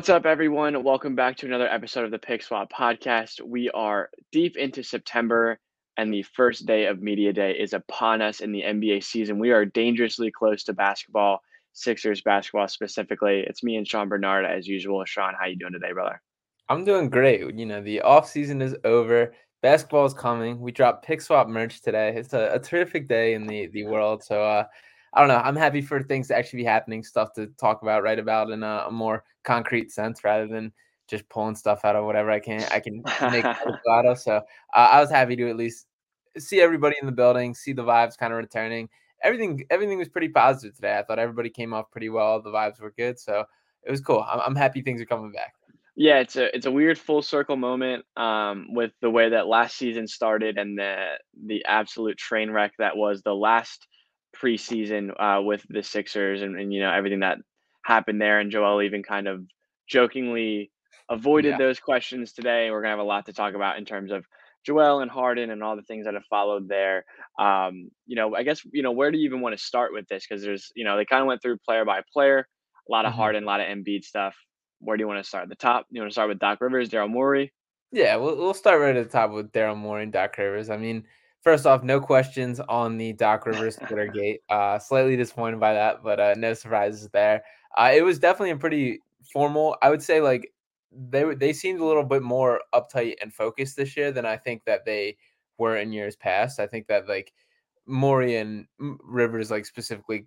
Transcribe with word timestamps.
What's 0.00 0.08
up, 0.08 0.24
everyone? 0.24 0.82
Welcome 0.82 1.14
back 1.14 1.36
to 1.36 1.46
another 1.46 1.68
episode 1.68 2.06
of 2.06 2.10
the 2.10 2.18
Pick 2.18 2.42
Swap 2.42 2.72
podcast. 2.72 3.42
We 3.42 3.68
are 3.72 4.08
deep 4.32 4.56
into 4.56 4.82
September, 4.82 5.58
and 5.98 6.10
the 6.10 6.22
first 6.22 6.64
day 6.64 6.86
of 6.86 7.02
Media 7.02 7.34
Day 7.34 7.52
is 7.52 7.74
upon 7.74 8.22
us 8.22 8.40
in 8.40 8.50
the 8.50 8.62
NBA 8.62 9.04
season. 9.04 9.38
We 9.38 9.50
are 9.50 9.66
dangerously 9.66 10.30
close 10.30 10.64
to 10.64 10.72
basketball, 10.72 11.42
Sixers 11.74 12.22
basketball 12.22 12.66
specifically. 12.68 13.44
It's 13.46 13.62
me 13.62 13.76
and 13.76 13.86
Sean 13.86 14.08
Bernard 14.08 14.46
as 14.46 14.66
usual. 14.66 15.04
Sean, 15.04 15.34
how 15.38 15.44
you 15.44 15.56
doing 15.56 15.74
today, 15.74 15.92
brother? 15.92 16.22
I'm 16.70 16.82
doing 16.86 17.10
great. 17.10 17.54
You 17.54 17.66
know, 17.66 17.82
the 17.82 18.00
off 18.00 18.26
season 18.26 18.62
is 18.62 18.74
over. 18.84 19.34
Basketball 19.60 20.06
is 20.06 20.14
coming. 20.14 20.60
We 20.60 20.72
dropped 20.72 21.04
Pick 21.04 21.20
Swap 21.20 21.46
merch 21.46 21.82
today. 21.82 22.14
It's 22.16 22.32
a, 22.32 22.54
a 22.54 22.58
terrific 22.58 23.06
day 23.06 23.34
in 23.34 23.46
the 23.46 23.66
the 23.66 23.84
world. 23.84 24.24
So 24.24 24.42
uh, 24.42 24.64
I 25.12 25.20
don't 25.20 25.28
know. 25.28 25.42
I'm 25.44 25.56
happy 25.56 25.82
for 25.82 26.02
things 26.02 26.28
to 26.28 26.38
actually 26.38 26.60
be 26.60 26.64
happening, 26.64 27.04
stuff 27.04 27.34
to 27.34 27.48
talk 27.48 27.82
about, 27.82 28.02
write 28.02 28.18
about 28.18 28.48
in 28.48 28.62
a, 28.62 28.86
a 28.88 28.90
more 28.90 29.24
concrete 29.44 29.90
sense 29.90 30.24
rather 30.24 30.46
than 30.46 30.72
just 31.08 31.28
pulling 31.28 31.56
stuff 31.56 31.84
out 31.84 31.96
of 31.96 32.04
whatever 32.04 32.30
I 32.30 32.38
can 32.38 32.62
I 32.70 32.80
can 32.80 33.02
make 33.30 33.44
out 33.90 34.06
of. 34.06 34.18
So 34.18 34.36
uh, 34.36 34.40
I 34.74 35.00
was 35.00 35.10
happy 35.10 35.36
to 35.36 35.50
at 35.50 35.56
least 35.56 35.86
see 36.38 36.60
everybody 36.60 36.96
in 37.00 37.06
the 37.06 37.12
building, 37.12 37.54
see 37.54 37.72
the 37.72 37.84
vibes 37.84 38.16
kind 38.16 38.32
of 38.32 38.38
returning. 38.38 38.88
Everything 39.22 39.64
everything 39.70 39.98
was 39.98 40.08
pretty 40.08 40.28
positive 40.28 40.74
today. 40.74 40.98
I 40.98 41.02
thought 41.02 41.18
everybody 41.18 41.50
came 41.50 41.74
off 41.74 41.90
pretty 41.90 42.08
well. 42.08 42.40
The 42.40 42.50
vibes 42.50 42.80
were 42.80 42.92
good, 42.96 43.18
so 43.18 43.44
it 43.82 43.90
was 43.90 44.00
cool. 44.00 44.24
I'm, 44.28 44.40
I'm 44.40 44.56
happy 44.56 44.82
things 44.82 45.00
are 45.00 45.06
coming 45.06 45.32
back. 45.32 45.54
Yeah, 45.96 46.20
it's 46.20 46.36
a 46.36 46.54
it's 46.56 46.66
a 46.66 46.70
weird 46.70 46.98
full 46.98 47.20
circle 47.20 47.56
moment 47.56 48.06
um, 48.16 48.68
with 48.70 48.92
the 49.02 49.10
way 49.10 49.28
that 49.28 49.48
last 49.48 49.76
season 49.76 50.06
started 50.06 50.56
and 50.56 50.78
the 50.78 51.18
the 51.46 51.64
absolute 51.66 52.16
train 52.16 52.50
wreck 52.50 52.72
that 52.78 52.96
was 52.96 53.20
the 53.22 53.34
last 53.34 53.86
preseason 54.34 55.10
uh, 55.20 55.42
with 55.42 55.66
the 55.68 55.82
Sixers 55.82 56.42
and, 56.42 56.58
and 56.58 56.72
you 56.72 56.80
know 56.80 56.90
everything 56.90 57.20
that 57.20 57.38
happened 57.90 58.20
there. 58.20 58.38
And 58.40 58.50
Joel 58.50 58.82
even 58.82 59.02
kind 59.02 59.26
of 59.28 59.42
jokingly 59.88 60.70
avoided 61.08 61.50
Yeah. 61.52 61.58
those 61.58 61.80
questions 61.80 62.32
today. 62.32 62.70
We're 62.70 62.80
gonna 62.82 62.90
have 62.96 62.98
a 63.00 63.02
lot 63.14 63.26
to 63.26 63.32
talk 63.32 63.54
about 63.54 63.78
in 63.78 63.84
terms 63.84 64.12
of 64.12 64.24
Joel 64.64 65.00
and 65.00 65.10
Harden 65.10 65.50
and 65.50 65.62
all 65.62 65.74
the 65.76 65.82
things 65.82 66.04
that 66.04 66.14
have 66.14 66.24
followed 66.30 66.68
there. 66.68 67.04
Um, 67.38 67.90
you 68.06 68.16
know, 68.16 68.34
I 68.36 68.42
guess 68.42 68.62
you 68.72 68.82
know 68.82 68.92
where 68.92 69.10
do 69.10 69.18
you 69.18 69.24
even 69.24 69.40
want 69.40 69.56
to 69.56 69.62
start 69.64 69.92
with 69.92 70.06
this? 70.08 70.26
Because 70.26 70.42
there's 70.42 70.70
you 70.76 70.84
know 70.84 70.96
they 70.96 71.04
kind 71.04 71.22
of 71.22 71.26
went 71.26 71.42
through 71.42 71.58
player 71.66 71.84
by 71.84 72.02
player, 72.12 72.46
a 72.88 72.92
lot 72.92 73.06
of 73.06 73.12
Mhm. 73.12 73.16
Harden, 73.16 73.42
a 73.44 73.46
lot 73.46 73.60
of 73.60 73.66
Embiid 73.66 74.04
stuff. 74.04 74.36
Where 74.80 74.96
do 74.96 75.02
you 75.02 75.08
want 75.08 75.18
to 75.22 75.28
start? 75.28 75.48
The 75.48 75.56
top? 75.56 75.86
You 75.90 76.00
want 76.00 76.10
to 76.10 76.14
start 76.14 76.28
with 76.28 76.38
Doc 76.38 76.60
Rivers, 76.60 76.88
Daryl 76.90 77.10
Morey? 77.10 77.52
Yeah, 77.92 78.16
we'll 78.16 78.36
we'll 78.36 78.54
start 78.54 78.80
right 78.80 78.96
at 78.96 79.04
the 79.04 79.10
top 79.10 79.30
with 79.32 79.50
Daryl 79.52 79.76
Morey 79.76 80.04
and 80.04 80.12
Doc 80.12 80.36
Rivers. 80.38 80.70
I 80.70 80.76
mean, 80.76 81.04
first 81.42 81.66
off, 81.66 81.82
no 81.82 82.00
questions 82.00 82.60
on 82.60 82.98
the 82.98 83.12
Doc 83.14 83.46
Rivers 83.46 83.76
Twitter 83.76 84.06
gate. 84.06 84.42
Uh, 84.48 84.78
slightly 84.78 85.16
disappointed 85.16 85.58
by 85.60 85.72
that, 85.74 86.02
but 86.02 86.20
uh, 86.20 86.34
no 86.36 86.54
surprises 86.54 87.08
there. 87.10 87.42
Uh, 87.76 87.92
it 87.94 88.02
was 88.02 88.18
definitely 88.18 88.50
a 88.50 88.56
pretty 88.56 89.00
formal. 89.32 89.76
I 89.82 89.90
would 89.90 90.02
say 90.02 90.20
like 90.20 90.52
they 90.92 91.34
they 91.34 91.52
seemed 91.52 91.80
a 91.80 91.84
little 91.84 92.04
bit 92.04 92.22
more 92.22 92.60
uptight 92.74 93.14
and 93.22 93.32
focused 93.32 93.76
this 93.76 93.96
year 93.96 94.12
than 94.12 94.26
I 94.26 94.36
think 94.36 94.64
that 94.64 94.84
they 94.84 95.16
were 95.58 95.76
in 95.76 95.92
years 95.92 96.16
past. 96.16 96.58
I 96.60 96.66
think 96.66 96.86
that 96.88 97.08
like 97.08 97.32
Morey 97.86 98.36
and 98.36 98.66
Rivers, 98.78 99.50
like 99.50 99.66
specifically, 99.66 100.26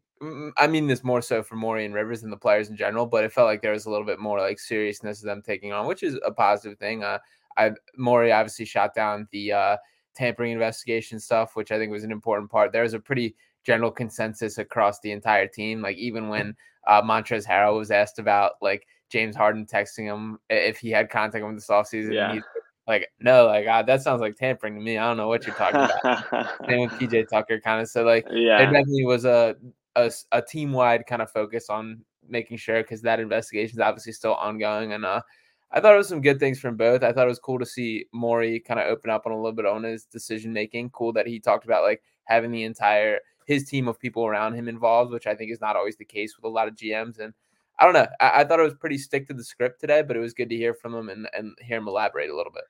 I 0.58 0.68
mean 0.68 0.88
this 0.88 1.04
more 1.04 1.22
so 1.22 1.44
for 1.44 1.56
Morey 1.56 1.86
and 1.86 1.94
Rivers 1.94 2.22
than 2.22 2.30
the 2.32 2.38
players 2.38 2.70
in 2.70 2.78
general, 2.78 3.06
but 3.06 3.24
it 3.26 3.34
felt 3.34 3.48
like 3.48 3.62
there 3.62 3.72
was 3.74 3.86
a 3.86 3.90
little 3.92 4.06
bit 4.06 4.20
more 4.20 4.40
like 4.40 4.60
seriousness 4.60 5.20
of 5.22 5.26
them 5.26 5.42
taking 5.46 5.74
on, 5.74 5.86
which 5.88 6.04
is 6.04 6.18
a 6.26 6.32
positive 6.32 6.78
thing. 6.80 7.04
Uh, 7.04 7.20
I 7.58 7.72
Morey 7.98 8.32
obviously 8.32 8.66
shot 8.66 8.94
down 8.96 9.28
the 9.32 9.52
uh, 9.52 9.78
tampering 10.16 10.54
investigation 10.54 11.20
stuff, 11.20 11.56
which 11.56 11.72
I 11.72 11.78
think 11.78 11.92
was 11.92 12.04
an 12.06 12.12
important 12.12 12.50
part. 12.52 12.72
There 12.72 12.84
was 12.84 12.94
a 12.94 13.00
pretty 13.00 13.36
general 13.64 13.92
consensus 13.92 14.58
across 14.58 15.00
the 15.00 15.12
entire 15.12 15.48
team. 15.48 15.82
Like 15.82 15.98
even 15.98 16.30
when 16.30 16.56
uh, 16.88 17.02
Montrezl 17.02 17.48
Harrell 17.48 17.78
was 17.78 17.92
asked 17.92 18.20
about 18.20 18.54
like 18.62 18.88
James 19.10 19.36
Harden 19.36 19.66
texting 19.66 20.04
him 20.06 20.40
if 20.50 20.78
he 20.78 20.90
had 20.90 21.10
contact 21.10 21.44
with 21.44 21.50
him 21.52 21.56
this 21.56 21.68
offseason, 21.68 22.14
Yeah. 22.14 22.26
and 22.26 22.34
he's 22.36 22.44
like, 22.88 23.08
no, 23.20 23.46
like 23.46 23.66
uh, 23.68 23.84
that 23.84 24.02
sounds 24.02 24.22
like 24.22 24.36
tampering 24.36 24.76
to 24.76 24.82
me. 24.82 24.98
I 24.98 25.08
don't 25.08 25.18
know 25.18 25.28
what 25.28 25.46
you're 25.46 25.56
talking 25.56 25.82
about. 25.82 26.48
Same 26.68 26.82
with 26.82 26.92
PJ 26.94 27.30
Tucker, 27.30 27.60
kind 27.60 27.82
of. 27.82 27.88
So 27.88 28.04
like, 28.04 28.26
there 28.26 28.38
yeah, 28.38 28.60
definitely 28.66 29.06
was 29.06 29.26
a 29.26 29.56
a, 29.96 30.12
a 30.32 30.42
team 30.42 30.72
wide 30.74 31.06
kind 31.06 31.22
of 31.22 31.30
focus 31.32 31.70
on 31.70 32.04
making 32.28 32.58
sure 32.58 32.82
because 32.82 33.02
that 33.04 33.20
investigation 33.20 33.78
is 33.78 33.82
obviously 33.82 34.12
still 34.14 34.34
ongoing. 34.36 34.94
And 34.94 35.06
uh, 35.06 35.22
I 35.72 35.80
thought 35.80 35.94
it 35.94 35.98
was 35.98 36.08
some 36.08 36.22
good 36.22 36.40
things 36.40 36.60
from 36.60 36.76
both. 36.78 37.04
I 37.04 37.12
thought 37.14 37.26
it 37.26 37.30
was 37.30 37.40
cool 37.40 37.60
to 37.60 37.66
see 37.66 38.06
Morey 38.12 38.60
kind 38.60 38.80
of 38.80 38.88
open 38.88 39.10
up 39.10 39.26
on 39.26 39.32
a 39.32 39.36
little 39.36 39.52
bit 39.52 39.66
on 39.66 39.84
his 39.84 40.06
decision 40.06 40.52
making. 40.52 40.90
Cool 40.90 41.14
that 41.14 41.28
he 41.28 41.40
talked 41.40 41.66
about 41.66 41.84
like 41.84 42.02
having 42.26 42.52
the 42.52 42.64
entire 42.64 43.20
his 43.46 43.66
team 43.66 43.88
of 43.88 44.00
people 44.00 44.26
around 44.26 44.54
him 44.54 44.68
involved, 44.68 45.12
which 45.12 45.28
I 45.28 45.36
think 45.36 45.52
is 45.52 45.62
not 45.62 45.76
always 45.76 45.98
the 45.98 46.06
case 46.06 46.36
with 46.36 46.46
a 46.46 46.54
lot 46.54 46.68
of 46.68 46.76
GMs. 46.76 47.20
And 47.20 47.34
I 47.80 47.86
don't 47.86 47.94
know. 47.94 48.08
I, 48.20 48.42
I 48.42 48.44
thought 48.44 48.60
it 48.60 48.64
was 48.64 48.76
pretty 48.76 48.98
stick 48.98 49.28
to 49.28 49.34
the 49.34 49.44
script 49.44 49.82
today, 49.82 50.02
but 50.02 50.16
it 50.16 50.20
was 50.20 50.34
good 50.34 50.50
to 50.50 50.56
hear 50.56 50.74
from 50.74 50.94
him 50.94 51.10
and, 51.10 51.28
and 51.34 51.58
hear 51.62 51.78
him 51.78 51.88
elaborate 51.88 52.30
a 52.30 52.36
little 52.36 52.52
bit. 52.52 52.64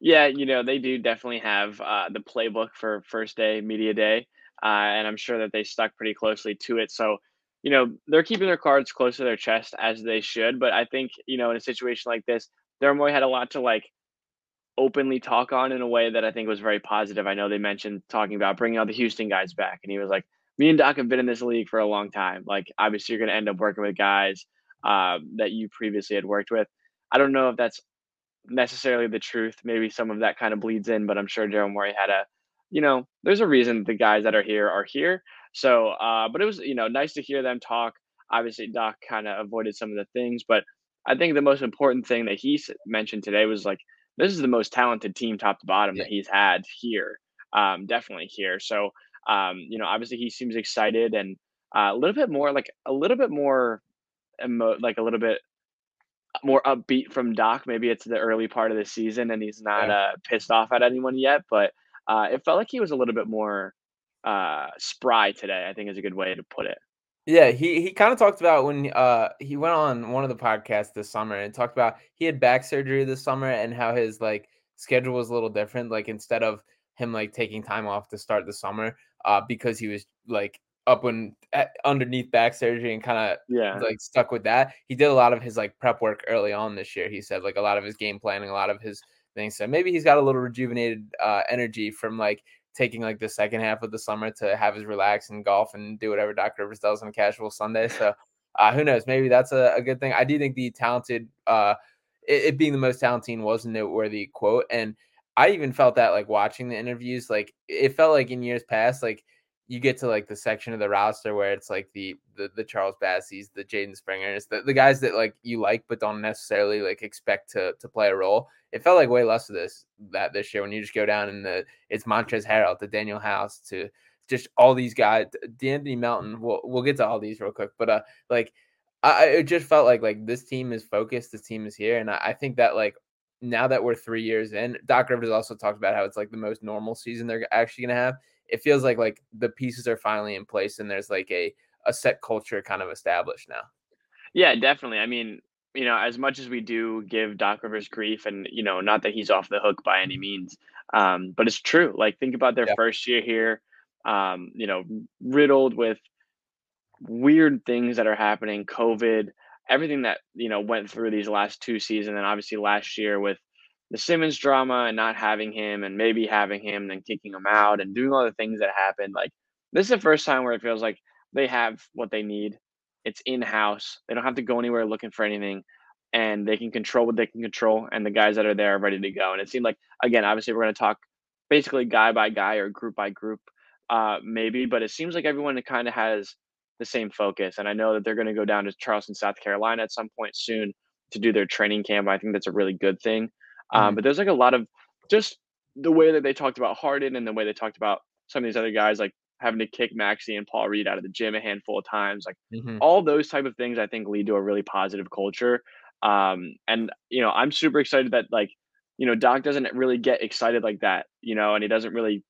Yeah, 0.00 0.26
you 0.26 0.44
know, 0.44 0.62
they 0.62 0.78
do 0.78 0.98
definitely 0.98 1.38
have 1.38 1.80
uh, 1.80 2.08
the 2.12 2.20
playbook 2.20 2.70
for 2.74 3.02
first 3.06 3.36
day 3.36 3.60
media 3.60 3.94
day, 3.94 4.26
uh, 4.62 4.66
and 4.66 5.06
I'm 5.06 5.16
sure 5.16 5.38
that 5.38 5.52
they 5.52 5.64
stuck 5.64 5.96
pretty 5.96 6.14
closely 6.14 6.56
to 6.62 6.78
it. 6.78 6.90
So, 6.90 7.18
you 7.62 7.70
know, 7.70 7.94
they're 8.08 8.22
keeping 8.22 8.46
their 8.46 8.56
cards 8.58 8.92
close 8.92 9.16
to 9.16 9.24
their 9.24 9.36
chest 9.36 9.74
as 9.78 10.02
they 10.02 10.20
should. 10.20 10.60
But 10.60 10.72
I 10.72 10.84
think, 10.84 11.12
you 11.26 11.38
know, 11.38 11.50
in 11.50 11.56
a 11.56 11.60
situation 11.60 12.10
like 12.10 12.26
this, 12.26 12.48
Daryl 12.82 12.96
Morey 12.96 13.12
had 13.12 13.22
a 13.22 13.28
lot 13.28 13.52
to 13.52 13.60
like 13.60 13.84
openly 14.76 15.20
talk 15.20 15.52
on 15.52 15.72
in 15.72 15.80
a 15.80 15.86
way 15.86 16.10
that 16.10 16.24
I 16.24 16.32
think 16.32 16.48
was 16.48 16.60
very 16.60 16.80
positive. 16.80 17.26
I 17.26 17.34
know 17.34 17.48
they 17.48 17.58
mentioned 17.58 18.02
talking 18.08 18.36
about 18.36 18.56
bringing 18.56 18.78
all 18.78 18.86
the 18.86 18.92
Houston 18.92 19.28
guys 19.28 19.54
back, 19.54 19.80
and 19.82 19.90
he 19.92 19.98
was 19.98 20.10
like, 20.10 20.24
"Me 20.58 20.68
and 20.68 20.78
Doc 20.78 20.96
have 20.96 21.08
been 21.08 21.20
in 21.20 21.26
this 21.26 21.42
league 21.42 21.68
for 21.68 21.78
a 21.78 21.86
long 21.86 22.10
time. 22.10 22.44
Like, 22.46 22.66
obviously, 22.78 23.12
you're 23.12 23.20
going 23.20 23.30
to 23.30 23.36
end 23.36 23.48
up 23.48 23.56
working 23.56 23.84
with 23.84 23.96
guys 23.96 24.46
um, 24.84 25.32
that 25.36 25.52
you 25.52 25.68
previously 25.70 26.16
had 26.16 26.24
worked 26.24 26.50
with." 26.50 26.68
I 27.12 27.18
don't 27.18 27.32
know 27.32 27.50
if 27.50 27.56
that's 27.56 27.80
necessarily 28.46 29.06
the 29.06 29.18
truth. 29.18 29.56
Maybe 29.64 29.90
some 29.90 30.10
of 30.10 30.20
that 30.20 30.38
kind 30.38 30.52
of 30.52 30.60
bleeds 30.60 30.88
in, 30.88 31.06
but 31.06 31.18
I'm 31.18 31.26
sure 31.26 31.46
Daryl 31.46 31.72
Morey 31.72 31.94
had 31.96 32.10
a, 32.10 32.24
you 32.70 32.80
know, 32.80 33.06
there's 33.22 33.40
a 33.40 33.46
reason 33.46 33.84
the 33.84 33.94
guys 33.94 34.24
that 34.24 34.34
are 34.34 34.42
here 34.42 34.68
are 34.68 34.84
here. 34.84 35.22
So, 35.52 35.88
uh, 35.88 36.28
but 36.28 36.42
it 36.42 36.44
was, 36.44 36.58
you 36.58 36.74
know, 36.74 36.88
nice 36.88 37.14
to 37.14 37.22
hear 37.22 37.42
them 37.42 37.60
talk. 37.60 37.94
Obviously, 38.30 38.66
Doc 38.66 38.96
kind 39.08 39.28
of 39.28 39.46
avoided 39.46 39.76
some 39.76 39.90
of 39.90 39.96
the 39.96 40.06
things, 40.12 40.42
but 40.46 40.64
I 41.06 41.14
think 41.14 41.34
the 41.34 41.42
most 41.42 41.62
important 41.62 42.06
thing 42.06 42.24
that 42.26 42.38
he 42.38 42.60
mentioned 42.86 43.22
today 43.22 43.46
was 43.46 43.64
like, 43.64 43.78
this 44.16 44.32
is 44.32 44.38
the 44.40 44.48
most 44.48 44.72
talented 44.72 45.14
team 45.16 45.38
top 45.38 45.58
to 45.60 45.66
bottom 45.66 45.96
that 45.96 46.06
he's 46.06 46.28
had 46.28 46.62
here. 46.80 47.18
Um, 47.52 47.86
definitely 47.86 48.26
here. 48.30 48.58
So, 48.60 48.90
um, 49.28 49.58
you 49.68 49.78
know, 49.78 49.86
obviously 49.86 50.16
he 50.18 50.30
seems 50.30 50.56
excited 50.56 51.14
and 51.14 51.36
uh, 51.76 51.90
a 51.92 51.96
little 51.96 52.14
bit 52.14 52.30
more, 52.30 52.52
like 52.52 52.70
a 52.86 52.92
little 52.92 53.16
bit 53.16 53.30
more, 53.30 53.80
emo- 54.44 54.76
like 54.80 54.98
a 54.98 55.02
little 55.02 55.20
bit 55.20 55.38
more 56.42 56.60
upbeat 56.66 57.12
from 57.12 57.32
Doc. 57.34 57.64
Maybe 57.66 57.88
it's 57.88 58.04
the 58.04 58.18
early 58.18 58.48
part 58.48 58.70
of 58.70 58.76
the 58.76 58.84
season 58.84 59.30
and 59.30 59.42
he's 59.42 59.62
not 59.62 59.88
Yeah. 59.88 59.94
uh, 59.94 60.12
pissed 60.28 60.50
off 60.50 60.72
at 60.72 60.82
anyone 60.82 61.16
yet, 61.16 61.42
but 61.50 61.72
uh, 62.08 62.26
it 62.32 62.44
felt 62.44 62.58
like 62.58 62.68
he 62.70 62.80
was 62.80 62.90
a 62.90 62.96
little 62.96 63.14
bit 63.14 63.26
more 63.28 63.72
uh, 64.24 64.66
spry 64.78 65.32
today. 65.32 65.66
I 65.68 65.74
think 65.74 65.90
is 65.90 65.98
a 65.98 66.02
good 66.02 66.14
way 66.14 66.34
to 66.34 66.42
put 66.42 66.66
it. 66.66 66.78
Yeah, 67.26 67.50
he 67.52 67.80
he 67.80 67.92
kind 67.92 68.12
of 68.12 68.18
talked 68.18 68.40
about 68.40 68.64
when 68.64 68.92
uh 68.92 69.30
he 69.40 69.56
went 69.56 69.74
on 69.74 70.10
one 70.10 70.24
of 70.24 70.28
the 70.28 70.36
podcasts 70.36 70.92
this 70.92 71.10
summer 71.10 71.36
and 71.36 71.54
talked 71.54 71.72
about 71.74 71.96
he 72.14 72.26
had 72.26 72.38
back 72.38 72.64
surgery 72.64 73.04
this 73.04 73.22
summer 73.22 73.50
and 73.50 73.72
how 73.72 73.94
his 73.94 74.20
like 74.20 74.48
schedule 74.76 75.14
was 75.14 75.30
a 75.30 75.34
little 75.34 75.48
different. 75.48 75.90
Like 75.90 76.08
instead 76.08 76.42
of 76.42 76.62
him 76.96 77.12
like 77.12 77.32
taking 77.32 77.62
time 77.62 77.86
off 77.86 78.08
to 78.08 78.18
start 78.18 78.44
the 78.46 78.52
summer, 78.52 78.96
uh, 79.24 79.40
because 79.48 79.78
he 79.78 79.88
was 79.88 80.06
like 80.28 80.60
up 80.86 81.02
when 81.02 81.34
at, 81.54 81.70
underneath 81.86 82.30
back 82.30 82.52
surgery 82.54 82.92
and 82.92 83.02
kind 83.02 83.32
of 83.32 83.38
Yeah. 83.48 83.82
like 83.82 84.00
stuck 84.00 84.30
with 84.30 84.44
that. 84.44 84.74
He 84.88 84.94
did 84.94 85.06
a 85.06 85.14
lot 85.14 85.32
of 85.32 85.42
his 85.42 85.56
like 85.56 85.78
prep 85.78 86.02
work 86.02 86.24
early 86.28 86.52
on 86.52 86.74
this 86.74 86.94
year. 86.94 87.08
He 87.08 87.22
said 87.22 87.42
like 87.42 87.56
a 87.56 87.60
lot 87.62 87.78
of 87.78 87.84
his 87.84 87.96
game 87.96 88.20
planning, 88.20 88.50
a 88.50 88.52
lot 88.52 88.68
of 88.70 88.82
his 88.82 89.00
things. 89.34 89.56
So 89.56 89.66
maybe 89.66 89.90
he's 89.92 90.04
got 90.04 90.18
a 90.18 90.20
little 90.20 90.40
rejuvenated 90.42 91.06
uh, 91.22 91.42
energy 91.48 91.90
from 91.90 92.18
like 92.18 92.42
taking 92.74 93.00
like 93.00 93.18
the 93.18 93.28
second 93.28 93.60
half 93.60 93.82
of 93.82 93.90
the 93.90 93.98
summer 93.98 94.30
to 94.30 94.56
have 94.56 94.74
his 94.74 94.84
relax 94.84 95.30
and 95.30 95.44
golf 95.44 95.74
and 95.74 95.98
do 95.98 96.10
whatever 96.10 96.34
Doc 96.34 96.58
Rivers 96.58 96.78
does 96.78 97.02
on 97.02 97.08
a 97.08 97.12
casual 97.12 97.50
Sunday. 97.50 97.88
So 97.88 98.12
uh, 98.58 98.72
who 98.72 98.84
knows? 98.84 99.06
Maybe 99.06 99.28
that's 99.28 99.52
a, 99.52 99.74
a 99.76 99.82
good 99.82 100.00
thing. 100.00 100.12
I 100.12 100.24
do 100.24 100.38
think 100.38 100.54
the 100.54 100.70
talented, 100.70 101.28
uh, 101.46 101.74
it, 102.26 102.44
it 102.44 102.58
being 102.58 102.72
the 102.72 102.78
most 102.78 103.00
talented 103.00 103.38
was 103.38 103.64
a 103.64 103.70
noteworthy 103.70 104.30
quote, 104.32 104.66
and 104.70 104.96
I 105.36 105.50
even 105.50 105.72
felt 105.72 105.96
that 105.96 106.10
like 106.10 106.28
watching 106.28 106.68
the 106.68 106.78
interviews, 106.78 107.28
like 107.28 107.52
it 107.68 107.96
felt 107.96 108.12
like 108.12 108.30
in 108.30 108.42
years 108.42 108.62
past, 108.62 109.02
like 109.02 109.24
you 109.66 109.80
get 109.80 109.96
to 109.98 110.06
like 110.06 110.28
the 110.28 110.36
section 110.36 110.72
of 110.72 110.78
the 110.78 110.88
roster 110.88 111.34
where 111.34 111.52
it's 111.52 111.70
like 111.70 111.88
the 111.94 112.16
the, 112.36 112.50
the 112.54 112.64
Charles 112.64 112.96
Basseys, 113.02 113.48
the 113.54 113.64
Jaden 113.64 113.96
Springers, 113.96 114.46
the, 114.46 114.62
the 114.62 114.72
guys 114.72 115.00
that 115.00 115.14
like 115.14 115.34
you 115.42 115.60
like 115.60 115.84
but 115.88 116.00
don't 116.00 116.20
necessarily 116.20 116.80
like 116.80 117.02
expect 117.02 117.50
to 117.52 117.72
to 117.80 117.88
play 117.88 118.08
a 118.08 118.16
role. 118.16 118.48
It 118.72 118.82
felt 118.82 118.96
like 118.96 119.08
way 119.08 119.24
less 119.24 119.48
of 119.48 119.54
this 119.54 119.86
that 120.10 120.32
this 120.32 120.52
year 120.52 120.62
when 120.62 120.72
you 120.72 120.80
just 120.80 120.94
go 120.94 121.06
down 121.06 121.28
and 121.28 121.44
the 121.44 121.64
it's 121.88 122.04
Montrezl 122.04 122.46
Harrell 122.46 122.78
to 122.78 122.88
Danuel 122.88 123.22
House 123.22 123.58
to 123.68 123.88
just 124.28 124.48
all 124.56 124.74
these 124.74 124.94
guys, 124.94 125.26
De'Anthony 125.58 125.98
Melton. 125.98 126.40
We'll 126.40 126.60
we'll 126.64 126.82
get 126.82 126.96
to 126.98 127.06
all 127.06 127.18
these 127.18 127.40
real 127.40 127.52
quick, 127.52 127.70
but 127.78 127.88
uh, 127.88 128.00
like 128.28 128.52
I 129.02 129.26
it 129.26 129.44
just 129.44 129.66
felt 129.66 129.86
like 129.86 130.02
like 130.02 130.26
this 130.26 130.44
team 130.44 130.72
is 130.72 130.84
focused, 130.84 131.32
this 131.32 131.42
team 131.42 131.66
is 131.66 131.76
here, 131.76 131.98
and 131.98 132.10
I, 132.10 132.20
I 132.26 132.32
think 132.32 132.56
that 132.56 132.74
like 132.74 132.96
now 133.40 133.66
that 133.68 133.82
we're 133.82 133.94
three 133.94 134.22
years 134.22 134.52
in, 134.52 134.78
Doc 134.86 135.10
Rivers 135.10 135.30
also 135.30 135.54
talked 135.54 135.78
about 135.78 135.94
how 135.94 136.04
it's 136.04 136.16
like 136.16 136.30
the 136.30 136.36
most 136.36 136.62
normal 136.62 136.94
season 136.94 137.26
they're 137.26 137.46
actually 137.52 137.86
gonna 137.86 137.94
have. 138.00 138.14
It 138.48 138.62
feels 138.62 138.82
like 138.84 138.98
like 138.98 139.22
the 139.36 139.48
pieces 139.48 139.88
are 139.88 139.96
finally 139.96 140.34
in 140.34 140.44
place, 140.44 140.78
and 140.78 140.90
there's 140.90 141.10
like 141.10 141.30
a 141.30 141.54
a 141.86 141.92
set 141.92 142.20
culture 142.22 142.62
kind 142.62 142.82
of 142.82 142.90
established 142.90 143.48
now. 143.48 143.62
Yeah, 144.32 144.54
definitely. 144.54 144.98
I 144.98 145.06
mean, 145.06 145.40
you 145.74 145.84
know, 145.84 145.96
as 145.96 146.18
much 146.18 146.38
as 146.38 146.48
we 146.48 146.60
do 146.60 147.02
give 147.02 147.36
Doc 147.36 147.62
Rivers 147.62 147.88
grief, 147.88 148.26
and 148.26 148.48
you 148.50 148.62
know, 148.62 148.80
not 148.80 149.02
that 149.02 149.12
he's 149.12 149.30
off 149.30 149.48
the 149.48 149.60
hook 149.60 149.82
by 149.84 150.02
any 150.02 150.18
means, 150.18 150.56
um, 150.92 151.32
but 151.36 151.46
it's 151.46 151.60
true. 151.60 151.94
Like, 151.96 152.18
think 152.18 152.34
about 152.34 152.54
their 152.54 152.66
yeah. 152.66 152.74
first 152.76 153.06
year 153.06 153.22
here. 153.22 153.60
Um, 154.04 154.52
you 154.54 154.66
know, 154.66 154.84
riddled 155.22 155.74
with 155.74 155.98
weird 157.00 157.64
things 157.64 157.96
that 157.96 158.06
are 158.06 158.14
happening, 158.14 158.66
COVID, 158.66 159.30
everything 159.68 160.02
that 160.02 160.18
you 160.34 160.48
know 160.48 160.60
went 160.60 160.90
through 160.90 161.10
these 161.10 161.28
last 161.28 161.60
two 161.60 161.80
seasons, 161.80 162.16
and 162.16 162.26
obviously 162.26 162.58
last 162.58 162.98
year 162.98 163.18
with 163.18 163.38
the 163.90 163.98
Simmons 163.98 164.38
drama 164.38 164.86
and 164.88 164.96
not 164.96 165.16
having 165.16 165.52
him, 165.52 165.84
and 165.84 165.96
maybe 165.96 166.26
having 166.26 166.62
him, 166.62 166.82
and 166.82 166.90
then 166.90 167.02
kicking 167.06 167.32
him 167.34 167.46
out, 167.48 167.80
and 167.80 167.94
doing 167.94 168.12
all 168.12 168.24
the 168.24 168.32
things 168.32 168.60
that 168.60 168.70
happened. 168.76 169.14
Like, 169.14 169.30
this 169.72 169.86
is 169.86 169.90
the 169.90 170.00
first 170.00 170.26
time 170.26 170.44
where 170.44 170.54
it 170.54 170.62
feels 170.62 170.82
like 170.82 170.98
they 171.32 171.46
have 171.46 171.80
what 171.94 172.10
they 172.10 172.22
need 172.22 172.58
it's 173.04 173.20
in 173.26 173.42
house. 173.42 173.98
They 174.08 174.14
don't 174.14 174.24
have 174.24 174.36
to 174.36 174.42
go 174.42 174.58
anywhere 174.58 174.86
looking 174.86 175.10
for 175.10 175.24
anything, 175.24 175.62
and 176.12 176.46
they 176.46 176.56
can 176.56 176.70
control 176.70 177.06
what 177.06 177.16
they 177.16 177.26
can 177.26 177.42
control. 177.42 177.88
And 177.92 178.04
the 178.04 178.10
guys 178.10 178.36
that 178.36 178.46
are 178.46 178.54
there 178.54 178.74
are 178.76 178.78
ready 178.78 178.98
to 178.98 179.10
go. 179.10 179.32
And 179.32 179.40
it 179.40 179.48
seemed 179.48 179.64
like 179.64 179.76
again, 180.02 180.24
obviously, 180.24 180.54
we're 180.54 180.62
going 180.62 180.74
to 180.74 180.78
talk 180.78 180.98
basically 181.50 181.84
guy 181.84 182.12
by 182.12 182.30
guy 182.30 182.56
or 182.56 182.70
group 182.70 182.94
by 182.94 183.10
group, 183.10 183.40
uh, 183.90 184.18
maybe. 184.24 184.66
But 184.66 184.82
it 184.82 184.90
seems 184.90 185.14
like 185.14 185.24
everyone 185.24 185.60
kind 185.62 185.88
of 185.88 185.94
has 185.94 186.34
the 186.78 186.86
same 186.86 187.10
focus. 187.10 187.58
And 187.58 187.68
I 187.68 187.72
know 187.74 187.94
that 187.94 188.04
they're 188.04 188.14
going 188.14 188.26
to 188.26 188.34
go 188.34 188.44
down 188.44 188.64
to 188.64 188.72
Charleston, 188.78 189.14
South 189.14 189.36
Carolina 189.42 189.82
at 189.82 189.92
some 189.92 190.08
point 190.18 190.34
soon 190.34 190.72
to 191.12 191.18
do 191.18 191.32
their 191.32 191.46
training 191.46 191.84
camp. 191.84 192.08
I 192.08 192.18
think 192.18 192.32
that's 192.32 192.46
a 192.46 192.52
really 192.52 192.72
good 192.72 193.00
thing. 193.02 193.28
Um, 193.72 193.82
mm-hmm. 193.82 193.94
But 193.96 194.04
there's 194.04 194.18
like 194.18 194.28
a 194.28 194.32
lot 194.32 194.54
of 194.54 194.66
just 195.10 195.38
the 195.76 195.92
way 195.92 196.12
that 196.12 196.22
they 196.22 196.32
talked 196.32 196.58
about 196.58 196.76
Harden 196.76 197.16
and 197.16 197.26
the 197.26 197.32
way 197.32 197.44
they 197.44 197.52
talked 197.52 197.76
about 197.76 198.00
some 198.28 198.44
of 198.44 198.48
these 198.48 198.56
other 198.56 198.70
guys 198.70 198.98
like 198.98 199.12
having 199.40 199.58
to 199.58 199.66
kick 199.66 199.90
Maxey 199.94 200.36
and 200.36 200.46
Paul 200.46 200.68
Reed 200.68 200.86
out 200.86 200.96
of 200.96 201.02
the 201.02 201.10
gym 201.10 201.34
a 201.34 201.40
handful 201.40 201.78
of 201.78 201.84
times. 201.88 202.24
Like 202.26 202.36
mm-hmm. 202.54 202.78
all 202.80 203.02
those 203.02 203.28
type 203.28 203.44
of 203.44 203.56
things, 203.56 203.78
I 203.78 203.86
think 203.86 204.08
lead 204.08 204.26
to 204.28 204.34
a 204.34 204.42
really 204.42 204.62
positive 204.62 205.10
culture. 205.10 205.62
Um, 206.02 206.54
and 206.68 206.90
you 207.10 207.22
know, 207.22 207.30
I'm 207.30 207.52
super 207.52 207.80
excited 207.80 208.12
that 208.12 208.26
like, 208.30 208.50
you 208.98 209.06
know, 209.06 209.14
Doc 209.14 209.42
doesn't 209.42 209.74
really 209.74 209.98
get 209.98 210.22
excited 210.22 210.62
like 210.62 210.80
that, 210.80 211.06
you 211.20 211.34
know, 211.34 211.54
and 211.54 211.62
he 211.62 211.68
doesn't 211.68 211.92
really 211.92 212.22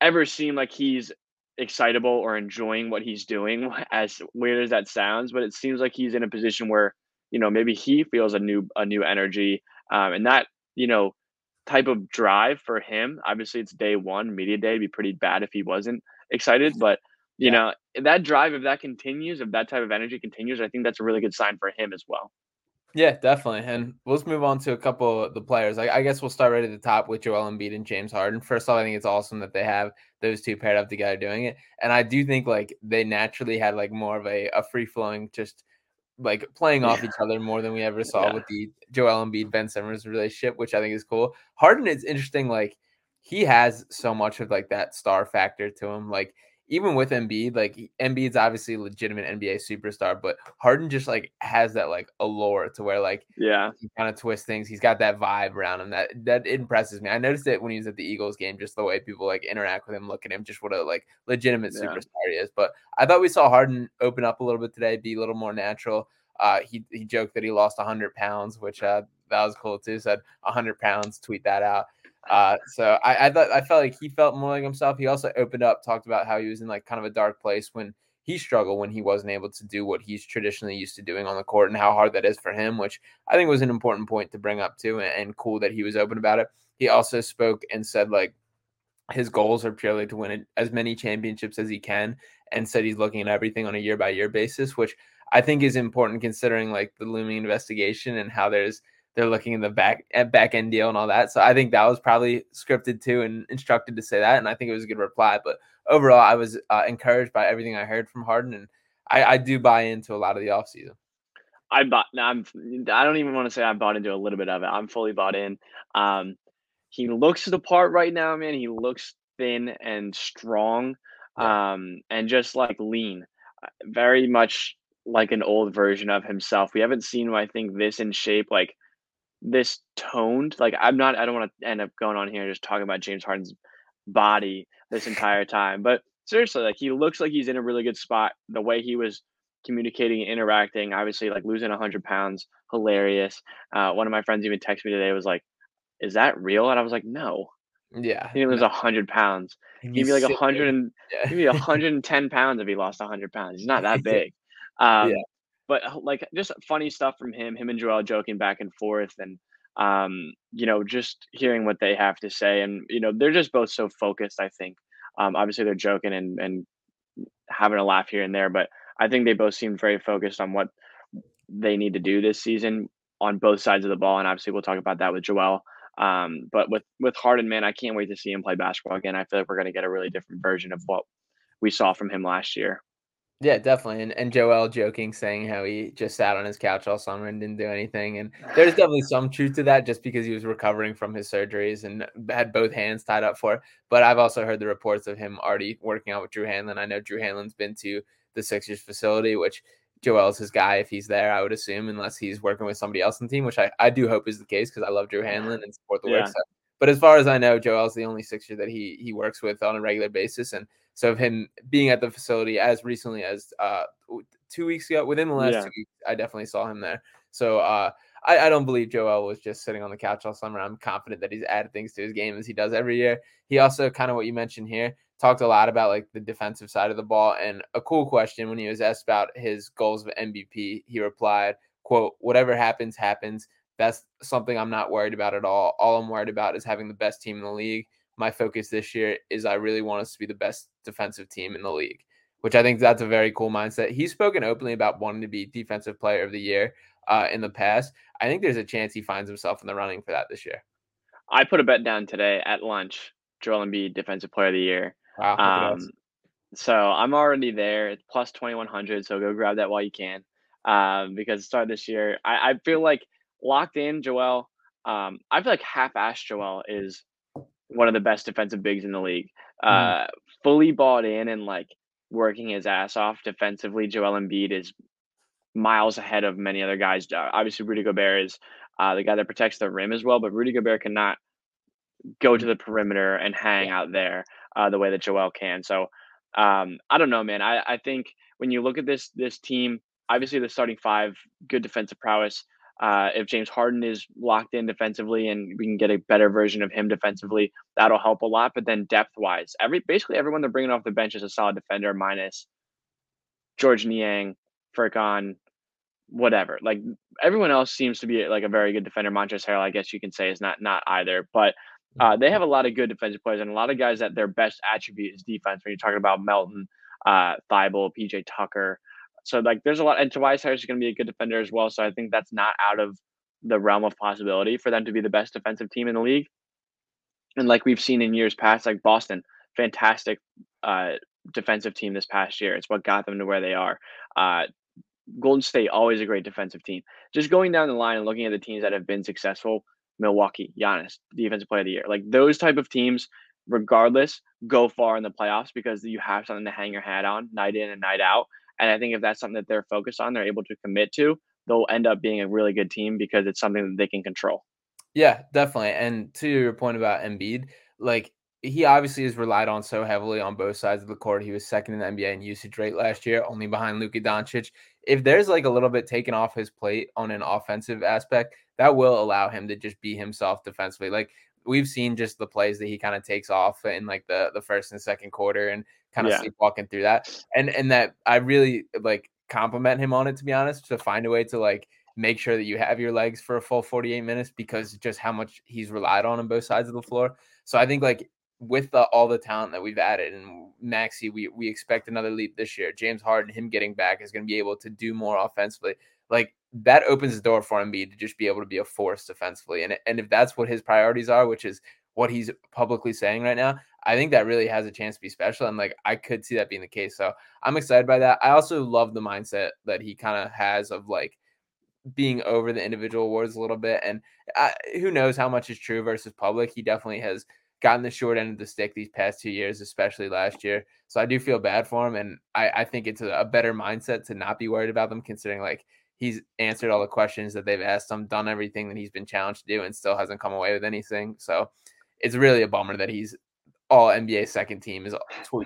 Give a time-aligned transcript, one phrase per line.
[0.00, 1.12] ever seem like he's
[1.58, 3.70] excitable or enjoying what he's doing.
[3.92, 6.94] As weird as that sounds, but it seems like he's in a position where
[7.30, 11.14] you know maybe he feels a new a new energy, um, and that you know
[11.66, 13.20] type of drive for him.
[13.26, 14.70] Obviously, it's day one, media day.
[14.70, 16.98] It'd be pretty bad if he wasn't excited, but
[17.38, 17.52] you yeah.
[17.52, 17.72] know
[18.02, 21.04] that drive, if that continues, if that type of energy continues, I think that's a
[21.04, 22.30] really good sign for him as well.
[22.96, 23.62] Yeah, definitely.
[23.68, 25.78] And let's move on to a couple of the players.
[25.78, 28.40] I, I, guess we'll start right at the top with Joel Embiid and James Harden.
[28.40, 29.90] First off, I think it's awesome that they have
[30.22, 31.56] those two paired up together doing it.
[31.82, 35.28] And I do think like they naturally had like more of a, a free flowing,
[35.32, 35.64] just
[36.18, 37.06] like playing off yeah.
[37.08, 38.34] each other more than we ever saw yeah.
[38.34, 41.34] with the Joel Embiid Ben Simmons relationship, which I think is cool.
[41.54, 42.48] Harden is interesting.
[42.48, 42.76] Like
[43.20, 46.10] he has so much of like that star factor to him.
[46.10, 46.34] Like
[46.68, 51.74] even with Embiid, like Embiid's obviously a legitimate NBA superstar, but Harden just like has
[51.74, 54.66] that like allure to where like yeah he kind of twists things.
[54.66, 57.10] He's got that vibe around him that that impresses me.
[57.10, 59.44] I noticed it when he was at the Eagles game, just the way people like
[59.44, 61.82] interact with him, look at him, just what a like legitimate yeah.
[61.82, 62.50] superstar he is.
[62.54, 65.34] But I thought we saw Harden open up a little bit today, be a little
[65.34, 66.08] more natural.
[66.40, 69.98] Uh, he he joked that he lost 100 pounds, which uh, that was cool too.
[69.98, 71.86] Said 100 pounds, tweet that out.
[72.30, 74.98] Uh, so I, I thought I felt like he felt more like himself.
[74.98, 77.40] He also opened up, talked about how he was in like kind of a dark
[77.40, 81.02] place when he struggled when he wasn't able to do what he's traditionally used to
[81.02, 83.60] doing on the court and how hard that is for him, which I think was
[83.60, 86.38] an important point to bring up too, and, and cool that he was open about
[86.38, 86.48] it.
[86.78, 88.34] He also spoke and said like
[89.12, 92.16] his goals are purely to win as many championships as he can,
[92.52, 94.96] and said he's looking at everything on a year by year basis, which
[95.32, 98.80] I think is important considering like the looming investigation and how there's
[99.14, 101.30] they're looking in the back at back end deal and all that.
[101.32, 104.54] So I think that was probably scripted too and instructed to say that, and I
[104.54, 105.38] think it was a good reply.
[105.44, 105.58] But
[105.88, 108.68] overall, I was uh, encouraged by everything I heard from Harden, and
[109.08, 110.94] I, I do buy into a lot of the offseason.
[111.70, 112.06] I bought.
[112.18, 112.44] I'm.
[112.92, 114.66] I don't even want to say I bought into a little bit of it.
[114.66, 115.58] I'm fully bought in.
[115.94, 116.36] Um,
[116.90, 118.54] he looks the part right now, man.
[118.54, 120.96] He looks thin and strong,
[121.36, 123.24] um, and just like lean.
[123.62, 126.72] Uh, very much like an old version of himself.
[126.74, 128.74] We haven't seen him, I think, this in shape like
[129.44, 130.56] this toned.
[130.58, 131.16] Like I'm not.
[131.16, 133.54] I don't want to end up going on here just talking about James Harden's
[134.06, 135.82] body this entire time.
[135.82, 138.32] But seriously, like he looks like he's in a really good spot.
[138.48, 139.22] The way he was
[139.66, 143.40] communicating and interacting, obviously, like losing hundred pounds, hilarious.
[143.72, 145.42] Uh, one of my friends even texted me today was like,
[146.00, 147.46] "Is that real?" And I was like, "No."
[147.96, 149.56] Yeah, he lose a hundred pounds.
[149.80, 151.28] He'd be like a hundred and yeah.
[151.28, 153.58] he'd be a hundred and ten pounds if he lost a hundred pounds.
[153.58, 154.32] He's not that big.
[154.80, 155.22] Um, yeah
[155.68, 159.14] but uh, like just funny stuff from him, him and Joel joking back and forth,
[159.18, 159.38] and
[159.76, 163.52] um, you know, just hearing what they have to say, and you know, they're just
[163.52, 164.40] both so focused.
[164.40, 164.76] I think,
[165.18, 166.66] um, obviously, they're joking and and
[167.48, 168.68] having a laugh here and there, but
[169.00, 170.68] I think they both seem very focused on what
[171.48, 172.88] they need to do this season
[173.20, 175.62] on both sides of the ball, and obviously, we'll talk about that with Joel.
[175.96, 179.16] Um, but with with Harden, man, I can't wait to see him play basketball again.
[179.16, 181.04] I feel like we're going to get a really different version of what
[181.60, 182.82] we saw from him last year.
[183.44, 184.02] Yeah, definitely.
[184.02, 187.38] And and Joel joking, saying how he just sat on his couch all summer and
[187.38, 188.18] didn't do anything.
[188.18, 191.84] And there's definitely some truth to that, just because he was recovering from his surgeries
[191.84, 193.54] and had both hands tied up for.
[193.54, 193.60] It.
[193.90, 196.78] But I've also heard the reports of him already working out with Drew Hanlon.
[196.78, 198.00] I know Drew Hanlon's been to
[198.32, 199.62] the Sixers facility, which
[200.00, 203.20] Joel's his guy if he's there, I would assume, unless he's working with somebody else
[203.20, 205.22] on the team, which I, I do hope is the case because I love Drew
[205.22, 206.20] Hanlon and support the yeah.
[206.20, 206.28] work.
[206.28, 206.42] So
[206.78, 209.62] But as far as I know, Joel's the only Sixer that he he works with
[209.62, 213.52] on a regular basis, and so of him being at the facility as recently as
[213.58, 213.84] uh,
[214.48, 215.62] two weeks ago, within the last yeah.
[215.62, 217.02] two weeks, I definitely saw him there.
[217.32, 217.90] So uh,
[218.24, 220.60] I, I, don't believe Joel was just sitting on the couch all summer.
[220.60, 223.18] I'm confident that he's added things to his game as he does every year.
[223.48, 226.70] He also kind of what you mentioned here talked a lot about like the defensive
[226.70, 227.34] side of the ball.
[227.40, 231.56] And a cool question when he was asked about his goals of MVP, he replied,
[231.82, 233.48] "quote Whatever happens, happens.
[233.78, 235.74] That's something I'm not worried about at all.
[235.80, 237.88] All I'm worried about is having the best team in the league.
[238.16, 241.54] My focus this year is I really want us to be the best defensive team
[241.56, 242.00] in the league."
[242.40, 243.90] Which I think that's a very cool mindset.
[243.90, 246.74] He's spoken openly about wanting to be defensive player of the year
[247.08, 247.92] uh, in the past.
[248.20, 250.62] I think there's a chance he finds himself in the running for that this year.
[251.30, 253.12] I put a bet down today at lunch.
[253.40, 254.94] Joel Embiid, Defensive Player of the Year.
[255.18, 255.72] Wow.
[255.72, 255.90] Um,
[256.54, 257.90] so I'm already there.
[257.90, 259.04] It's plus 2100.
[259.04, 260.24] So go grab that while you can.
[260.64, 263.04] Um, because start this year, I, I feel like
[263.42, 264.48] locked in Joel.
[264.86, 267.02] Um, I feel like half-ass Joel is
[267.68, 269.30] one of the best defensive bigs in the league.
[269.64, 270.04] Mm.
[270.04, 270.06] Uh,
[270.42, 271.68] fully bought in and like
[272.10, 273.86] working his ass off defensively.
[273.86, 274.72] Joel Embiid is
[275.54, 277.06] miles ahead of many other guys.
[277.12, 278.38] Uh, obviously, Rudy Gobert is
[278.78, 281.18] uh, the guy that protects the rim as well, but Rudy Gobert cannot
[282.20, 284.24] go to the perimeter and hang out there
[284.56, 285.62] uh, the way that Joel can.
[285.62, 285.86] So
[286.36, 287.42] um, I don't know, man.
[287.42, 288.06] I, I think
[288.38, 291.14] when you look at this this team, obviously the starting five,
[291.48, 292.44] good defensive prowess.
[292.80, 296.62] Uh, if James Harden is locked in defensively and we can get a better version
[296.62, 298.52] of him defensively, that'll help a lot.
[298.54, 301.54] But then depth wise, every basically everyone they're bringing off the bench is a solid
[301.54, 302.46] defender, minus
[303.58, 304.34] George Niang,
[304.76, 305.36] Furkan,
[306.08, 306.58] whatever.
[306.62, 306.80] Like
[307.22, 309.10] everyone else seems to be like a very good defender.
[309.10, 311.28] Montrezl Harrell, I guess you can say, is not not either.
[311.32, 311.54] But
[312.00, 314.14] uh, they have a lot of good defensive players and a lot of guys that
[314.14, 315.62] their best attribute is defense.
[315.64, 316.66] When you're talking about Melton,
[317.06, 318.80] uh, Thybulle, PJ Tucker,
[319.24, 321.40] so like there's a lot, and Tobias Harris is going to be a good defender
[321.40, 321.70] as well.
[321.70, 322.98] So I think that's not out of
[323.42, 326.26] the realm of possibility for them to be the best defensive team in the league.
[327.36, 329.22] And like we've seen in years past, like Boston,
[329.56, 330.18] fantastic
[330.62, 330.92] uh,
[331.32, 332.54] defensive team this past year.
[332.54, 333.78] It's what got them to where they are.
[334.16, 334.44] Uh,
[335.20, 336.82] Golden State, always a great defensive team.
[337.12, 339.64] Just going down the line and looking at the teams that have been successful,
[339.98, 341.84] Milwaukee, Giannis, defensive player of the year.
[341.88, 343.08] Like those type of teams,
[343.48, 347.28] regardless, go far in the playoffs because you have something to hang your hat on
[347.32, 348.26] night in and night out.
[348.58, 351.18] And I think if that's something that they're focused on, they're able to commit to,
[351.46, 354.44] they'll end up being a really good team because it's something that they can control.
[354.94, 355.70] Yeah, definitely.
[355.70, 360.36] And to your point about Embiid, like he obviously is relied on so heavily on
[360.36, 361.24] both sides of the court.
[361.24, 364.50] He was second in the NBA in usage rate last year, only behind Luka Doncic.
[364.86, 368.76] If there's like a little bit taken off his plate on an offensive aspect, that
[368.76, 370.90] will allow him to just be himself defensively.
[370.90, 371.10] Like
[371.46, 374.42] we've seen just the plays that he kind of takes off in like the the
[374.42, 376.20] first and second quarter and kind of yeah.
[376.20, 377.08] sleepwalking through that.
[377.34, 381.06] And and that I really like compliment him on it to be honest, to find
[381.06, 384.00] a way to like make sure that you have your legs for a full 48
[384.00, 387.16] minutes because just how much he's relied on on both sides of the floor.
[387.44, 388.10] So I think like
[388.40, 392.36] with the, all the talent that we've added and Maxey, we we expect another leap
[392.36, 392.72] this year.
[392.72, 395.74] James Harden, him getting back is going to be able to do more offensively.
[396.10, 399.04] Like that opens the door for Embiid to just be able to be a force
[399.04, 399.64] defensively.
[399.64, 401.60] And and if that's what his priorities are, which is
[401.94, 405.08] what he's publicly saying right now, I think that really has a chance to be
[405.08, 405.46] special.
[405.46, 406.96] And like I could see that being the case.
[406.96, 407.12] So
[407.42, 408.18] I'm excited by that.
[408.22, 411.18] I also love the mindset that he kind of has of like
[411.94, 413.80] being over the individual awards a little bit.
[413.84, 414.00] And
[414.36, 416.52] I, who knows how much is true versus public.
[416.54, 417.26] He definitely has
[417.64, 420.66] gotten the short end of the stick these past two years, especially last year.
[420.86, 423.54] So I do feel bad for him, and I, I think it's a, a, better
[423.54, 425.64] mindset to not be worried about them, considering like
[425.96, 429.46] he's answered all the questions that they've asked him, done everything that he's been challenged
[429.46, 431.14] to do, and still hasn't come away with anything.
[431.18, 431.50] So
[432.00, 433.16] it's really a bummer that he's
[433.74, 434.94] all NBA second team is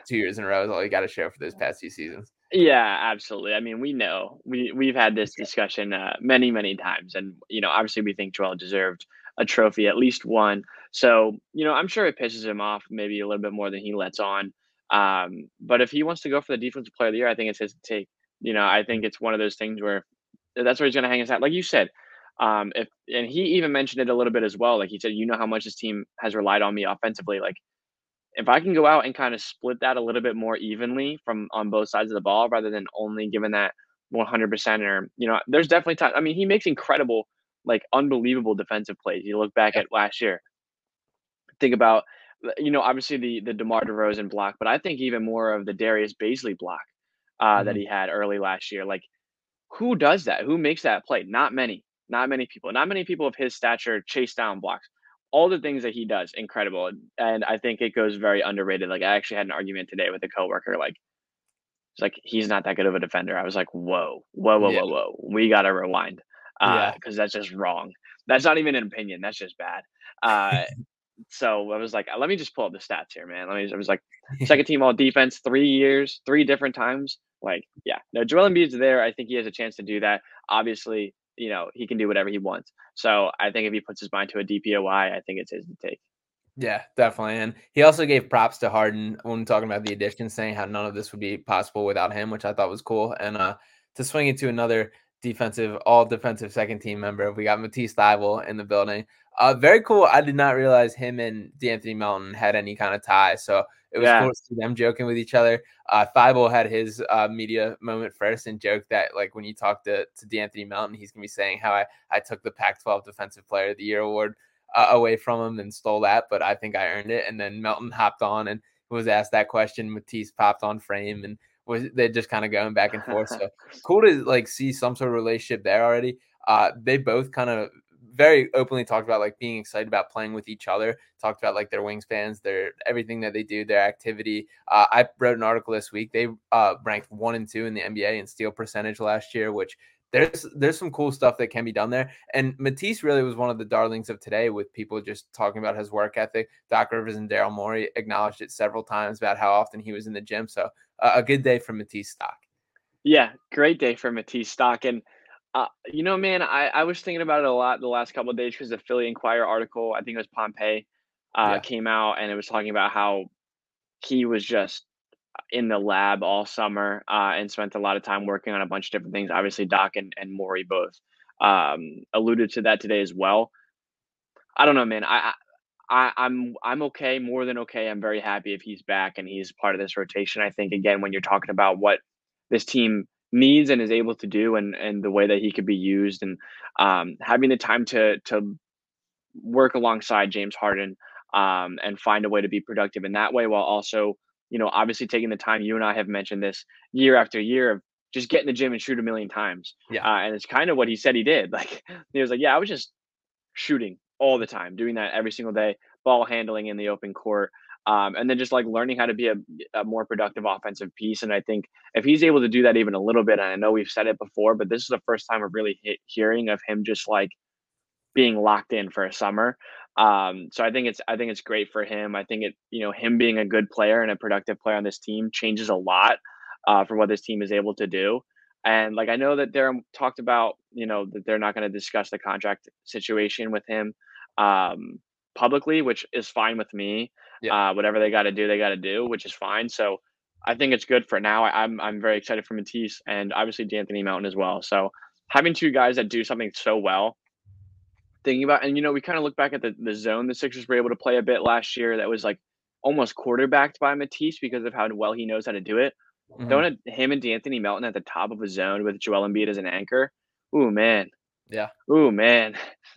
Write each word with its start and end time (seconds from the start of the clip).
two 0.06 0.16
years 0.16 0.38
in 0.38 0.44
a 0.44 0.46
row 0.46 0.64
is 0.64 0.70
all 0.70 0.82
he 0.82 0.88
got 0.88 1.00
to 1.00 1.08
show 1.08 1.30
for 1.30 1.38
those 1.40 1.54
past 1.54 1.80
two 1.80 1.88
seasons. 1.88 2.30
Yeah, 2.52 2.98
absolutely. 3.00 3.54
I 3.54 3.60
mean, 3.60 3.80
we 3.80 3.92
know 3.92 4.40
we 4.44 4.70
we've 4.72 4.94
had 4.94 5.14
this 5.14 5.34
discussion 5.34 5.92
uh, 5.92 6.14
many 6.20 6.50
many 6.50 6.76
times, 6.76 7.14
and 7.14 7.34
you 7.48 7.60
know, 7.60 7.70
obviously, 7.70 8.02
we 8.02 8.14
think 8.14 8.34
Joel 8.34 8.56
deserved 8.56 9.06
a 9.38 9.44
trophy, 9.44 9.86
at 9.86 9.96
least 9.96 10.24
one. 10.24 10.62
So, 10.90 11.36
you 11.52 11.64
know, 11.64 11.72
I'm 11.72 11.88
sure 11.88 12.06
it 12.06 12.18
pisses 12.18 12.44
him 12.44 12.60
off 12.60 12.84
maybe 12.90 13.20
a 13.20 13.26
little 13.26 13.42
bit 13.42 13.52
more 13.52 13.70
than 13.70 13.80
he 13.80 13.94
lets 13.94 14.18
on. 14.18 14.52
Um, 14.90 15.48
but 15.60 15.80
if 15.80 15.90
he 15.90 16.02
wants 16.02 16.22
to 16.22 16.28
go 16.28 16.40
for 16.40 16.52
the 16.52 16.58
defensive 16.58 16.94
player 16.94 17.08
of 17.08 17.12
the 17.12 17.18
year, 17.18 17.28
I 17.28 17.34
think 17.34 17.50
it's 17.50 17.58
his 17.58 17.74
take. 17.82 18.08
You 18.40 18.52
know, 18.52 18.66
I 18.66 18.84
think 18.84 19.04
it's 19.04 19.20
one 19.20 19.34
of 19.34 19.40
those 19.40 19.56
things 19.56 19.80
where 19.80 20.04
that's 20.56 20.80
where 20.80 20.86
he's 20.86 20.94
going 20.94 21.04
to 21.04 21.08
hang 21.08 21.20
his 21.20 21.30
hat. 21.30 21.40
Like 21.40 21.52
you 21.52 21.62
said, 21.62 21.88
um, 22.40 22.72
if 22.74 22.88
and 23.08 23.26
he 23.26 23.42
even 23.56 23.72
mentioned 23.72 24.02
it 24.02 24.10
a 24.10 24.14
little 24.14 24.32
bit 24.32 24.42
as 24.42 24.56
well. 24.56 24.78
Like 24.78 24.90
he 24.90 24.98
said, 24.98 25.12
you 25.12 25.26
know 25.26 25.38
how 25.38 25.46
much 25.46 25.64
his 25.64 25.76
team 25.76 26.04
has 26.18 26.34
relied 26.34 26.62
on 26.62 26.74
me 26.74 26.84
offensively. 26.84 27.40
Like 27.40 27.56
if 28.38 28.48
I 28.48 28.60
can 28.60 28.72
go 28.72 28.86
out 28.86 29.04
and 29.04 29.14
kind 29.14 29.34
of 29.34 29.40
split 29.42 29.80
that 29.80 29.96
a 29.96 30.00
little 30.00 30.22
bit 30.22 30.36
more 30.36 30.56
evenly 30.56 31.18
from 31.24 31.48
on 31.52 31.70
both 31.70 31.88
sides 31.88 32.10
of 32.10 32.14
the 32.14 32.20
ball, 32.20 32.48
rather 32.48 32.70
than 32.70 32.86
only 32.96 33.28
giving 33.28 33.50
that 33.50 33.72
100% 34.14 34.80
or 34.80 35.10
you 35.16 35.28
know, 35.28 35.40
there's 35.48 35.68
definitely 35.68 35.96
time. 35.96 36.12
I 36.16 36.20
mean, 36.20 36.36
he 36.36 36.46
makes 36.46 36.64
incredible 36.64 37.26
like 37.64 37.82
unbelievable 37.92 38.54
defensive 38.54 38.96
plays. 39.02 39.22
You 39.24 39.38
look 39.38 39.52
back 39.54 39.76
at 39.76 39.86
last 39.92 40.20
year. 40.20 40.40
Think 41.60 41.74
about 41.74 42.04
you 42.56 42.70
know 42.70 42.80
obviously 42.80 43.16
the 43.16 43.40
the 43.44 43.52
DeMar 43.52 43.82
DeRozan 43.82 44.30
block, 44.30 44.54
but 44.60 44.68
I 44.68 44.78
think 44.78 45.00
even 45.00 45.24
more 45.24 45.52
of 45.52 45.66
the 45.66 45.72
Darius 45.72 46.14
Bazley 46.14 46.56
block 46.56 46.80
uh, 47.40 47.44
mm-hmm. 47.44 47.66
that 47.66 47.76
he 47.76 47.84
had 47.84 48.08
early 48.08 48.38
last 48.38 48.70
year. 48.70 48.84
Like 48.84 49.02
who 49.72 49.96
does 49.96 50.24
that? 50.24 50.44
Who 50.44 50.56
makes 50.58 50.82
that 50.82 51.04
play? 51.04 51.24
Not 51.26 51.52
many. 51.52 51.84
Not 52.08 52.28
many 52.28 52.46
people. 52.46 52.72
Not 52.72 52.88
many 52.88 53.04
people 53.04 53.26
of 53.26 53.34
his 53.36 53.54
stature 53.54 54.00
chase 54.06 54.34
down 54.34 54.60
blocks. 54.60 54.88
All 55.30 55.48
the 55.48 55.58
things 55.58 55.82
that 55.82 55.92
he 55.92 56.06
does, 56.06 56.32
incredible. 56.34 56.90
And 57.18 57.44
I 57.44 57.58
think 57.58 57.80
it 57.80 57.94
goes 57.94 58.16
very 58.16 58.40
underrated. 58.40 58.88
Like 58.88 59.02
I 59.02 59.16
actually 59.16 59.38
had 59.38 59.46
an 59.46 59.52
argument 59.52 59.88
today 59.90 60.10
with 60.10 60.22
a 60.22 60.28
coworker. 60.28 60.76
Like 60.78 60.94
it's 61.94 62.02
like 62.02 62.14
he's 62.22 62.48
not 62.48 62.64
that 62.64 62.76
good 62.76 62.86
of 62.86 62.94
a 62.94 63.00
defender. 63.00 63.36
I 63.36 63.44
was 63.44 63.56
like, 63.56 63.74
whoa, 63.74 64.24
whoa, 64.32 64.58
whoa, 64.58 64.70
yeah. 64.70 64.82
whoa, 64.82 64.86
whoa. 64.86 65.20
We 65.32 65.48
gotta 65.48 65.72
rewind 65.72 66.22
because 66.58 66.98
uh, 67.06 67.10
yeah. 67.10 67.16
that's 67.16 67.32
just 67.32 67.52
wrong. 67.52 67.92
That's 68.26 68.44
not 68.44 68.58
even 68.58 68.74
an 68.74 68.84
opinion. 68.84 69.20
That's 69.20 69.38
just 69.38 69.56
bad. 69.58 69.82
Uh, 70.22 70.64
so 71.30 71.72
I 71.72 71.76
was 71.78 71.92
like, 71.92 72.08
let 72.18 72.28
me 72.28 72.36
just 72.36 72.54
pull 72.54 72.66
up 72.66 72.72
the 72.72 72.78
stats 72.78 73.12
here, 73.14 73.26
man. 73.26 73.48
Let 73.48 73.56
me. 73.56 73.70
I 73.72 73.76
was 73.76 73.88
like, 73.88 74.02
second 74.44 74.64
team 74.66 74.82
all 74.82 74.92
defense, 74.92 75.40
three 75.44 75.68
years, 75.68 76.20
three 76.24 76.44
different 76.44 76.74
times. 76.74 77.18
Like, 77.42 77.64
yeah, 77.84 77.98
no, 78.12 78.24
Joel 78.24 78.48
Embiid's 78.48 78.76
there. 78.76 79.02
I 79.02 79.12
think 79.12 79.28
he 79.28 79.34
has 79.36 79.46
a 79.46 79.50
chance 79.50 79.76
to 79.76 79.82
do 79.82 80.00
that. 80.00 80.22
Obviously, 80.48 81.14
you 81.38 81.48
know, 81.48 81.70
he 81.74 81.86
can 81.86 81.96
do 81.96 82.08
whatever 82.08 82.28
he 82.28 82.38
wants. 82.38 82.72
So 82.94 83.30
I 83.38 83.50
think 83.50 83.66
if 83.66 83.72
he 83.72 83.80
puts 83.80 84.00
his 84.00 84.12
mind 84.12 84.30
to 84.30 84.40
a 84.40 84.44
DPOY, 84.44 85.12
I 85.12 85.20
think 85.26 85.40
it's 85.40 85.52
his 85.52 85.66
to 85.66 85.76
take. 85.80 86.00
Yeah, 86.56 86.82
definitely. 86.96 87.38
And 87.38 87.54
he 87.72 87.82
also 87.82 88.04
gave 88.04 88.28
props 88.28 88.58
to 88.58 88.68
Harden 88.68 89.16
when 89.22 89.44
talking 89.44 89.70
about 89.70 89.84
the 89.84 89.92
addition, 89.92 90.28
saying 90.28 90.56
how 90.56 90.64
none 90.64 90.86
of 90.86 90.94
this 90.94 91.12
would 91.12 91.20
be 91.20 91.38
possible 91.38 91.84
without 91.84 92.12
him, 92.12 92.30
which 92.30 92.44
I 92.44 92.52
thought 92.52 92.68
was 92.68 92.82
cool. 92.82 93.14
And 93.20 93.36
uh, 93.36 93.56
to 93.94 94.02
swing 94.02 94.26
it 94.26 94.38
to 94.38 94.48
another 94.48 94.92
defensive, 95.22 95.76
all 95.86 96.04
defensive 96.04 96.52
second 96.52 96.80
team 96.80 96.98
member, 96.98 97.32
we 97.32 97.44
got 97.44 97.60
Matisse 97.60 97.94
Thybulle 97.94 98.46
in 98.48 98.56
the 98.56 98.64
building. 98.64 99.06
Uh, 99.38 99.54
very 99.54 99.80
cool. 99.82 100.04
I 100.04 100.20
did 100.20 100.34
not 100.34 100.56
realize 100.56 100.94
him 100.94 101.20
and 101.20 101.52
De'Anthony 101.58 101.96
Melton 101.96 102.34
had 102.34 102.56
any 102.56 102.74
kind 102.74 102.94
of 102.94 103.02
tie. 103.02 103.36
So 103.36 103.62
it 103.92 103.98
was 103.98 104.06
yeah. 104.06 104.20
cool 104.20 104.30
to 104.30 104.36
see 104.36 104.54
them 104.56 104.74
joking 104.74 105.06
with 105.06 105.16
each 105.16 105.34
other. 105.34 105.62
Uh, 105.88 106.04
Thybulle 106.14 106.50
had 106.50 106.68
his 106.68 107.02
uh, 107.08 107.28
media 107.28 107.76
moment 107.80 108.12
first 108.12 108.46
and 108.46 108.60
joked 108.60 108.90
that, 108.90 109.14
like, 109.14 109.34
when 109.34 109.44
you 109.44 109.54
talk 109.54 109.84
to, 109.84 110.04
to 110.04 110.26
De'Anthony 110.26 110.68
Melton, 110.68 110.94
he's 110.94 111.12
going 111.12 111.22
to 111.22 111.24
be 111.24 111.28
saying 111.28 111.60
how 111.60 111.72
I, 111.72 111.86
I 112.10 112.20
took 112.20 112.42
the 112.42 112.50
Pac 112.50 112.82
12 112.82 113.04
Defensive 113.04 113.48
Player 113.48 113.70
of 113.70 113.78
the 113.78 113.84
Year 113.84 114.00
award 114.00 114.34
uh, 114.74 114.88
away 114.90 115.16
from 115.16 115.40
him 115.40 115.60
and 115.60 115.72
stole 115.72 116.00
that, 116.00 116.24
but 116.28 116.42
I 116.42 116.54
think 116.54 116.76
I 116.76 116.88
earned 116.88 117.10
it. 117.10 117.24
And 117.28 117.40
then 117.40 117.62
Melton 117.62 117.90
hopped 117.90 118.22
on 118.22 118.48
and 118.48 118.60
was 118.90 119.08
asked 119.08 119.32
that 119.32 119.48
question. 119.48 119.92
Matisse 119.92 120.30
popped 120.30 120.62
on 120.62 120.78
frame 120.78 121.24
and 121.24 121.38
was 121.66 121.84
they 121.94 122.08
just 122.08 122.30
kind 122.30 122.44
of 122.44 122.50
going 122.50 122.74
back 122.74 122.94
and 122.94 123.04
forth. 123.04 123.28
So 123.28 123.48
cool 123.84 124.02
to 124.02 124.24
like 124.24 124.48
see 124.48 124.72
some 124.72 124.96
sort 124.96 125.08
of 125.08 125.14
relationship 125.14 125.62
there 125.62 125.84
already. 125.84 126.18
Uh, 126.46 126.70
they 126.82 126.96
both 126.96 127.30
kind 127.30 127.50
of 127.50 127.68
very 128.18 128.52
openly 128.52 128.84
talked 128.84 129.06
about 129.06 129.20
like 129.20 129.38
being 129.38 129.58
excited 129.58 129.86
about 129.86 130.10
playing 130.10 130.34
with 130.34 130.48
each 130.48 130.66
other. 130.66 130.98
Talked 131.22 131.40
about 131.40 131.54
like 131.54 131.70
their 131.70 131.82
wingspans, 131.82 132.42
their 132.42 132.72
everything 132.84 133.20
that 133.20 133.32
they 133.32 133.44
do, 133.44 133.64
their 133.64 133.80
activity. 133.80 134.48
Uh, 134.70 134.86
I 134.90 135.06
wrote 135.18 135.36
an 135.36 135.44
article 135.44 135.72
this 135.72 135.92
week. 135.92 136.12
They 136.12 136.26
uh, 136.52 136.74
ranked 136.84 137.10
one 137.10 137.36
and 137.36 137.48
two 137.48 137.66
in 137.66 137.74
the 137.74 137.80
NBA 137.80 138.18
in 138.18 138.26
steal 138.26 138.50
percentage 138.50 138.98
last 138.98 139.34
year, 139.34 139.52
which 139.52 139.78
there's 140.10 140.46
there's 140.56 140.78
some 140.78 140.90
cool 140.90 141.12
stuff 141.12 141.38
that 141.38 141.48
can 141.48 141.64
be 141.64 141.72
done 141.72 141.90
there. 141.90 142.10
And 142.34 142.54
Matisse 142.58 143.04
really 143.04 143.22
was 143.22 143.36
one 143.36 143.50
of 143.50 143.58
the 143.58 143.64
darlings 143.64 144.10
of 144.10 144.20
today 144.20 144.50
with 144.50 144.72
people 144.72 145.00
just 145.00 145.32
talking 145.32 145.60
about 145.60 145.76
his 145.76 145.92
work 145.92 146.16
ethic. 146.16 146.48
Doc 146.68 146.90
Rivers 146.90 147.16
and 147.16 147.30
Daryl 147.30 147.52
Morey 147.52 147.90
acknowledged 147.94 148.40
it 148.40 148.50
several 148.50 148.82
times 148.82 149.18
about 149.18 149.38
how 149.38 149.52
often 149.52 149.80
he 149.80 149.92
was 149.92 150.06
in 150.06 150.12
the 150.12 150.20
gym. 150.20 150.48
So 150.48 150.68
uh, 151.00 151.12
a 151.14 151.22
good 151.22 151.42
day 151.42 151.60
for 151.60 151.72
Matisse 151.72 152.10
stock. 152.10 152.36
Yeah, 153.04 153.30
great 153.52 153.78
day 153.78 153.94
for 153.94 154.10
Matisse 154.10 154.50
stock. 154.50 154.84
And 154.84 155.02
uh, 155.54 155.66
you 155.86 156.02
know, 156.02 156.16
man, 156.16 156.42
I, 156.42 156.68
I 156.68 156.84
was 156.84 157.00
thinking 157.00 157.22
about 157.22 157.40
it 157.40 157.46
a 157.46 157.52
lot 157.52 157.80
the 157.80 157.88
last 157.88 158.12
couple 158.12 158.30
of 158.30 158.36
days 158.36 158.52
because 158.52 158.70
the 158.70 158.78
Philly 158.78 159.08
Inquirer 159.08 159.46
article, 159.46 159.94
I 159.94 160.02
think 160.02 160.14
it 160.14 160.18
was 160.18 160.26
Pompey, 160.26 160.86
uh, 161.34 161.52
yeah. 161.54 161.58
came 161.60 161.86
out 161.86 162.14
and 162.20 162.30
it 162.30 162.34
was 162.34 162.46
talking 162.46 162.70
about 162.70 162.90
how 162.90 163.26
he 164.04 164.24
was 164.24 164.44
just 164.44 164.84
in 165.50 165.68
the 165.68 165.78
lab 165.78 166.22
all 166.22 166.44
summer 166.44 167.02
uh, 167.08 167.32
and 167.34 167.50
spent 167.50 167.74
a 167.74 167.78
lot 167.78 167.96
of 167.96 168.02
time 168.02 168.26
working 168.26 168.52
on 168.52 168.60
a 168.60 168.66
bunch 168.66 168.86
of 168.86 168.92
different 168.92 169.14
things. 169.14 169.30
Obviously, 169.32 169.64
Doc 169.64 169.96
and, 169.96 170.12
and 170.16 170.32
Morey 170.32 170.64
both 170.68 170.92
um, 171.40 172.02
alluded 172.12 172.52
to 172.52 172.62
that 172.62 172.80
today 172.80 173.00
as 173.00 173.14
well. 173.14 173.50
I 174.56 174.66
don't 174.66 174.74
know, 174.74 174.84
man. 174.84 175.04
I, 175.04 175.32
I 175.88 176.12
I'm 176.16 176.54
I'm 176.62 176.82
okay, 176.82 177.18
more 177.18 177.44
than 177.44 177.58
okay. 177.58 177.88
I'm 177.88 178.00
very 178.00 178.20
happy 178.20 178.52
if 178.52 178.60
he's 178.60 178.82
back 178.82 179.16
and 179.16 179.26
he's 179.26 179.52
part 179.52 179.74
of 179.74 179.80
this 179.80 179.96
rotation. 179.96 180.42
I 180.42 180.50
think 180.50 180.72
again, 180.72 181.00
when 181.00 181.12
you're 181.12 181.22
talking 181.22 181.50
about 181.50 181.78
what 181.78 182.00
this 182.50 182.64
team 182.64 183.06
needs 183.32 183.70
and 183.70 183.82
is 183.82 183.90
able 183.90 184.14
to 184.16 184.26
do, 184.26 184.56
and 184.56 184.74
and 184.74 185.02
the 185.02 185.10
way 185.10 185.26
that 185.26 185.38
he 185.38 185.52
could 185.52 185.66
be 185.66 185.76
used, 185.76 186.22
and 186.22 186.38
um, 186.78 187.16
having 187.20 187.50
the 187.50 187.56
time 187.56 187.84
to 187.86 188.18
to 188.26 188.56
work 189.42 189.74
alongside 189.74 190.30
James 190.30 190.56
Harden 190.56 190.96
um, 191.34 191.78
and 191.84 192.00
find 192.00 192.24
a 192.24 192.28
way 192.28 192.40
to 192.40 192.48
be 192.48 192.60
productive 192.60 193.04
in 193.04 193.12
that 193.12 193.32
way, 193.32 193.46
while 193.46 193.62
also 193.62 194.16
you 194.50 194.58
know, 194.58 194.68
obviously 194.68 195.06
taking 195.06 195.30
the 195.30 195.36
time. 195.36 195.62
You 195.62 195.76
and 195.76 195.84
I 195.84 195.94
have 195.94 196.08
mentioned 196.08 196.42
this 196.42 196.64
year 196.92 197.16
after 197.16 197.40
year 197.40 197.70
of 197.72 197.82
just 198.12 198.28
get 198.28 198.40
in 198.40 198.46
the 198.46 198.52
gym 198.52 198.72
and 198.72 198.80
shoot 198.80 198.98
a 198.98 199.02
million 199.02 199.28
times. 199.28 199.74
Yeah. 199.90 200.04
Uh, 200.04 200.20
and 200.20 200.34
it's 200.34 200.46
kind 200.46 200.70
of 200.70 200.76
what 200.76 200.88
he 200.88 200.96
said 200.96 201.14
he 201.14 201.24
did. 201.24 201.52
Like 201.58 201.82
he 202.12 202.20
was 202.20 202.30
like, 202.30 202.40
yeah, 202.40 202.54
I 202.54 202.58
was 202.58 202.68
just 202.68 202.90
shooting 203.52 203.98
all 204.18 204.38
the 204.38 204.46
time, 204.46 204.76
doing 204.76 204.94
that 204.94 205.12
every 205.12 205.32
single 205.32 205.52
day, 205.52 205.76
ball 206.04 206.24
handling 206.24 206.66
in 206.66 206.76
the 206.76 206.88
open 206.88 207.12
court. 207.12 207.50
Um, 207.88 208.16
and 208.16 208.28
then 208.28 208.36
just 208.36 208.52
like 208.52 208.66
learning 208.66 208.98
how 208.98 209.06
to 209.06 209.14
be 209.14 209.28
a, 209.28 209.34
a, 209.72 209.82
more 209.82 210.04
productive 210.04 210.44
offensive 210.46 210.94
piece. 210.94 211.22
And 211.22 211.32
I 211.32 211.40
think 211.40 211.64
if 211.94 212.04
he's 212.04 212.22
able 212.22 212.42
to 212.42 212.48
do 212.48 212.64
that 212.64 212.76
even 212.76 212.92
a 212.92 213.00
little 213.00 213.24
bit, 213.24 213.38
and 213.38 213.48
I 213.48 213.56
know 213.56 213.72
we've 213.72 213.88
said 213.88 214.06
it 214.06 214.18
before, 214.18 214.54
but 214.54 214.68
this 214.68 214.82
is 214.82 214.88
the 214.88 215.00
first 215.06 215.24
time 215.30 215.42
of 215.42 215.54
really 215.54 215.80
hit, 215.82 215.98
hearing 216.04 216.50
of 216.50 216.60
him 216.68 216.82
just 216.84 217.08
like 217.08 217.30
being 218.14 218.36
locked 218.36 218.74
in 218.74 218.90
for 218.90 219.06
a 219.06 219.12
summer. 219.12 219.56
Um, 219.96 220.48
so 220.52 220.62
I 220.62 220.70
think 220.70 220.86
it's 220.86 221.00
I 221.08 221.16
think 221.16 221.30
it's 221.30 221.40
great 221.40 221.70
for 221.72 221.82
him. 221.82 222.14
I 222.14 222.24
think 222.24 222.44
it 222.44 222.54
you 222.70 222.84
know 222.84 222.92
him 222.92 223.16
being 223.16 223.38
a 223.38 223.46
good 223.46 223.70
player 223.70 224.02
and 224.02 224.10
a 224.10 224.16
productive 224.16 224.60
player 224.60 224.76
on 224.76 224.84
this 224.84 224.98
team 224.98 225.30
changes 225.32 225.70
a 225.70 225.74
lot 225.74 226.18
uh, 226.66 226.84
for 226.84 226.96
what 226.96 227.08
this 227.08 227.22
team 227.22 227.40
is 227.40 227.52
able 227.52 227.74
to 227.76 227.86
do. 227.86 228.20
And 228.64 228.94
like 228.94 229.08
I 229.08 229.16
know 229.16 229.36
that 229.36 229.52
they're 229.52 229.72
talked 229.96 230.18
about, 230.18 230.56
you 230.72 230.86
know, 230.86 231.06
that 231.12 231.24
they're 231.24 231.38
not 231.38 231.54
going 231.54 231.70
to 231.70 231.78
discuss 231.78 232.10
the 232.10 232.18
contract 232.18 232.68
situation 232.84 233.50
with 233.50 233.64
him 233.66 233.94
um, 234.36 235.00
publicly, 235.34 235.80
which 235.80 236.04
is 236.12 236.28
fine 236.28 236.58
with 236.58 236.72
me. 236.74 237.10
Yeah. 237.42 237.70
Uh, 237.70 237.74
whatever 237.74 237.98
they 237.98 238.10
got 238.10 238.24
to 238.24 238.32
do, 238.32 238.48
they 238.48 238.58
got 238.58 238.70
to 238.70 238.76
do, 238.76 239.06
which 239.06 239.24
is 239.24 239.32
fine. 239.32 239.68
So 239.68 239.98
I 240.46 240.54
think 240.54 240.72
it's 240.72 240.84
good 240.84 241.08
for 241.08 241.20
now. 241.20 241.44
I, 241.44 241.64
am 241.64 241.80
I'm, 241.80 241.80
I'm 241.80 242.00
very 242.00 242.18
excited 242.18 242.46
for 242.46 242.54
Matisse 242.54 243.00
and 243.06 243.32
obviously 243.32 243.66
De'Anthony 243.66 244.04
Melton 244.04 244.26
as 244.26 244.36
well. 244.36 244.62
So 244.62 244.90
having 245.28 245.54
two 245.54 245.70
guys 245.70 245.96
that 245.96 246.08
do 246.08 246.24
something 246.24 246.50
so 246.54 246.76
well 246.76 247.16
thinking 248.24 248.44
about, 248.44 248.64
and 248.64 248.76
you 248.76 248.82
know, 248.82 248.92
we 248.92 249.00
kind 249.00 249.18
of 249.18 249.24
look 249.24 249.36
back 249.36 249.52
at 249.52 249.62
the, 249.62 249.74
the 249.78 249.94
zone 249.94 250.26
the 250.26 250.34
Sixers 250.34 250.68
were 250.68 250.76
able 250.76 250.90
to 250.90 250.96
play 250.96 251.16
a 251.16 251.22
bit 251.22 251.42
last 251.42 251.76
year 251.76 251.96
that 251.96 252.08
was 252.08 252.24
like 252.24 252.38
almost 252.82 253.14
quarterbacked 253.14 253.78
by 253.80 253.94
Matisse 253.94 254.38
because 254.38 254.64
of 254.64 254.74
how 254.74 254.88
well 254.92 255.12
he 255.12 255.26
knows 255.26 255.46
how 255.46 255.52
to 255.52 255.60
do 255.60 255.78
it. 255.78 255.94
Mm-hmm. 256.32 256.48
Throwing 256.48 256.78
him 256.86 257.12
and 257.12 257.22
De'Anthony 257.22 257.60
Melton 257.60 257.84
at 257.84 257.94
the 257.94 258.00
top 258.00 258.30
of 258.30 258.42
a 258.42 258.48
zone 258.48 258.84
with 258.84 258.98
Joel 258.98 259.28
Embiid 259.28 259.48
as 259.48 259.56
an 259.56 259.66
anchor. 259.66 260.12
Ooh, 260.54 260.70
man. 260.70 261.10
Yeah. 261.50 261.68
Ooh, 261.90 262.10
man. 262.10 262.56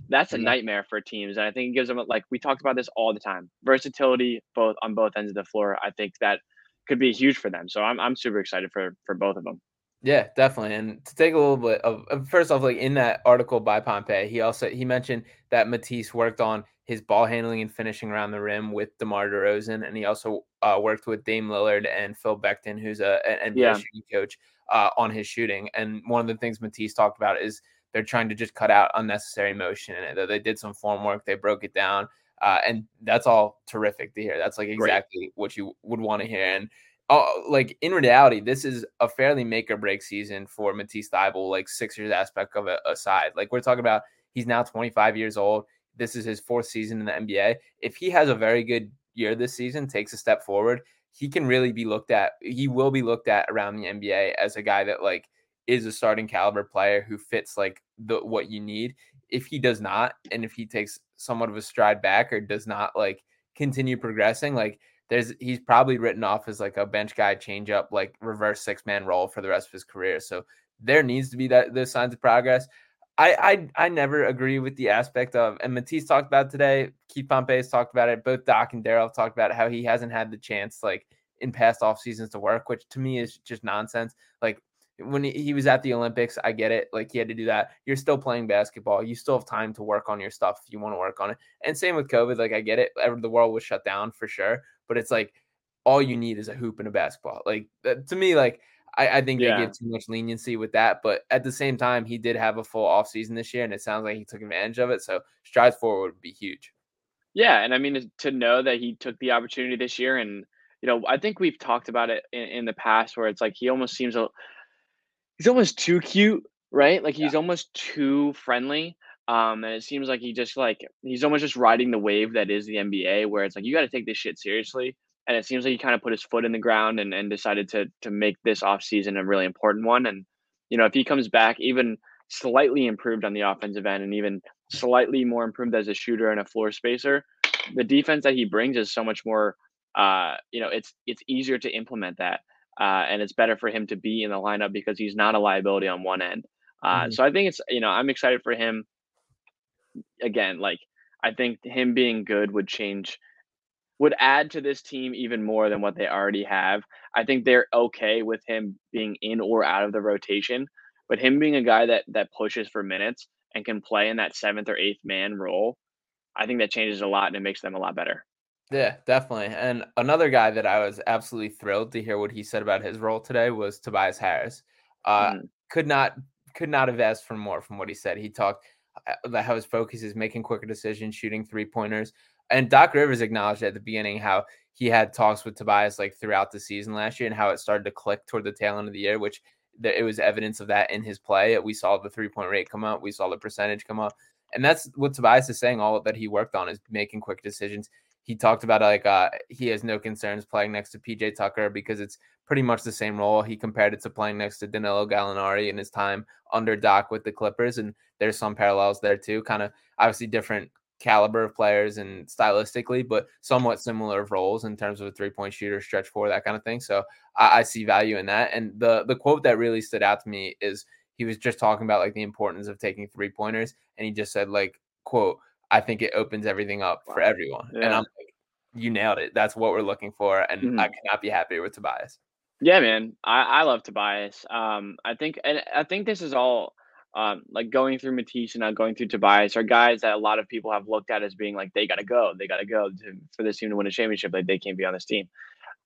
That's 0.10 0.34
a 0.34 0.38
yeah. 0.38 0.44
nightmare 0.44 0.86
for 0.90 1.02
teams. 1.02 1.38
And 1.38 1.46
I 1.46 1.52
think 1.52 1.72
it 1.72 1.74
gives 1.74 1.88
them, 1.88 2.00
like, 2.08 2.24
we 2.32 2.40
talked 2.40 2.62
about 2.62 2.76
this 2.76 2.90
all 2.96 3.14
the 3.14 3.20
time 3.20 3.50
versatility 3.64 4.42
both 4.56 4.76
on 4.82 4.94
both 4.94 5.14
ends 5.16 5.32
of 5.32 5.36
the 5.36 5.46
floor. 5.46 5.78
I 5.82 5.92
think 5.92 6.14
that 6.20 6.40
could 6.88 7.00
be 7.00 7.12
huge 7.14 7.38
for 7.38 7.50
them. 7.50 7.70
So 7.70 7.82
I'm, 7.82 8.00
I'm 8.00 8.16
super 8.16 8.40
excited 8.40 8.72
for, 8.72 8.96
for 9.06 9.16
both 9.16 9.38
of 9.38 9.44
them. 9.44 9.62
Yeah, 10.04 10.28
definitely. 10.36 10.76
And 10.76 11.06
to 11.06 11.16
take 11.16 11.34
a 11.34 11.38
little 11.38 11.58
bit 11.58 11.82
of 11.82 12.28
first 12.28 12.50
off, 12.50 12.64
like 12.64 12.78
in 12.78 12.96
that 12.96 13.22
article 13.26 13.60
by 13.60 13.80
Pompey, 13.80 14.28
he 14.28 14.42
also 14.42 14.68
he 14.68 14.84
mentioned 14.84 15.24
that 15.52 15.68
Matisse 15.68 16.12
worked 16.12 16.42
on 16.42 16.64
his 16.86 17.02
ball 17.02 17.28
handling 17.28 17.62
and 17.62 17.72
finishing 17.72 18.10
around 18.10 18.32
the 18.32 18.42
rim 18.42 18.72
with 18.72 18.98
DeMar 18.98 19.30
DeRozan, 19.30 19.88
and 19.88 19.96
he 19.96 20.06
also 20.06 20.42
uh, 20.64 20.80
worked 20.82 21.06
with 21.06 21.24
Dame 21.24 21.48
Lillard 21.48 21.88
and 21.88 22.18
Phil 22.18 22.38
Beckner, 22.38 22.82
who's 22.82 23.00
a, 23.00 23.20
an 23.30 23.54
NBA 23.54 23.60
yeah. 23.60 23.74
shooting 23.76 24.02
coach, 24.12 24.40
uh, 24.72 24.90
on 24.98 25.12
his 25.12 25.28
shooting. 25.28 25.70
And 25.76 26.02
one 26.08 26.22
of 26.22 26.28
the 26.28 26.38
things 26.38 26.62
Matisse 26.62 26.96
talked 26.96 27.18
about 27.18 27.40
is 27.40 27.62
they're 27.94 28.04
trying 28.04 28.30
to 28.30 28.36
just 28.36 28.54
cut 28.54 28.72
out 28.72 28.92
unnecessary 28.96 29.54
motion. 29.54 29.96
And 29.96 30.30
they 30.30 30.40
did 30.40 30.60
some 30.60 30.74
form 30.74 31.04
work, 31.04 31.26
they 31.26 31.36
broke 31.36 31.64
it 31.64 31.74
down, 31.74 32.08
uh, 32.42 32.60
and 32.66 32.86
that's 33.04 33.28
all 33.28 33.62
terrific 33.68 34.14
to 34.16 34.22
hear. 34.22 34.38
That's 34.38 34.58
like 34.58 34.70
exactly 34.70 35.20
Great. 35.20 35.32
what 35.36 35.58
you 35.58 35.74
would 35.84 36.00
want 36.00 36.22
to 36.22 36.28
hear. 36.28 36.44
And 36.44 36.70
oh, 37.10 37.44
like 37.50 37.78
in 37.82 37.92
reality, 37.92 38.40
this 38.40 38.66
is 38.66 38.86
a 39.00 39.08
fairly 39.08 39.44
make 39.44 39.70
or 39.70 39.78
break 39.78 40.02
season 40.02 40.48
for 40.48 40.74
Matisse 40.74 41.10
Thybulle, 41.10 41.50
like 41.50 41.70
Sixers 41.70 42.12
aspect 42.12 42.56
of 42.56 42.68
it 42.68 42.80
aside. 42.86 43.32
Like 43.36 43.52
we're 43.52 43.62
talking 43.62 43.82
about, 43.82 44.02
he's 44.34 44.48
now 44.48 44.64
25 44.64 45.18
years 45.18 45.38
old. 45.38 45.66
This 45.98 46.16
is 46.16 46.26
his 46.26 46.40
fourth 46.40 46.66
season 46.66 47.00
in 47.00 47.06
the 47.06 47.12
NBA. 47.12 47.56
If 47.80 47.98
he 47.98 48.10
has 48.10 48.30
a 48.30 48.36
very 48.36 48.64
good 48.64 48.92
year 49.14 49.36
this 49.36 49.54
season, 49.54 49.88
takes 49.88 50.14
a 50.14 50.18
step 50.18 50.42
forward, 50.42 50.82
he 51.12 51.28
can 51.28 51.46
really 51.46 51.72
be 51.72 51.86
looked 51.86 52.12
at. 52.12 52.34
He 52.42 52.68
will 52.68 52.92
be 52.92 53.02
looked 53.02 53.28
at 53.28 53.46
around 53.50 53.76
the 53.76 53.86
NBA 53.86 54.34
as 54.36 54.56
a 54.56 54.62
guy 54.62 54.86
that 54.86 55.04
like 55.04 55.28
is 55.68 55.86
a 55.86 55.92
starting 55.92 56.28
caliber 56.28 56.64
player 56.64 57.06
who 57.08 57.18
fits 57.18 57.58
like 57.58 57.82
the 57.98 58.20
what 58.20 58.50
you 58.50 58.60
need. 58.60 58.96
If 59.30 59.46
he 59.46 59.60
does 59.60 59.80
not, 59.82 60.14
and 60.32 60.44
if 60.44 60.54
he 60.54 60.66
takes 60.66 61.00
somewhat 61.18 61.50
of 61.50 61.56
a 61.56 61.62
stride 61.62 62.02
back 62.02 62.34
or 62.34 62.42
does 62.42 62.68
not 62.68 62.92
like 62.96 63.24
continue 63.56 63.98
progressing, 63.98 64.56
like 64.56 64.80
there's 65.10 65.34
he's 65.40 65.60
probably 65.60 65.98
written 65.98 66.24
off 66.24 66.48
as 66.48 66.60
like 66.60 66.78
a 66.78 66.86
bench 66.86 67.16
guy 67.16 67.36
change 67.36 67.70
up 67.70 67.90
like 67.92 68.16
reverse 68.22 68.62
six 68.62 68.86
man 68.86 69.06
role 69.06 69.28
for 69.28 69.42
the 69.42 69.50
rest 69.50 69.68
of 69.68 69.74
his 69.74 69.84
career. 69.84 70.20
So 70.20 70.46
there 70.80 71.04
needs 71.04 71.30
to 71.30 71.38
be 71.38 71.48
that 71.50 71.74
those 71.74 71.92
signs 71.92 72.14
of 72.14 72.22
progress. 72.22 72.68
I 73.18 73.68
I 73.76 73.86
I 73.86 73.90
never 73.90 74.26
agree 74.26 74.60
with 74.60 74.76
the 74.78 74.90
aspect 74.90 75.36
of 75.36 75.58
and 75.62 75.74
Matisse 75.74 76.06
talked 76.06 76.28
about 76.28 76.50
today. 76.50 76.92
Keith 77.10 77.28
Pompey's 77.28 77.70
talked 77.70 77.94
about 77.94 78.10
it. 78.10 78.24
Both 78.24 78.46
Doc 78.46 78.74
and 78.74 78.84
Daryl 78.84 79.14
talked 79.14 79.36
about 79.36 79.54
how 79.54 79.70
he 79.70 79.84
hasn't 79.84 80.12
had 80.12 80.32
the 80.32 80.38
chance 80.38 80.80
like 80.82 81.06
in 81.40 81.52
past 81.52 81.82
off 81.82 82.00
seasons 82.00 82.30
to 82.30 82.40
work, 82.40 82.70
which 82.70 82.88
to 82.90 83.00
me 83.00 83.20
is 83.20 83.38
just 83.38 83.64
nonsense. 83.64 84.16
Like 84.42 84.62
when 85.02 85.24
he 85.24 85.54
was 85.54 85.68
at 85.68 85.84
the 85.84 85.94
Olympics, 85.94 86.38
I 86.44 86.52
get 86.52 86.72
it. 86.72 86.90
Like 86.94 87.12
he 87.12 87.18
had 87.18 87.28
to 87.28 87.34
do 87.34 87.46
that. 87.46 87.72
You're 87.86 87.96
still 87.96 88.18
playing 88.18 88.48
basketball. 88.48 89.04
You 89.04 89.16
still 89.16 89.38
have 89.38 89.46
time 89.46 89.74
to 89.74 89.84
work 89.84 90.10
on 90.10 90.20
your 90.20 90.32
stuff 90.32 90.62
if 90.66 90.72
you 90.72 90.80
want 90.80 90.94
to 90.94 91.00
work 91.00 91.20
on 91.20 91.32
it. 91.32 91.38
And 91.64 91.78
same 91.78 91.96
with 91.96 92.08
COVID. 92.08 92.38
Like 92.38 92.54
I 92.54 92.62
get 92.62 92.80
it. 92.80 92.92
The 92.96 93.30
world 93.30 93.54
was 93.54 93.64
shut 93.64 93.84
down 93.86 94.12
for 94.12 94.28
sure 94.28 94.62
but 94.92 94.98
it's 94.98 95.10
like 95.10 95.34
all 95.86 96.02
you 96.02 96.18
need 96.18 96.38
is 96.38 96.50
a 96.50 96.54
hoop 96.54 96.80
and 96.80 96.88
a 96.90 96.92
basketball. 96.92 97.42
Like 97.46 97.68
to 97.86 98.14
me, 98.14 98.36
like 98.36 98.60
I, 98.98 99.08
I 99.08 99.22
think 99.22 99.40
yeah. 99.40 99.56
they 99.56 99.66
give 99.66 99.72
too 99.72 99.90
much 99.90 100.10
leniency 100.10 100.58
with 100.58 100.74
that. 100.74 101.00
But 101.02 101.22
at 101.32 101.46
the 101.46 101.52
same 101.52 101.78
time, 101.78 102.04
he 102.04 102.18
did 102.18 102.36
have 102.36 102.58
a 102.58 102.64
full 102.66 102.86
off 102.86 103.08
season 103.08 103.34
this 103.34 103.54
year, 103.54 103.64
and 103.64 103.74
it 103.74 103.82
sounds 103.82 104.04
like 104.04 104.18
he 104.18 104.26
took 104.26 104.42
advantage 104.42 104.80
of 104.80 104.90
it. 104.90 105.02
So 105.02 105.22
strides 105.46 105.78
forward 105.78 106.12
would 106.12 106.22
be 106.22 106.34
huge. 106.34 106.74
Yeah, 107.34 107.62
and 107.62 107.74
I 107.74 107.78
mean 107.78 108.12
to 108.18 108.32
know 108.32 108.62
that 108.62 108.80
he 108.80 108.96
took 108.96 109.18
the 109.20 109.32
opportunity 109.32 109.78
this 109.78 109.98
year, 109.98 110.18
and 110.18 110.44
you 110.82 110.88
know, 110.88 111.04
I 111.08 111.18
think 111.18 111.40
we've 111.40 111.58
talked 111.58 111.88
about 111.88 112.10
it 112.10 112.26
in, 112.34 112.42
in 112.42 112.66
the 112.66 112.74
past 112.74 113.16
where 113.16 113.30
it's 113.30 113.40
like 113.40 113.54
he 113.56 113.70
almost 113.70 113.96
seems 113.96 114.18
a, 114.18 114.28
he's 115.38 115.48
almost 115.48 115.80
too 115.80 116.00
cute, 116.00 116.44
right? 116.72 117.04
Like 117.04 117.16
he's 117.16 117.36
almost 117.36 117.74
too 117.74 118.34
friendly. 118.34 118.98
Um, 119.28 119.64
and 119.64 119.76
it 119.76 119.84
seems 119.84 120.10
like 120.10 120.20
he 120.20 120.34
just 120.34 120.58
like 120.58 120.80
he's 121.04 121.24
almost 121.24 121.42
just 121.42 121.56
riding 121.56 121.92
the 121.92 121.98
wave 121.98 122.34
that 122.34 122.50
is 122.50 122.66
the 122.66 122.76
NBA, 122.76 123.30
where 123.30 123.44
it's 123.44 123.56
like 123.56 123.66
you 123.66 123.74
got 123.74 123.82
to 123.82 123.90
take 123.90 124.06
this 124.06 124.18
shit 124.18 124.40
seriously. 124.40 124.96
And 125.28 125.38
it 125.38 125.46
seems 125.46 125.64
like 125.64 125.72
he 125.72 125.78
kind 125.78 125.94
of 125.96 126.02
put 126.02 126.12
his 126.12 126.24
foot 126.24 126.46
in 126.46 126.52
the 126.52 126.60
ground 126.60 127.00
and, 127.00 127.14
and 127.14 127.30
decided 127.30 127.70
to 127.70 127.86
to 128.02 128.12
make 128.12 128.36
this 128.44 128.62
offseason 128.62 129.18
a 129.18 129.26
really 129.26 129.46
important 129.46 129.86
one. 129.86 130.06
And 130.06 130.26
you 130.70 130.78
know, 130.78 130.86
if 130.86 130.94
he 130.94 131.04
comes 131.04 131.30
back 131.30 131.60
even 131.60 131.98
slightly 132.30 132.88
improved 132.88 133.26
on 133.26 133.34
the 133.34 133.42
offensive 133.42 133.86
end 133.86 134.04
and 134.04 134.14
even 134.14 134.42
slightly 134.72 135.24
more 135.24 135.44
improved 135.44 135.76
as 135.76 135.88
a 135.88 135.94
shooter 135.94 136.32
and 136.32 136.40
a 136.40 136.46
floor 136.46 136.72
spacer, 136.72 137.24
the 137.76 137.84
defense 137.84 138.24
that 138.24 138.34
he 138.34 138.46
brings 138.46 138.78
is 138.78 138.92
so 138.92 139.04
much 139.04 139.26
more. 139.26 139.56
Uh, 139.96 140.36
you 140.52 140.62
know, 140.62 140.70
it's 140.70 140.94
it's 141.06 141.22
easier 141.28 141.58
to 141.58 141.70
implement 141.70 142.18
that, 142.18 142.42
uh, 142.80 143.06
and 143.10 143.22
it's 143.22 143.34
better 143.34 143.58
for 143.58 143.70
him 143.70 143.88
to 143.88 143.96
be 143.96 144.24
in 144.24 144.32
the 144.32 144.38
lineup 144.38 144.72
because 144.72 144.98
he's 144.98 145.16
not 145.16 145.36
a 145.36 145.40
liability 145.40 145.88
on 145.88 146.04
one 146.04 146.22
end. 146.22 146.46
Uh, 146.84 147.02
mm-hmm. 147.02 147.12
So 147.12 147.24
I 147.24 147.32
think 147.32 147.50
it's 147.50 147.62
you 147.70 147.82
know 147.82 147.90
I'm 147.90 148.10
excited 148.10 148.42
for 148.44 148.54
him. 148.54 148.86
Again, 150.22 150.60
like 150.60 150.80
I 151.24 151.34
think 151.34 151.60
him 151.64 151.94
being 151.94 152.24
good 152.24 152.52
would 152.52 152.68
change, 152.68 153.20
would 154.00 154.16
add 154.18 154.52
to 154.52 154.62
this 154.62 154.82
team 154.82 155.14
even 155.14 155.44
more 155.44 155.70
than 155.70 155.82
what 155.82 155.96
they 155.96 156.08
already 156.08 156.44
have. 156.44 156.84
I 157.16 157.26
think 157.26 157.44
they're 157.44 157.68
okay 157.74 158.24
with 158.24 158.42
him 158.48 158.80
being 158.92 159.18
in 159.22 159.42
or 159.42 159.64
out 159.64 159.84
of 159.84 159.92
the 159.92 160.02
rotation, 160.02 160.68
but 161.10 161.20
him 161.20 161.40
being 161.40 161.56
a 161.56 161.64
guy 161.64 161.88
that 161.88 162.06
that 162.10 162.32
pushes 162.36 162.70
for 162.70 162.84
minutes 162.84 163.28
and 163.54 163.66
can 163.66 163.82
play 163.82 164.10
in 164.10 164.18
that 164.18 164.36
seventh 164.36 164.70
or 164.70 164.78
eighth 164.78 165.02
man 165.04 165.36
role, 165.38 165.78
I 166.36 166.46
think 166.46 166.60
that 166.60 166.72
changes 166.72 167.02
a 167.02 167.08
lot 167.08 167.28
and 167.28 167.36
it 167.36 167.42
makes 167.42 167.62
them 167.62 167.76
a 167.76 167.80
lot 167.80 167.96
better. 167.96 168.26
Yeah, 168.72 168.96
definitely. 169.06 169.54
And 169.56 169.84
another 169.98 170.30
guy 170.30 170.50
that 170.52 170.66
I 170.66 170.80
was 170.80 171.02
absolutely 171.06 171.50
thrilled 171.50 171.92
to 171.92 172.02
hear 172.02 172.18
what 172.18 172.32
he 172.32 172.42
said 172.42 172.62
about 172.62 172.84
his 172.84 173.00
role 173.00 173.20
today 173.20 173.52
was 173.52 173.80
Tobias 173.80 174.18
Harris. 174.18 174.64
Uh, 175.04 175.34
mm. 175.34 175.50
Could 175.70 175.88
not 175.88 176.16
could 176.56 176.70
not 176.70 176.88
have 176.88 177.00
asked 177.00 177.26
for 177.26 177.36
more 177.36 177.62
from 177.62 177.78
what 177.78 177.90
he 177.90 177.96
said. 177.96 178.18
He 178.18 178.30
talked 178.30 178.66
about 179.24 179.46
how 179.46 179.56
his 179.56 179.66
focus 179.66 180.04
is 180.04 180.16
making 180.16 180.44
quicker 180.44 180.66
decisions, 180.66 181.16
shooting 181.16 181.46
three 181.46 181.66
pointers. 181.66 182.14
And 182.50 182.70
Doc 182.70 182.94
Rivers 182.94 183.22
acknowledged 183.22 183.64
at 183.64 183.74
the 183.74 183.80
beginning 183.80 184.20
how 184.20 184.46
he 184.74 184.88
had 184.88 185.14
talks 185.14 185.46
with 185.46 185.56
Tobias 185.56 186.00
like 186.00 186.16
throughout 186.16 186.52
the 186.52 186.60
season 186.60 186.94
last 186.94 187.20
year 187.20 187.28
and 187.28 187.36
how 187.36 187.50
it 187.50 187.60
started 187.60 187.86
to 187.86 187.92
click 187.92 188.26
toward 188.26 188.44
the 188.44 188.52
tail 188.52 188.78
end 188.78 188.88
of 188.88 188.94
the 188.94 189.00
year, 189.00 189.20
which 189.20 189.42
it 189.84 190.04
was 190.04 190.20
evidence 190.20 190.60
of 190.60 190.68
that 190.68 190.92
in 190.92 191.04
his 191.04 191.20
play. 191.20 191.58
We 191.60 191.74
saw 191.74 191.98
the 191.98 192.10
three 192.10 192.30
point 192.30 192.50
rate 192.50 192.70
come 192.70 192.84
up, 192.84 193.02
we 193.02 193.12
saw 193.12 193.30
the 193.30 193.38
percentage 193.38 193.86
come 193.86 194.00
up, 194.00 194.16
and 194.54 194.64
that's 194.64 194.90
what 194.96 195.14
Tobias 195.14 195.50
is 195.50 195.60
saying. 195.60 195.80
All 195.80 196.02
that 196.02 196.16
he 196.16 196.28
worked 196.28 196.56
on 196.56 196.70
is 196.70 196.80
making 196.90 197.22
quick 197.22 197.42
decisions. 197.42 197.90
He 198.24 198.36
talked 198.36 198.64
about 198.64 198.82
like 198.82 199.06
uh, 199.06 199.30
he 199.50 199.68
has 199.68 199.84
no 199.84 199.98
concerns 199.98 200.46
playing 200.46 200.72
next 200.72 200.92
to 200.92 201.00
PJ 201.00 201.36
Tucker 201.36 201.70
because 201.70 202.00
it's 202.00 202.18
pretty 202.46 202.62
much 202.62 202.84
the 202.84 202.92
same 202.92 203.18
role. 203.18 203.42
He 203.42 203.56
compared 203.56 203.94
it 203.94 204.02
to 204.02 204.10
playing 204.10 204.38
next 204.38 204.60
to 204.60 204.68
Danilo 204.68 205.08
Gallinari 205.08 205.70
in 205.70 205.78
his 205.78 205.90
time 205.90 206.26
under 206.54 206.76
Doc 206.76 207.12
with 207.12 207.24
the 207.24 207.32
Clippers, 207.32 207.78
and 207.78 207.96
there's 208.20 208.38
some 208.38 208.56
parallels 208.56 209.00
there 209.02 209.18
too. 209.18 209.42
Kind 209.44 209.64
of 209.64 209.72
obviously 209.98 210.28
different 210.28 210.70
caliber 211.02 211.44
of 211.44 211.56
players 211.56 211.98
and 211.98 212.28
stylistically, 212.28 213.06
but 213.08 213.28
somewhat 213.42 213.82
similar 213.82 214.26
roles 214.26 214.66
in 214.66 214.78
terms 214.78 215.02
of 215.02 215.08
a 215.08 215.12
three 215.12 215.30
point 215.30 215.54
shooter, 215.54 215.82
stretch 215.82 216.08
four, 216.08 216.30
that 216.30 216.46
kind 216.46 216.56
of 216.56 216.64
thing. 216.64 216.80
So 216.80 217.04
I, 217.36 217.60
I, 217.60 217.64
see 217.64 217.84
value 217.84 218.18
in 218.18 218.28
that. 218.28 218.52
And 218.54 218.72
the 218.78 219.04
the 219.06 219.16
quote 219.16 219.44
that 219.44 219.58
really 219.58 219.82
stood 219.82 220.04
out 220.04 220.24
to 220.24 220.30
me 220.30 220.56
is 220.62 220.86
he 221.16 221.26
was 221.26 221.38
just 221.38 221.60
talking 221.60 221.86
about 221.86 222.00
like 222.00 222.14
the 222.14 222.22
importance 222.22 222.68
of 222.68 222.78
taking 222.78 223.08
three 223.08 223.30
pointers, 223.30 223.74
and 223.98 224.06
he 224.06 224.12
just 224.12 224.32
said 224.32 224.50
like 224.50 224.80
quote 225.04 225.38
I 225.72 225.82
think 225.82 226.02
it 226.02 226.12
opens 226.14 226.46
everything 226.46 226.84
up 226.84 227.04
for 227.06 227.22
everyone. 227.22 227.70
Yeah. 227.74 227.86
And 227.86 227.94
I'm 227.96 228.04
like, 228.18 228.34
you 228.76 228.90
nailed 228.90 229.18
it. 229.18 229.34
That's 229.34 229.56
what 229.56 229.72
we're 229.72 229.82
looking 229.82 230.12
for, 230.12 230.40
and 230.52 230.62
mm-hmm. 230.62 230.80
I 230.80 230.90
cannot 230.90 231.22
be 231.22 231.30
happier 231.30 231.62
with 231.62 231.74
Tobias. 231.74 232.20
Yeah, 232.62 232.80
man, 232.80 233.14
I, 233.24 233.42
I 233.42 233.64
love 233.64 233.82
Tobias. 233.82 234.46
Um, 234.50 234.98
I 235.04 235.16
think, 235.16 235.40
and 235.44 235.64
I 235.76 235.84
think 235.84 236.06
this 236.06 236.22
is 236.22 236.34
all 236.34 236.74
um, 237.14 237.44
like 237.52 237.70
going 237.70 238.00
through 238.00 238.14
Matisse 238.14 238.56
and 238.56 238.62
now 238.62 238.72
going 238.72 238.96
through 238.96 239.08
Tobias 239.08 239.58
are 239.58 239.64
guys 239.64 240.02
that 240.02 240.14
a 240.14 240.18
lot 240.18 240.40
of 240.40 240.48
people 240.48 240.72
have 240.72 240.88
looked 240.88 241.10
at 241.10 241.24
as 241.24 241.36
being 241.36 241.56
like 241.56 241.74
they 241.74 241.88
got 241.88 241.98
to 241.98 242.06
go, 242.06 242.34
they 242.38 242.48
got 242.48 242.58
to 242.58 242.66
go 242.66 242.90
for 243.36 243.44
this 243.44 243.58
team 243.58 243.70
to 243.70 243.76
win 243.76 243.88
a 243.88 243.92
championship. 243.92 244.32
Like 244.32 244.48
they 244.48 244.60
can't 244.60 244.78
be 244.78 244.86
on 244.86 244.94
this 244.94 245.06
team. 245.06 245.28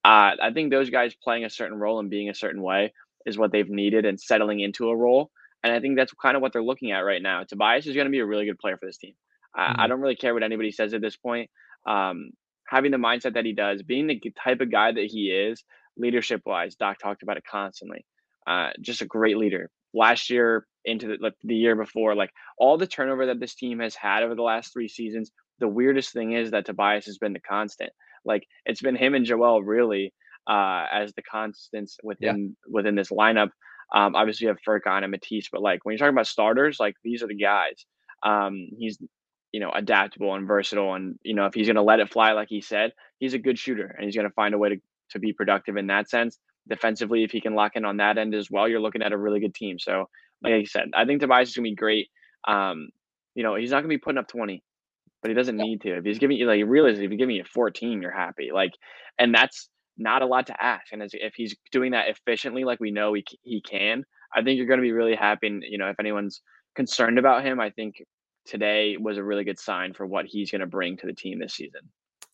Uh, 0.04 0.36
I 0.42 0.52
think 0.54 0.70
those 0.70 0.92
guys 0.92 1.16
playing 1.16 1.46
a 1.46 1.50
certain 1.50 1.80
role 1.80 2.00
and 2.00 2.10
being 2.10 2.30
a 2.30 2.36
certain 2.36 2.62
way 2.62 2.94
is 3.26 3.38
what 3.38 3.52
they've 3.52 3.70
needed 3.70 4.06
and 4.06 4.20
settling 4.20 4.60
into 4.60 4.90
a 4.90 4.96
role. 4.96 5.32
And 5.64 5.74
I 5.74 5.80
think 5.80 5.96
that's 5.96 6.14
kind 6.22 6.36
of 6.36 6.44
what 6.44 6.54
they're 6.54 6.64
looking 6.64 6.92
at 6.92 7.00
right 7.00 7.22
now. 7.22 7.44
Tobias 7.44 7.88
is 7.88 7.96
going 7.96 8.06
to 8.06 8.12
be 8.12 8.20
a 8.20 8.26
really 8.26 8.46
good 8.46 8.60
player 8.60 8.78
for 8.78 8.86
this 8.86 8.98
team. 8.98 9.16
Mm-hmm. 9.58 9.82
I 9.82 9.88
don't 9.88 10.02
really 10.02 10.16
care 10.16 10.34
what 10.34 10.44
anybody 10.44 10.72
says 10.72 10.94
at 10.94 11.02
this 11.02 11.16
point. 11.16 11.50
Um, 11.88 12.32
having 12.68 12.92
the 12.92 12.98
mindset 12.98 13.36
that 13.36 13.46
he 13.46 13.54
does, 13.54 13.84
being 13.84 14.08
the 14.08 14.22
type 14.44 14.62
of 14.62 14.72
guy 14.72 14.92
that 14.92 15.06
he 15.06 15.30
is, 15.30 15.64
leadership 15.98 16.42
wise, 16.46 16.76
Doc 16.76 17.00
talked 17.00 17.24
about 17.24 17.38
it 17.38 17.44
constantly. 17.50 18.06
Uh, 18.48 18.70
just 18.82 19.02
a 19.02 19.06
great 19.06 19.38
leader. 19.38 19.70
Last 19.94 20.30
year, 20.30 20.68
into 20.84 21.08
the, 21.08 21.18
like, 21.20 21.34
the 21.44 21.56
year 21.56 21.76
before, 21.76 22.16
like 22.16 22.32
all 22.58 22.78
the 22.78 22.88
turnover 22.88 23.26
that 23.28 23.40
this 23.40 23.56
team 23.56 23.80
has 23.80 23.96
had 23.96 24.24
over 24.24 24.36
the 24.36 24.44
last 24.44 24.72
three 24.72 24.88
seasons, 24.88 25.32
the 25.60 25.68
weirdest 25.68 26.14
thing 26.14 26.34
is 26.34 26.52
that 26.52 26.66
Tobias 26.66 27.06
has 27.06 27.18
been 27.18 27.34
the 27.34 27.40
constant. 27.40 27.92
Like 28.24 28.46
it's 28.66 28.82
been 28.82 28.96
him 28.96 29.14
and 29.16 29.26
Joel 29.26 29.64
really 29.64 30.14
uh, 30.48 30.86
as 30.92 31.14
the 31.14 31.22
constants 31.24 31.98
within 32.04 32.56
yeah. 32.68 32.74
within 32.74 32.96
this 32.96 33.10
lineup. 33.10 33.50
Um, 33.94 34.16
obviously, 34.16 34.46
you 34.46 34.50
have 34.50 34.58
Furkan 34.68 35.04
and 35.04 35.12
Matisse, 35.12 35.50
but 35.52 35.62
like 35.62 35.86
when 35.86 35.94
you're 35.94 36.00
talking 36.00 36.16
about 36.16 36.28
starters, 36.28 36.80
like 36.80 36.96
these 37.04 37.24
are 37.24 37.28
the 37.28 37.36
guys. 37.36 37.86
Um, 38.24 38.68
he's 38.78 38.98
you 39.56 39.62
know, 39.62 39.72
adaptable 39.74 40.36
and 40.36 40.46
versatile. 40.46 40.96
And, 40.96 41.18
you 41.24 41.34
know, 41.34 41.46
if 41.46 41.54
he's 41.54 41.68
going 41.68 41.78
to 41.78 41.82
let 41.82 42.02
it 42.02 42.12
fly, 42.12 42.34
like 42.34 42.50
he 42.50 42.60
said, 42.60 42.92
he's 43.20 43.34
a 43.34 43.40
good 43.40 43.58
shooter 43.58 43.86
and 43.86 44.04
he's 44.04 44.14
going 44.14 44.28
to 44.28 44.34
find 44.34 44.54
a 44.54 44.58
way 44.58 44.68
to, 44.68 44.76
to 45.12 45.20
be 45.20 45.32
productive 45.32 45.78
in 45.78 45.88
that 45.88 46.10
sense. 46.10 46.38
Defensively, 46.68 47.24
if 47.24 47.32
he 47.32 47.40
can 47.40 47.56
lock 47.56 47.78
in 47.78 47.86
on 47.86 47.96
that 47.96 48.18
end 48.18 48.36
as 48.36 48.52
well, 48.52 48.68
you're 48.68 48.82
looking 48.82 49.02
at 49.02 49.14
a 49.14 49.18
really 49.18 49.40
good 49.40 49.56
team. 49.56 49.80
So, 49.80 50.10
like 50.44 50.52
I 50.52 50.66
said, 50.66 50.90
I 50.94 51.06
think 51.06 51.22
Tobias 51.22 51.48
is 51.48 51.56
going 51.56 51.64
to 51.64 51.72
be 51.72 51.76
great. 51.76 52.10
Um, 52.46 52.90
you 53.34 53.44
know, 53.44 53.56
he's 53.56 53.72
not 53.72 53.78
going 53.78 53.90
to 53.92 53.96
be 53.96 53.98
putting 53.98 54.18
up 54.18 54.28
20, 54.28 54.62
but 55.22 55.30
he 55.30 55.36
doesn't 55.36 55.56
need 55.56 55.80
to. 55.84 56.00
If 56.00 56.04
he's 56.04 56.20
giving 56.20 56.36
you, 56.36 56.48
like, 56.48 56.62
realistically, 56.66 57.06
if 57.06 57.12
he's 57.12 57.20
giving 57.20 57.38
you 57.38 57.46
14, 57.46 58.02
you're 58.02 58.12
happy. 58.12 58.50
Like, 58.54 58.72
and 59.18 59.34
that's 59.34 59.70
not 59.98 60.22
a 60.22 60.26
lot 60.26 60.48
to 60.48 60.62
ask. 60.62 60.88
And 60.92 61.02
as, 61.02 61.12
if 61.14 61.34
he's 61.34 61.56
doing 61.72 61.94
that 61.94 62.10
efficiently, 62.10 62.66
like 62.66 62.82
we 62.82 62.92
know 62.92 63.14
he, 63.14 63.24
he 63.44 63.62
can, 63.62 64.04
I 64.36 64.42
think 64.42 64.58
you're 64.58 64.68
going 64.68 64.80
to 64.80 64.86
be 64.86 64.92
really 64.92 65.16
happy. 65.16 65.48
And, 65.48 65.64
you 65.66 65.78
know, 65.78 65.88
if 65.88 65.98
anyone's 65.98 66.42
concerned 66.76 67.18
about 67.18 67.46
him, 67.46 67.62
I 67.62 67.70
think 67.70 68.04
today 68.46 68.98
was 68.98 69.18
a 69.18 69.24
really 69.24 69.44
good 69.44 69.60
sign 69.60 69.94
for 69.94 70.06
what 70.06 70.26
he's 70.26 70.52
going 70.52 70.62
to 70.62 70.68
bring 70.68 70.98
to 70.98 71.08
the 71.08 71.14
team 71.14 71.40
this 71.40 71.54
season. 71.54 71.82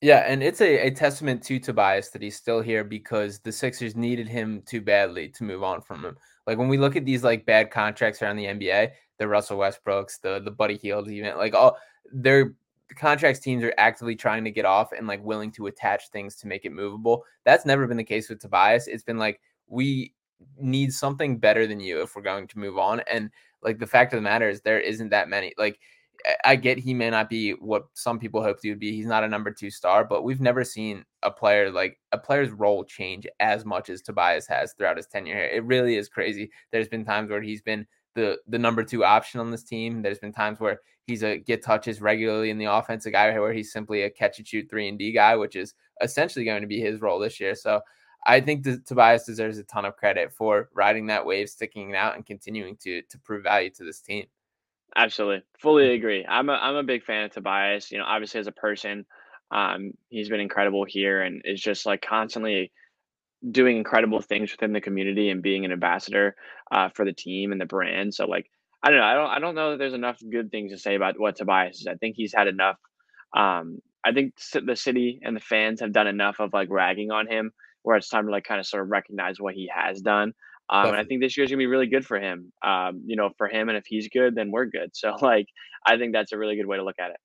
Yeah, 0.01 0.23
and 0.27 0.41
it's 0.41 0.61
a, 0.61 0.87
a 0.87 0.91
testament 0.91 1.43
to 1.43 1.59
Tobias 1.59 2.09
that 2.09 2.23
he's 2.23 2.35
still 2.35 2.59
here 2.59 2.83
because 2.83 3.39
the 3.39 3.51
Sixers 3.51 3.95
needed 3.95 4.27
him 4.27 4.63
too 4.65 4.81
badly 4.81 5.29
to 5.29 5.43
move 5.43 5.61
on 5.61 5.79
from 5.79 6.03
him. 6.03 6.17
Like 6.47 6.57
when 6.57 6.69
we 6.69 6.77
look 6.77 6.95
at 6.95 7.05
these 7.05 7.23
like 7.23 7.45
bad 7.45 7.69
contracts 7.69 8.21
around 8.21 8.37
the 8.37 8.45
NBA, 8.45 8.91
the 9.19 9.27
Russell 9.27 9.59
Westbrooks, 9.59 10.19
the 10.19 10.41
the 10.43 10.49
Buddy 10.49 10.75
Hield, 10.75 11.07
even 11.07 11.37
like 11.37 11.53
all 11.53 11.77
their 12.11 12.55
contracts 12.95 13.39
teams 13.39 13.63
are 13.63 13.73
actively 13.77 14.15
trying 14.15 14.43
to 14.43 14.51
get 14.51 14.65
off 14.65 14.91
and 14.91 15.05
like 15.07 15.23
willing 15.23 15.51
to 15.51 15.67
attach 15.67 16.09
things 16.09 16.35
to 16.37 16.47
make 16.47 16.65
it 16.65 16.71
movable. 16.71 17.23
That's 17.45 17.65
never 17.65 17.85
been 17.85 17.97
the 17.97 18.03
case 18.03 18.27
with 18.27 18.39
Tobias. 18.39 18.87
It's 18.87 19.03
been 19.03 19.19
like 19.19 19.39
we 19.67 20.15
need 20.57 20.91
something 20.93 21.37
better 21.37 21.67
than 21.67 21.79
you 21.79 22.01
if 22.01 22.15
we're 22.15 22.23
going 22.23 22.47
to 22.47 22.59
move 22.59 22.79
on. 22.79 23.01
And 23.01 23.29
like 23.61 23.77
the 23.77 23.87
fact 23.87 24.13
of 24.13 24.17
the 24.17 24.23
matter 24.23 24.49
is 24.49 24.61
there 24.61 24.79
isn't 24.79 25.09
that 25.09 25.29
many. 25.29 25.53
Like 25.57 25.79
I 26.45 26.55
get 26.55 26.77
he 26.77 26.93
may 26.93 27.09
not 27.09 27.29
be 27.29 27.51
what 27.51 27.85
some 27.93 28.19
people 28.19 28.43
hoped 28.43 28.61
he 28.63 28.69
would 28.69 28.79
be. 28.79 28.93
He's 28.93 29.05
not 29.05 29.23
a 29.23 29.27
number 29.27 29.51
two 29.51 29.69
star, 29.69 30.03
but 30.03 30.23
we've 30.23 30.41
never 30.41 30.63
seen 30.63 31.03
a 31.23 31.31
player 31.31 31.71
like 31.71 31.99
a 32.11 32.17
player's 32.17 32.51
role 32.51 32.83
change 32.83 33.27
as 33.39 33.65
much 33.65 33.89
as 33.89 34.01
Tobias 34.01 34.47
has 34.47 34.73
throughout 34.73 34.97
his 34.97 35.07
tenure 35.07 35.35
here. 35.35 35.45
It 35.45 35.63
really 35.65 35.97
is 35.97 36.09
crazy. 36.09 36.51
There's 36.71 36.87
been 36.87 37.05
times 37.05 37.29
where 37.29 37.41
he's 37.41 37.61
been 37.61 37.87
the 38.15 38.37
the 38.47 38.59
number 38.59 38.83
two 38.83 39.03
option 39.03 39.39
on 39.39 39.51
this 39.51 39.63
team. 39.63 40.01
There's 40.01 40.19
been 40.19 40.33
times 40.33 40.59
where 40.59 40.81
he's 41.07 41.23
a 41.23 41.37
get 41.37 41.63
touches 41.63 42.01
regularly 42.01 42.49
in 42.49 42.57
the 42.57 42.65
offense, 42.65 43.05
a 43.05 43.11
guy 43.11 43.37
where 43.39 43.53
he's 43.53 43.71
simply 43.71 44.03
a 44.03 44.09
catch 44.09 44.37
and 44.37 44.47
shoot 44.47 44.67
three 44.69 44.87
and 44.87 44.99
D 44.99 45.11
guy, 45.11 45.35
which 45.35 45.55
is 45.55 45.73
essentially 46.01 46.45
going 46.45 46.61
to 46.61 46.67
be 46.67 46.79
his 46.79 47.01
role 47.01 47.19
this 47.19 47.39
year. 47.39 47.55
So 47.55 47.81
I 48.25 48.39
think 48.39 48.65
Tobias 48.85 49.25
deserves 49.25 49.57
a 49.57 49.63
ton 49.63 49.85
of 49.85 49.95
credit 49.95 50.31
for 50.31 50.69
riding 50.75 51.07
that 51.07 51.25
wave, 51.25 51.49
sticking 51.49 51.89
it 51.89 51.95
out, 51.95 52.15
and 52.15 52.25
continuing 52.25 52.77
to 52.77 53.01
to 53.01 53.19
prove 53.19 53.43
value 53.43 53.69
to 53.71 53.83
this 53.83 54.01
team. 54.01 54.25
Absolutely, 54.95 55.43
fully 55.59 55.89
mm. 55.89 55.95
agree. 55.95 56.25
I'm 56.27 56.49
a 56.49 56.53
I'm 56.53 56.75
a 56.75 56.83
big 56.83 57.03
fan 57.03 57.25
of 57.25 57.31
Tobias. 57.31 57.91
You 57.91 57.99
know, 57.99 58.05
obviously 58.05 58.39
as 58.39 58.47
a 58.47 58.51
person, 58.51 59.05
um, 59.51 59.91
he's 60.09 60.29
been 60.29 60.39
incredible 60.39 60.85
here 60.85 61.21
and 61.21 61.41
is 61.45 61.61
just 61.61 61.85
like 61.85 62.01
constantly 62.01 62.71
doing 63.49 63.77
incredible 63.77 64.21
things 64.21 64.51
within 64.51 64.73
the 64.73 64.81
community 64.81 65.29
and 65.29 65.41
being 65.41 65.65
an 65.65 65.71
ambassador 65.71 66.35
uh, 66.71 66.89
for 66.89 67.05
the 67.05 67.13
team 67.13 67.51
and 67.51 67.59
the 67.59 67.65
brand. 67.65 68.13
So 68.13 68.25
like, 68.25 68.49
I 68.83 68.89
don't 68.91 68.99
know, 68.99 69.05
I 69.05 69.13
don't 69.13 69.29
I 69.29 69.39
don't 69.39 69.55
know 69.55 69.71
that 69.71 69.77
there's 69.77 69.93
enough 69.93 70.19
good 70.29 70.51
things 70.51 70.71
to 70.71 70.77
say 70.77 70.95
about 70.95 71.19
what 71.19 71.37
Tobias 71.37 71.79
is. 71.81 71.87
I 71.87 71.95
think 71.95 72.15
he's 72.17 72.33
had 72.33 72.47
enough. 72.47 72.77
Um, 73.35 73.79
I 74.03 74.11
think 74.11 74.33
the 74.65 74.75
city 74.75 75.19
and 75.23 75.35
the 75.35 75.41
fans 75.41 75.79
have 75.79 75.93
done 75.93 76.07
enough 76.07 76.39
of 76.39 76.53
like 76.53 76.69
ragging 76.69 77.11
on 77.11 77.27
him, 77.27 77.51
where 77.83 77.95
it's 77.95 78.09
time 78.09 78.25
to 78.25 78.31
like 78.31 78.43
kind 78.43 78.59
of 78.59 78.65
sort 78.65 78.83
of 78.83 78.89
recognize 78.89 79.39
what 79.39 79.53
he 79.53 79.69
has 79.73 80.01
done. 80.01 80.33
Um, 80.71 80.87
and 80.87 80.95
I 80.95 81.03
think 81.03 81.21
this 81.21 81.35
year 81.35 81.43
is 81.43 81.51
gonna 81.51 81.57
be 81.57 81.67
really 81.67 81.87
good 81.87 82.05
for 82.05 82.19
him. 82.19 82.51
Um, 82.63 83.03
you 83.05 83.17
know, 83.17 83.29
for 83.37 83.47
him, 83.47 83.67
and 83.67 83.77
if 83.77 83.85
he's 83.85 84.07
good, 84.07 84.35
then 84.35 84.51
we're 84.51 84.65
good. 84.65 84.91
So, 84.93 85.15
like, 85.21 85.47
I 85.85 85.97
think 85.97 86.13
that's 86.13 86.31
a 86.31 86.37
really 86.37 86.55
good 86.55 86.65
way 86.65 86.77
to 86.77 86.83
look 86.83 86.99
at 86.99 87.11
it. 87.11 87.17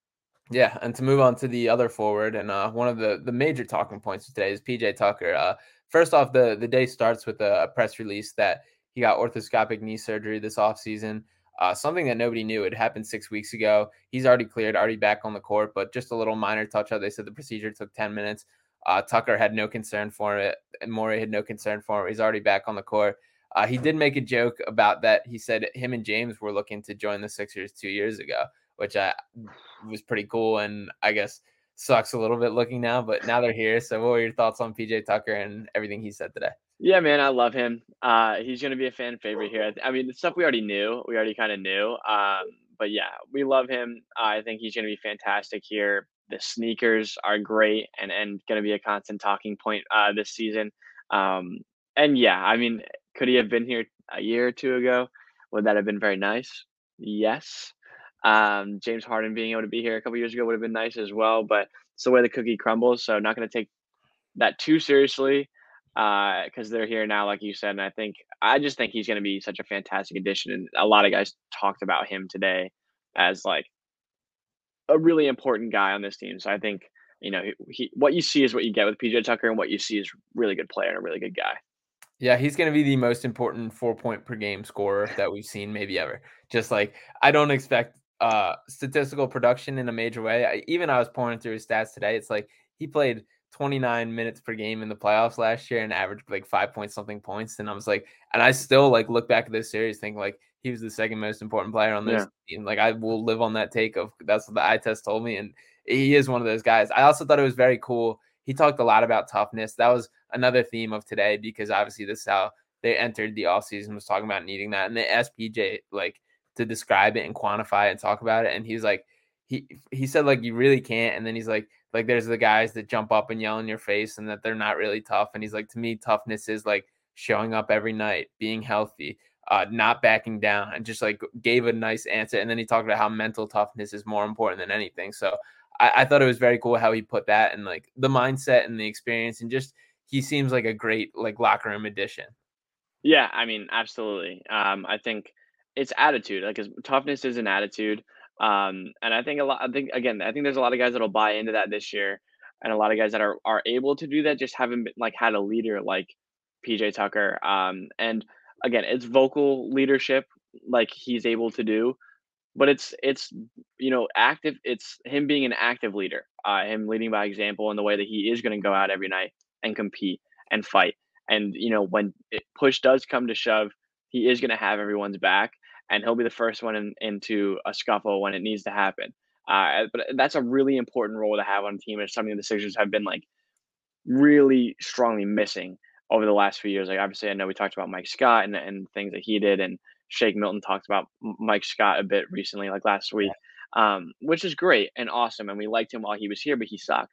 Yeah, 0.51 0.77
and 0.83 0.95
to 0.95 1.03
move 1.03 1.21
on 1.21 1.35
to 1.37 1.49
the 1.49 1.69
other 1.69 1.89
forward, 1.89 2.35
and 2.35 2.51
uh, 2.51 2.71
one 2.71 2.89
of 2.89 2.99
the 2.99 3.21
the 3.25 3.33
major 3.33 3.65
talking 3.65 4.01
points 4.01 4.29
of 4.29 4.35
today 4.35 4.53
is 4.53 4.61
PJ 4.61 4.97
Tucker. 4.97 5.35
Uh, 5.35 5.55
first 5.89 6.15
off, 6.15 6.33
the 6.33 6.57
the 6.59 6.69
day 6.69 6.87
starts 6.87 7.27
with 7.27 7.41
a, 7.41 7.65
a, 7.65 7.69
press 7.69 7.99
release 7.99 8.33
that 8.33 8.63
he 8.95 9.01
got 9.01 9.19
arthroscopic 9.19 9.81
knee 9.81 9.97
surgery 9.97 10.39
this 10.39 10.57
offseason. 10.57 11.23
Uh, 11.59 11.75
something 11.75 12.07
that 12.07 12.17
nobody 12.17 12.45
knew. 12.45 12.65
It 12.65 12.75
happened 12.75 13.07
six 13.07 13.31
weeks 13.31 13.55
ago. 13.55 13.91
He's 14.11 14.27
already 14.27 14.45
cleared, 14.45 14.77
already 14.77 14.97
back 14.97 15.21
on 15.25 15.33
the 15.33 15.41
court, 15.41 15.73
but 15.75 15.93
just 15.93 16.11
a 16.11 16.17
little 16.17 16.37
minor 16.37 16.67
touch 16.67 16.93
up. 16.93 17.01
They 17.01 17.11
said 17.11 17.25
the 17.25 17.33
procedure 17.33 17.71
took 17.71 17.95
10 17.95 18.13
minutes. 18.13 18.45
Uh, 18.85 19.01
Tucker 19.01 19.39
had 19.39 19.55
no 19.55 19.67
concern 19.67 20.11
for 20.11 20.37
it, 20.37 20.57
and 20.83 20.93
Morey 20.93 21.19
had 21.19 21.31
no 21.31 21.43
concern 21.43 21.81
for 21.81 22.07
it. 22.07 22.11
He's 22.11 22.21
already 22.21 22.41
back 22.41 22.65
on 22.67 22.75
the 22.75 22.83
court. 22.83 23.17
Uh, 23.57 23.67
he 23.67 23.79
did 23.79 23.97
make 23.97 24.17
a 24.17 24.21
joke 24.21 24.59
about 24.67 25.01
that. 25.01 25.23
He 25.27 25.39
said 25.39 25.67
him 25.75 25.95
and 25.95 26.05
James 26.05 26.41
were 26.41 26.53
looking 26.53 26.83
to 26.83 26.95
join 26.95 27.23
the 27.23 27.29
Sixers 27.29 27.73
two 27.73 27.89
years 27.89 28.19
ago, 28.19 28.45
which 28.77 28.97
I 28.97 29.15
was 29.89 30.03
pretty 30.03 30.25
cool. 30.25 30.59
And 30.59 30.91
I 31.03 31.13
guess 31.13 31.41
sucks 31.75 32.13
a 32.13 32.19
little 32.19 32.39
bit 32.39 32.53
looking 32.53 32.83
now, 32.83 33.01
but 33.01 33.27
now 33.27 33.41
they're 33.41 33.55
here. 33.55 33.81
So, 33.81 33.99
what 34.01 34.09
were 34.09 34.21
your 34.21 34.35
thoughts 34.35 34.61
on 34.61 34.75
PJ 34.75 35.07
Tucker 35.07 35.33
and 35.33 35.71
everything 35.75 36.03
he 36.03 36.11
said 36.11 36.35
today? 36.35 36.51
Yeah, 36.79 37.01
man, 37.01 37.19
I 37.19 37.29
love 37.29 37.55
him. 37.55 37.83
Uh, 38.03 38.37
he's 38.37 38.61
going 38.61 38.73
to 38.73 38.77
be 38.77 38.89
a 38.89 38.93
fan 38.93 39.19
favorite 39.23 39.51
here. 39.51 39.73
I 39.83 39.91
mean, 39.91 40.07
the 40.07 40.13
stuff 40.13 40.35
we 40.37 40.43
already 40.43 40.61
knew, 40.61 41.03
we 41.09 41.17
already 41.17 41.35
kind 41.35 41.51
of 41.51 41.59
knew. 41.59 41.97
Um, 42.07 42.45
but 42.79 42.91
yeah, 42.91 43.13
we 43.33 43.45
love 43.45 43.71
him. 43.71 44.03
I 44.19 44.43
think 44.43 44.61
he's 44.61 44.75
going 44.75 44.85
to 44.85 44.91
be 44.91 44.99
fantastic 45.03 45.63
here. 45.65 46.09
The 46.29 46.39
sneakers 46.41 47.17
are 47.25 47.39
great 47.39 47.87
and 47.99 48.11
and 48.11 48.41
going 48.49 48.61
to 48.61 48.63
be 48.63 48.73
a 48.73 48.79
constant 48.79 49.21
talking 49.21 49.57
point 49.63 49.85
uh, 49.95 50.13
this 50.13 50.31
season. 50.31 50.73
Um, 51.11 51.61
and 51.97 52.19
yeah, 52.19 52.39
I 52.39 52.59
mean, 52.59 52.83
could 53.17 53.29
he 53.29 53.35
have 53.37 53.49
been 53.49 53.67
here 53.67 53.87
a 54.13 54.21
year 54.21 54.49
or 54.49 54.53
two 54.53 54.77
ago? 54.77 55.09
Would 55.53 55.65
that 55.65 55.77
have 55.77 55.85
been 55.85 56.01
very 56.01 56.17
nice? 56.17 56.65
Yes. 56.99 57.73
Um, 58.25 58.81
James 58.83 59.05
Harden 59.05 59.35
being 59.35 59.53
able 59.53 59.63
to 59.63 59.69
be 59.69 59.83
here 59.83 59.97
a 59.97 60.03
couple 60.03 60.19
years 60.19 60.35
ago 60.35 60.45
would 60.45 60.55
have 60.55 60.61
been 60.61 60.73
nice 60.73 60.97
as 60.97 61.13
well, 61.13 61.43
but 61.45 61.69
it's 61.95 62.05
the 62.05 62.11
way 62.11 62.23
the 62.23 62.29
cookie 62.29 62.57
crumbles. 62.57 63.05
So 63.05 63.19
not 63.19 63.37
going 63.37 63.49
to 63.49 63.59
take 63.59 63.69
that 64.37 64.59
too 64.59 64.79
seriously 64.79 65.49
because 65.95 66.67
uh, 66.67 66.71
they're 66.71 66.87
here 66.87 67.07
now, 67.07 67.27
like 67.27 67.43
you 67.43 67.55
said. 67.55 67.71
And 67.71 67.81
I 67.81 67.91
think 67.91 68.17
I 68.43 68.59
just 68.59 68.77
think 68.77 68.93
he's 68.93 69.07
going 69.07 69.17
to 69.17 69.23
be 69.23 69.41
such 69.41 69.59
a 69.61 69.65
fantastic 69.65 70.19
addition. 70.19 70.53
And 70.53 70.69
a 70.77 70.87
lot 70.87 71.07
of 71.07 71.13
guys 71.13 71.35
talked 71.59 71.83
about 71.83 72.09
him 72.09 72.29
today 72.29 72.71
as 73.17 73.45
like 73.45 73.65
a 74.89 74.99
really 74.99 75.27
important 75.27 75.73
guy 75.73 75.93
on 75.93 76.03
this 76.03 76.17
team. 76.19 76.39
So 76.39 76.51
I 76.51 76.59
think 76.59 76.83
you 77.21 77.31
know 77.31 77.41
he, 77.43 77.55
he 77.71 77.91
what 77.95 78.13
you 78.13 78.21
see 78.21 78.45
is 78.45 78.53
what 78.53 78.65
you 78.65 78.75
get 78.75 78.85
with 78.85 78.99
PJ 78.99 79.25
Tucker, 79.25 79.49
and 79.49 79.57
what 79.57 79.71
you 79.71 79.79
see 79.79 79.99
is 79.99 80.11
really 80.35 80.55
good 80.55 80.69
player 80.69 80.91
and 80.91 80.99
a 80.99 81.01
really 81.01 81.21
good 81.21 81.35
guy. 81.35 81.55
Yeah, 82.19 82.37
he's 82.37 82.57
going 82.57 82.73
to 82.73 82.75
be 82.75 82.83
the 82.83 82.97
most 82.97 83.25
important 83.25 83.73
four 83.73 83.95
point 83.95 84.25
per 84.25 84.35
game 84.37 84.65
scorer 84.65 85.11
that 85.17 85.31
we've 85.31 85.45
seen 85.45 85.73
maybe 85.73 85.99
ever. 85.99 86.23
Just 86.51 86.71
like 86.71 86.95
I 87.23 87.31
don't 87.31 87.51
expect 87.51 87.99
uh 88.21 88.55
statistical 88.69 89.29
production 89.29 89.79
in 89.79 89.89
a 89.89 89.93
major 89.93 90.23
way. 90.23 90.47
I, 90.47 90.63
even 90.67 90.89
I 90.89 90.99
was 90.99 91.09
pointing 91.09 91.41
through 91.41 91.53
his 91.53 91.67
stats 91.67 91.93
today. 91.93 92.17
It's 92.17 92.31
like 92.31 92.49
he 92.79 92.87
played 92.87 93.25
29 93.53 94.15
minutes 94.15 94.41
per 94.41 94.55
game 94.55 94.83
in 94.83 94.89
the 94.89 94.95
playoffs 94.95 95.39
last 95.39 95.71
year 95.71 95.83
and 95.83 95.93
averaged 95.93 96.31
like 96.31 96.47
five 96.47 96.73
point 96.73 96.93
something 96.93 97.21
points. 97.21 97.59
And 97.59 97.69
I 97.69 97.73
was 97.73 97.87
like, 97.87 98.07
and 98.33 98.43
I 98.43 98.51
still 98.51 98.91
like 98.91 99.09
look 99.09 99.29
back 99.29 99.47
at 99.47 99.53
this 99.53 99.71
series 99.71 99.99
think 99.99 100.17
like 100.17 100.39
he 100.63 100.71
was 100.71 100.81
the 100.81 100.91
second 100.91 101.21
most 101.21 101.43
important 101.43 101.73
player 101.73 101.95
on 101.95 102.07
this 102.07 102.23
yeah. 102.49 102.57
team. 102.57 102.65
Like 102.65 102.79
I 102.79 102.93
will 102.93 103.25
live 103.25 103.43
on 103.43 103.53
that 103.55 103.73
take 103.73 103.97
of 103.97 104.11
that's 104.21 104.49
what 104.49 104.55
the 104.55 104.67
eye 104.67 104.79
test 104.79 105.05
told 105.05 105.23
me. 105.23 105.37
And 105.37 105.53
he 105.87 106.15
is 106.15 106.29
one 106.29 106.41
of 106.41 106.47
those 106.47 106.63
guys. 106.63 106.91
I 106.91 107.03
also 107.03 107.25
thought 107.25 107.39
it 107.39 107.45
was 107.45 107.55
very 107.55 107.79
cool. 107.83 108.21
He 108.47 108.55
talked 108.55 108.81
a 108.81 108.85
lot 108.85 109.05
about 109.05 109.29
toughness. 109.29 109.75
That 109.75 109.89
was 109.89 110.09
another 110.33 110.63
theme 110.63 110.93
of 110.93 111.05
today 111.05 111.37
because 111.37 111.71
obviously 111.71 112.05
this 112.05 112.21
is 112.21 112.27
how 112.27 112.53
they 112.83 112.97
entered 112.97 113.35
the 113.35 113.43
offseason 113.45 113.95
was 113.95 114.05
talking 114.05 114.25
about 114.25 114.45
needing 114.45 114.71
that. 114.71 114.87
And 114.87 114.97
they 114.97 115.09
asked 115.09 115.37
PJ 115.39 115.81
like 115.91 116.21
to 116.57 116.65
describe 116.65 117.17
it 117.17 117.27
and 117.27 117.35
quantify 117.35 117.89
it 117.89 117.91
and 117.91 118.01
talk 118.01 118.23
about 118.23 118.47
it. 118.47 118.55
And 118.55 118.65
he's 118.65 118.85
like, 118.85 119.05
he 119.47 119.67
he 119.91 120.07
said 120.07 120.27
like 120.27 120.43
you 120.43 120.55
really 120.55 120.81
can't. 120.81 121.17
And 121.17 121.27
then 121.27 121.35
he's 121.35 121.49
like, 121.49 121.69
like 121.93 122.07
there's 122.07 122.27
the 122.27 122.37
guys 122.37 122.73
that 122.75 122.89
jump 122.89 123.11
up 123.11 123.31
and 123.31 123.41
yell 123.41 123.59
in 123.59 123.69
your 123.69 123.79
face 123.79 124.19
and 124.19 124.29
that 124.29 124.43
they're 124.43 124.55
not 124.55 124.77
really 124.77 125.01
tough. 125.01 125.31
And 125.35 125.43
he's 125.43 125.55
like, 125.55 125.69
to 125.71 125.79
me, 125.79 125.97
toughness 125.97 126.49
is 126.49 126.65
like 126.65 126.87
showing 127.15 127.55
up 127.55 127.71
every 127.71 127.93
night, 127.93 128.29
being 128.39 128.63
healthy, 128.63 129.19
uh, 129.49 129.67
not 129.71 130.03
backing 130.03 130.39
down, 130.39 130.73
and 130.75 130.85
just 130.85 131.03
like 131.03 131.21
gave 131.43 131.67
a 131.67 131.73
nice 131.73 132.07
answer. 132.07 132.39
And 132.39 132.49
then 132.49 132.59
he 132.59 132.67
talked 132.67 132.87
about 132.87 132.99
how 132.99 133.09
mental 133.09 133.47
toughness 133.47 133.93
is 133.93 134.07
more 134.07 134.25
important 134.25 134.61
than 134.61 134.71
anything. 134.71 135.13
So 135.13 135.37
I, 135.81 135.93
I 135.97 136.05
thought 136.05 136.23
it 136.23 136.27
was 136.27 136.39
very 136.39 136.59
cool 136.59 136.77
how 136.77 136.93
he 136.93 137.03
put 137.03 137.27
that 137.27 137.55
and 137.55 137.65
like 137.65 137.91
the 137.97 138.09
mindset 138.09 138.67
and 138.67 138.79
the 138.79 138.87
experience 138.87 139.41
and 139.41 139.51
just 139.51 139.75
he 140.07 140.23
seems 140.23 140.53
like 140.53 140.65
a 140.65 140.73
great 140.73 141.11
like 141.15 141.41
locker 141.41 141.69
room 141.69 141.87
addition. 141.87 142.27
Yeah, 143.03 143.29
I 143.33 143.45
mean, 143.45 143.69
absolutely. 143.71 144.43
Um, 144.51 144.87
I 144.87 144.99
think 144.99 145.33
it's 145.77 145.93
attitude. 145.97 146.43
Like, 146.43 146.57
his 146.57 146.69
toughness 146.83 147.25
is 147.25 147.37
an 147.37 147.47
attitude. 147.47 148.03
Um, 148.41 148.93
and 149.03 149.15
I 149.15 149.23
think 149.23 149.41
a 149.41 149.45
lot. 149.45 149.61
I 149.63 149.69
think 149.69 149.91
again, 149.95 150.21
I 150.21 150.33
think 150.33 150.45
there's 150.45 150.57
a 150.57 150.61
lot 150.61 150.73
of 150.73 150.79
guys 150.79 150.93
that'll 150.93 151.09
buy 151.09 151.33
into 151.33 151.53
that 151.53 151.71
this 151.71 151.93
year, 151.93 152.21
and 152.63 152.73
a 152.73 152.77
lot 152.77 152.93
of 152.93 152.99
guys 152.99 153.13
that 153.13 153.21
are 153.21 153.37
are 153.45 153.63
able 153.65 153.97
to 153.97 154.07
do 154.07 154.25
that 154.25 154.39
just 154.39 154.55
haven't 154.57 154.85
been, 154.85 154.93
like 154.99 155.15
had 155.17 155.35
a 155.35 155.41
leader 155.41 155.81
like 155.81 156.09
PJ 156.67 156.95
Tucker. 156.95 157.39
Um, 157.45 157.89
and 157.99 158.25
again, 158.65 158.85
it's 158.85 159.05
vocal 159.05 159.71
leadership 159.71 160.27
like 160.69 160.91
he's 160.93 161.27
able 161.27 161.51
to 161.53 161.65
do, 161.65 161.97
but 162.57 162.69
it's 162.69 162.95
it's 163.03 163.33
you 163.79 163.91
know 163.91 164.09
active. 164.17 164.57
It's 164.65 164.99
him 165.05 165.27
being 165.27 165.45
an 165.45 165.55
active 165.59 165.95
leader, 165.95 166.25
uh, 166.45 166.65
him 166.65 166.89
leading 166.89 167.11
by 167.11 167.27
example 167.27 167.71
in 167.71 167.77
the 167.77 167.83
way 167.83 167.97
that 167.97 168.07
he 168.07 168.31
is 168.33 168.41
going 168.41 168.59
to 168.59 168.67
go 168.67 168.73
out 168.73 168.91
every 168.91 169.09
night 169.09 169.33
and 169.63 169.77
compete 169.77 170.21
and 170.51 170.65
fight. 170.65 170.95
And 171.29 171.55
you 171.55 171.71
know 171.71 171.83
when 171.83 172.15
it, 172.31 172.43
push 172.59 172.81
does 172.81 173.05
come 173.05 173.29
to 173.29 173.35
shove, 173.35 173.73
he 174.09 174.29
is 174.29 174.41
going 174.41 174.51
to 174.51 174.57
have 174.57 174.79
everyone's 174.79 175.19
back 175.19 175.53
and 175.91 176.03
he'll 176.03 176.17
be 176.17 176.25
the 176.25 176.31
first 176.31 176.63
one 176.63 176.77
in, 176.77 176.95
into 177.01 177.59
a 177.67 177.73
scuffle 177.73 178.21
when 178.21 178.35
it 178.35 178.43
needs 178.43 178.65
to 178.65 178.71
happen. 178.71 179.13
Uh, 179.49 179.85
but 179.93 180.07
that's 180.17 180.35
a 180.35 180.43
really 180.43 180.77
important 180.77 181.19
role 181.19 181.37
to 181.37 181.43
have 181.43 181.65
on 181.65 181.77
a 181.77 181.79
team. 181.79 182.01
It's 182.01 182.15
something 182.15 182.37
the 182.37 182.43
Sixers 182.43 182.77
have 182.77 182.91
been 182.91 183.05
like 183.05 183.23
really 184.05 184.77
strongly 184.81 185.25
missing 185.25 185.79
over 186.11 186.27
the 186.27 186.33
last 186.33 186.61
few 186.61 186.71
years. 186.71 186.89
Like 186.89 186.99
obviously, 186.99 187.31
I 187.31 187.35
know 187.35 187.47
we 187.47 187.55
talked 187.55 187.75
about 187.75 187.91
Mike 187.91 188.09
Scott 188.09 188.45
and, 188.45 188.57
and 188.57 188.89
things 188.91 189.13
that 189.13 189.23
he 189.23 189.39
did, 189.39 189.61
and 189.61 189.79
Shake 190.09 190.37
Milton 190.37 190.61
talked 190.61 190.87
about 190.87 191.07
Mike 191.21 191.65
Scott 191.65 192.01
a 192.01 192.05
bit 192.05 192.27
recently, 192.31 192.71
like 192.71 192.85
last 192.85 193.13
week, 193.13 193.33
um, 193.75 194.13
which 194.21 194.45
is 194.45 194.55
great 194.55 194.91
and 194.97 195.11
awesome. 195.11 195.49
And 195.49 195.59
we 195.59 195.67
liked 195.67 195.93
him 195.93 196.03
while 196.03 196.19
he 196.19 196.29
was 196.29 196.41
here, 196.41 196.57
but 196.57 196.69
he 196.69 196.79
sucked. 196.79 197.13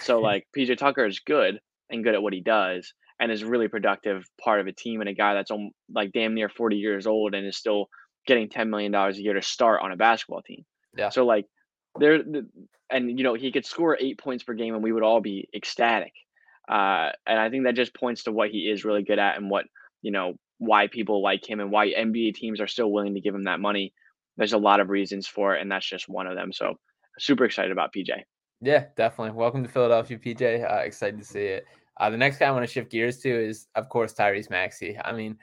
So 0.00 0.20
like 0.20 0.46
PJ 0.56 0.78
Tucker 0.78 1.06
is 1.06 1.20
good 1.20 1.60
and 1.90 2.04
good 2.04 2.14
at 2.14 2.22
what 2.22 2.32
he 2.32 2.40
does, 2.40 2.92
and 3.20 3.30
is 3.30 3.44
really 3.44 3.68
productive 3.68 4.24
part 4.42 4.60
of 4.60 4.66
a 4.66 4.72
team 4.72 5.00
and 5.00 5.08
a 5.08 5.14
guy 5.14 5.34
that's 5.34 5.50
on, 5.50 5.70
like 5.94 6.12
damn 6.12 6.34
near 6.34 6.48
40 6.48 6.76
years 6.76 7.06
old 7.06 7.34
and 7.34 7.46
is 7.46 7.56
still 7.56 7.86
getting 8.26 8.48
$10 8.48 8.68
million 8.68 8.94
a 8.94 9.10
year 9.12 9.34
to 9.34 9.42
start 9.42 9.80
on 9.82 9.92
a 9.92 9.96
basketball 9.96 10.42
team. 10.42 10.64
Yeah. 10.96 11.10
So 11.10 11.24
like 11.24 11.46
there, 11.98 12.22
and 12.90 13.18
you 13.18 13.24
know, 13.24 13.34
he 13.34 13.52
could 13.52 13.66
score 13.66 13.96
eight 14.00 14.18
points 14.18 14.42
per 14.42 14.54
game 14.54 14.74
and 14.74 14.82
we 14.82 14.92
would 14.92 15.02
all 15.02 15.20
be 15.20 15.48
ecstatic. 15.54 16.12
Uh, 16.68 17.10
and 17.26 17.38
I 17.38 17.50
think 17.50 17.64
that 17.64 17.74
just 17.74 17.94
points 17.94 18.24
to 18.24 18.32
what 18.32 18.50
he 18.50 18.70
is 18.70 18.84
really 18.84 19.02
good 19.02 19.18
at 19.18 19.36
and 19.36 19.50
what, 19.50 19.66
you 20.00 20.10
know, 20.10 20.34
why 20.62 20.86
people 20.86 21.20
like 21.22 21.48
him 21.48 21.58
and 21.58 21.72
why 21.72 21.88
NBA 21.88 22.34
teams 22.34 22.60
are 22.60 22.68
still 22.68 22.92
willing 22.92 23.14
to 23.14 23.20
give 23.20 23.34
him 23.34 23.44
that 23.44 23.58
money. 23.58 23.92
There's 24.36 24.52
a 24.52 24.58
lot 24.58 24.78
of 24.78 24.90
reasons 24.90 25.26
for 25.26 25.56
it, 25.56 25.60
and 25.60 25.70
that's 25.70 25.88
just 25.88 26.08
one 26.08 26.28
of 26.28 26.36
them. 26.36 26.52
So 26.52 26.74
super 27.18 27.44
excited 27.44 27.72
about 27.72 27.92
PJ. 27.92 28.10
Yeah, 28.60 28.84
definitely. 28.96 29.32
Welcome 29.32 29.64
to 29.64 29.68
Philadelphia, 29.68 30.18
PJ. 30.18 30.70
Uh, 30.72 30.76
excited 30.84 31.18
to 31.18 31.24
see 31.24 31.46
it. 31.46 31.64
Uh, 31.98 32.10
the 32.10 32.16
next 32.16 32.38
guy 32.38 32.46
I 32.46 32.52
want 32.52 32.64
to 32.64 32.72
shift 32.72 32.92
gears 32.92 33.18
to 33.18 33.28
is, 33.28 33.66
of 33.74 33.88
course, 33.88 34.14
Tyrese 34.14 34.50
Maxey. 34.50 34.96
I 35.04 35.12
mean, 35.12 35.36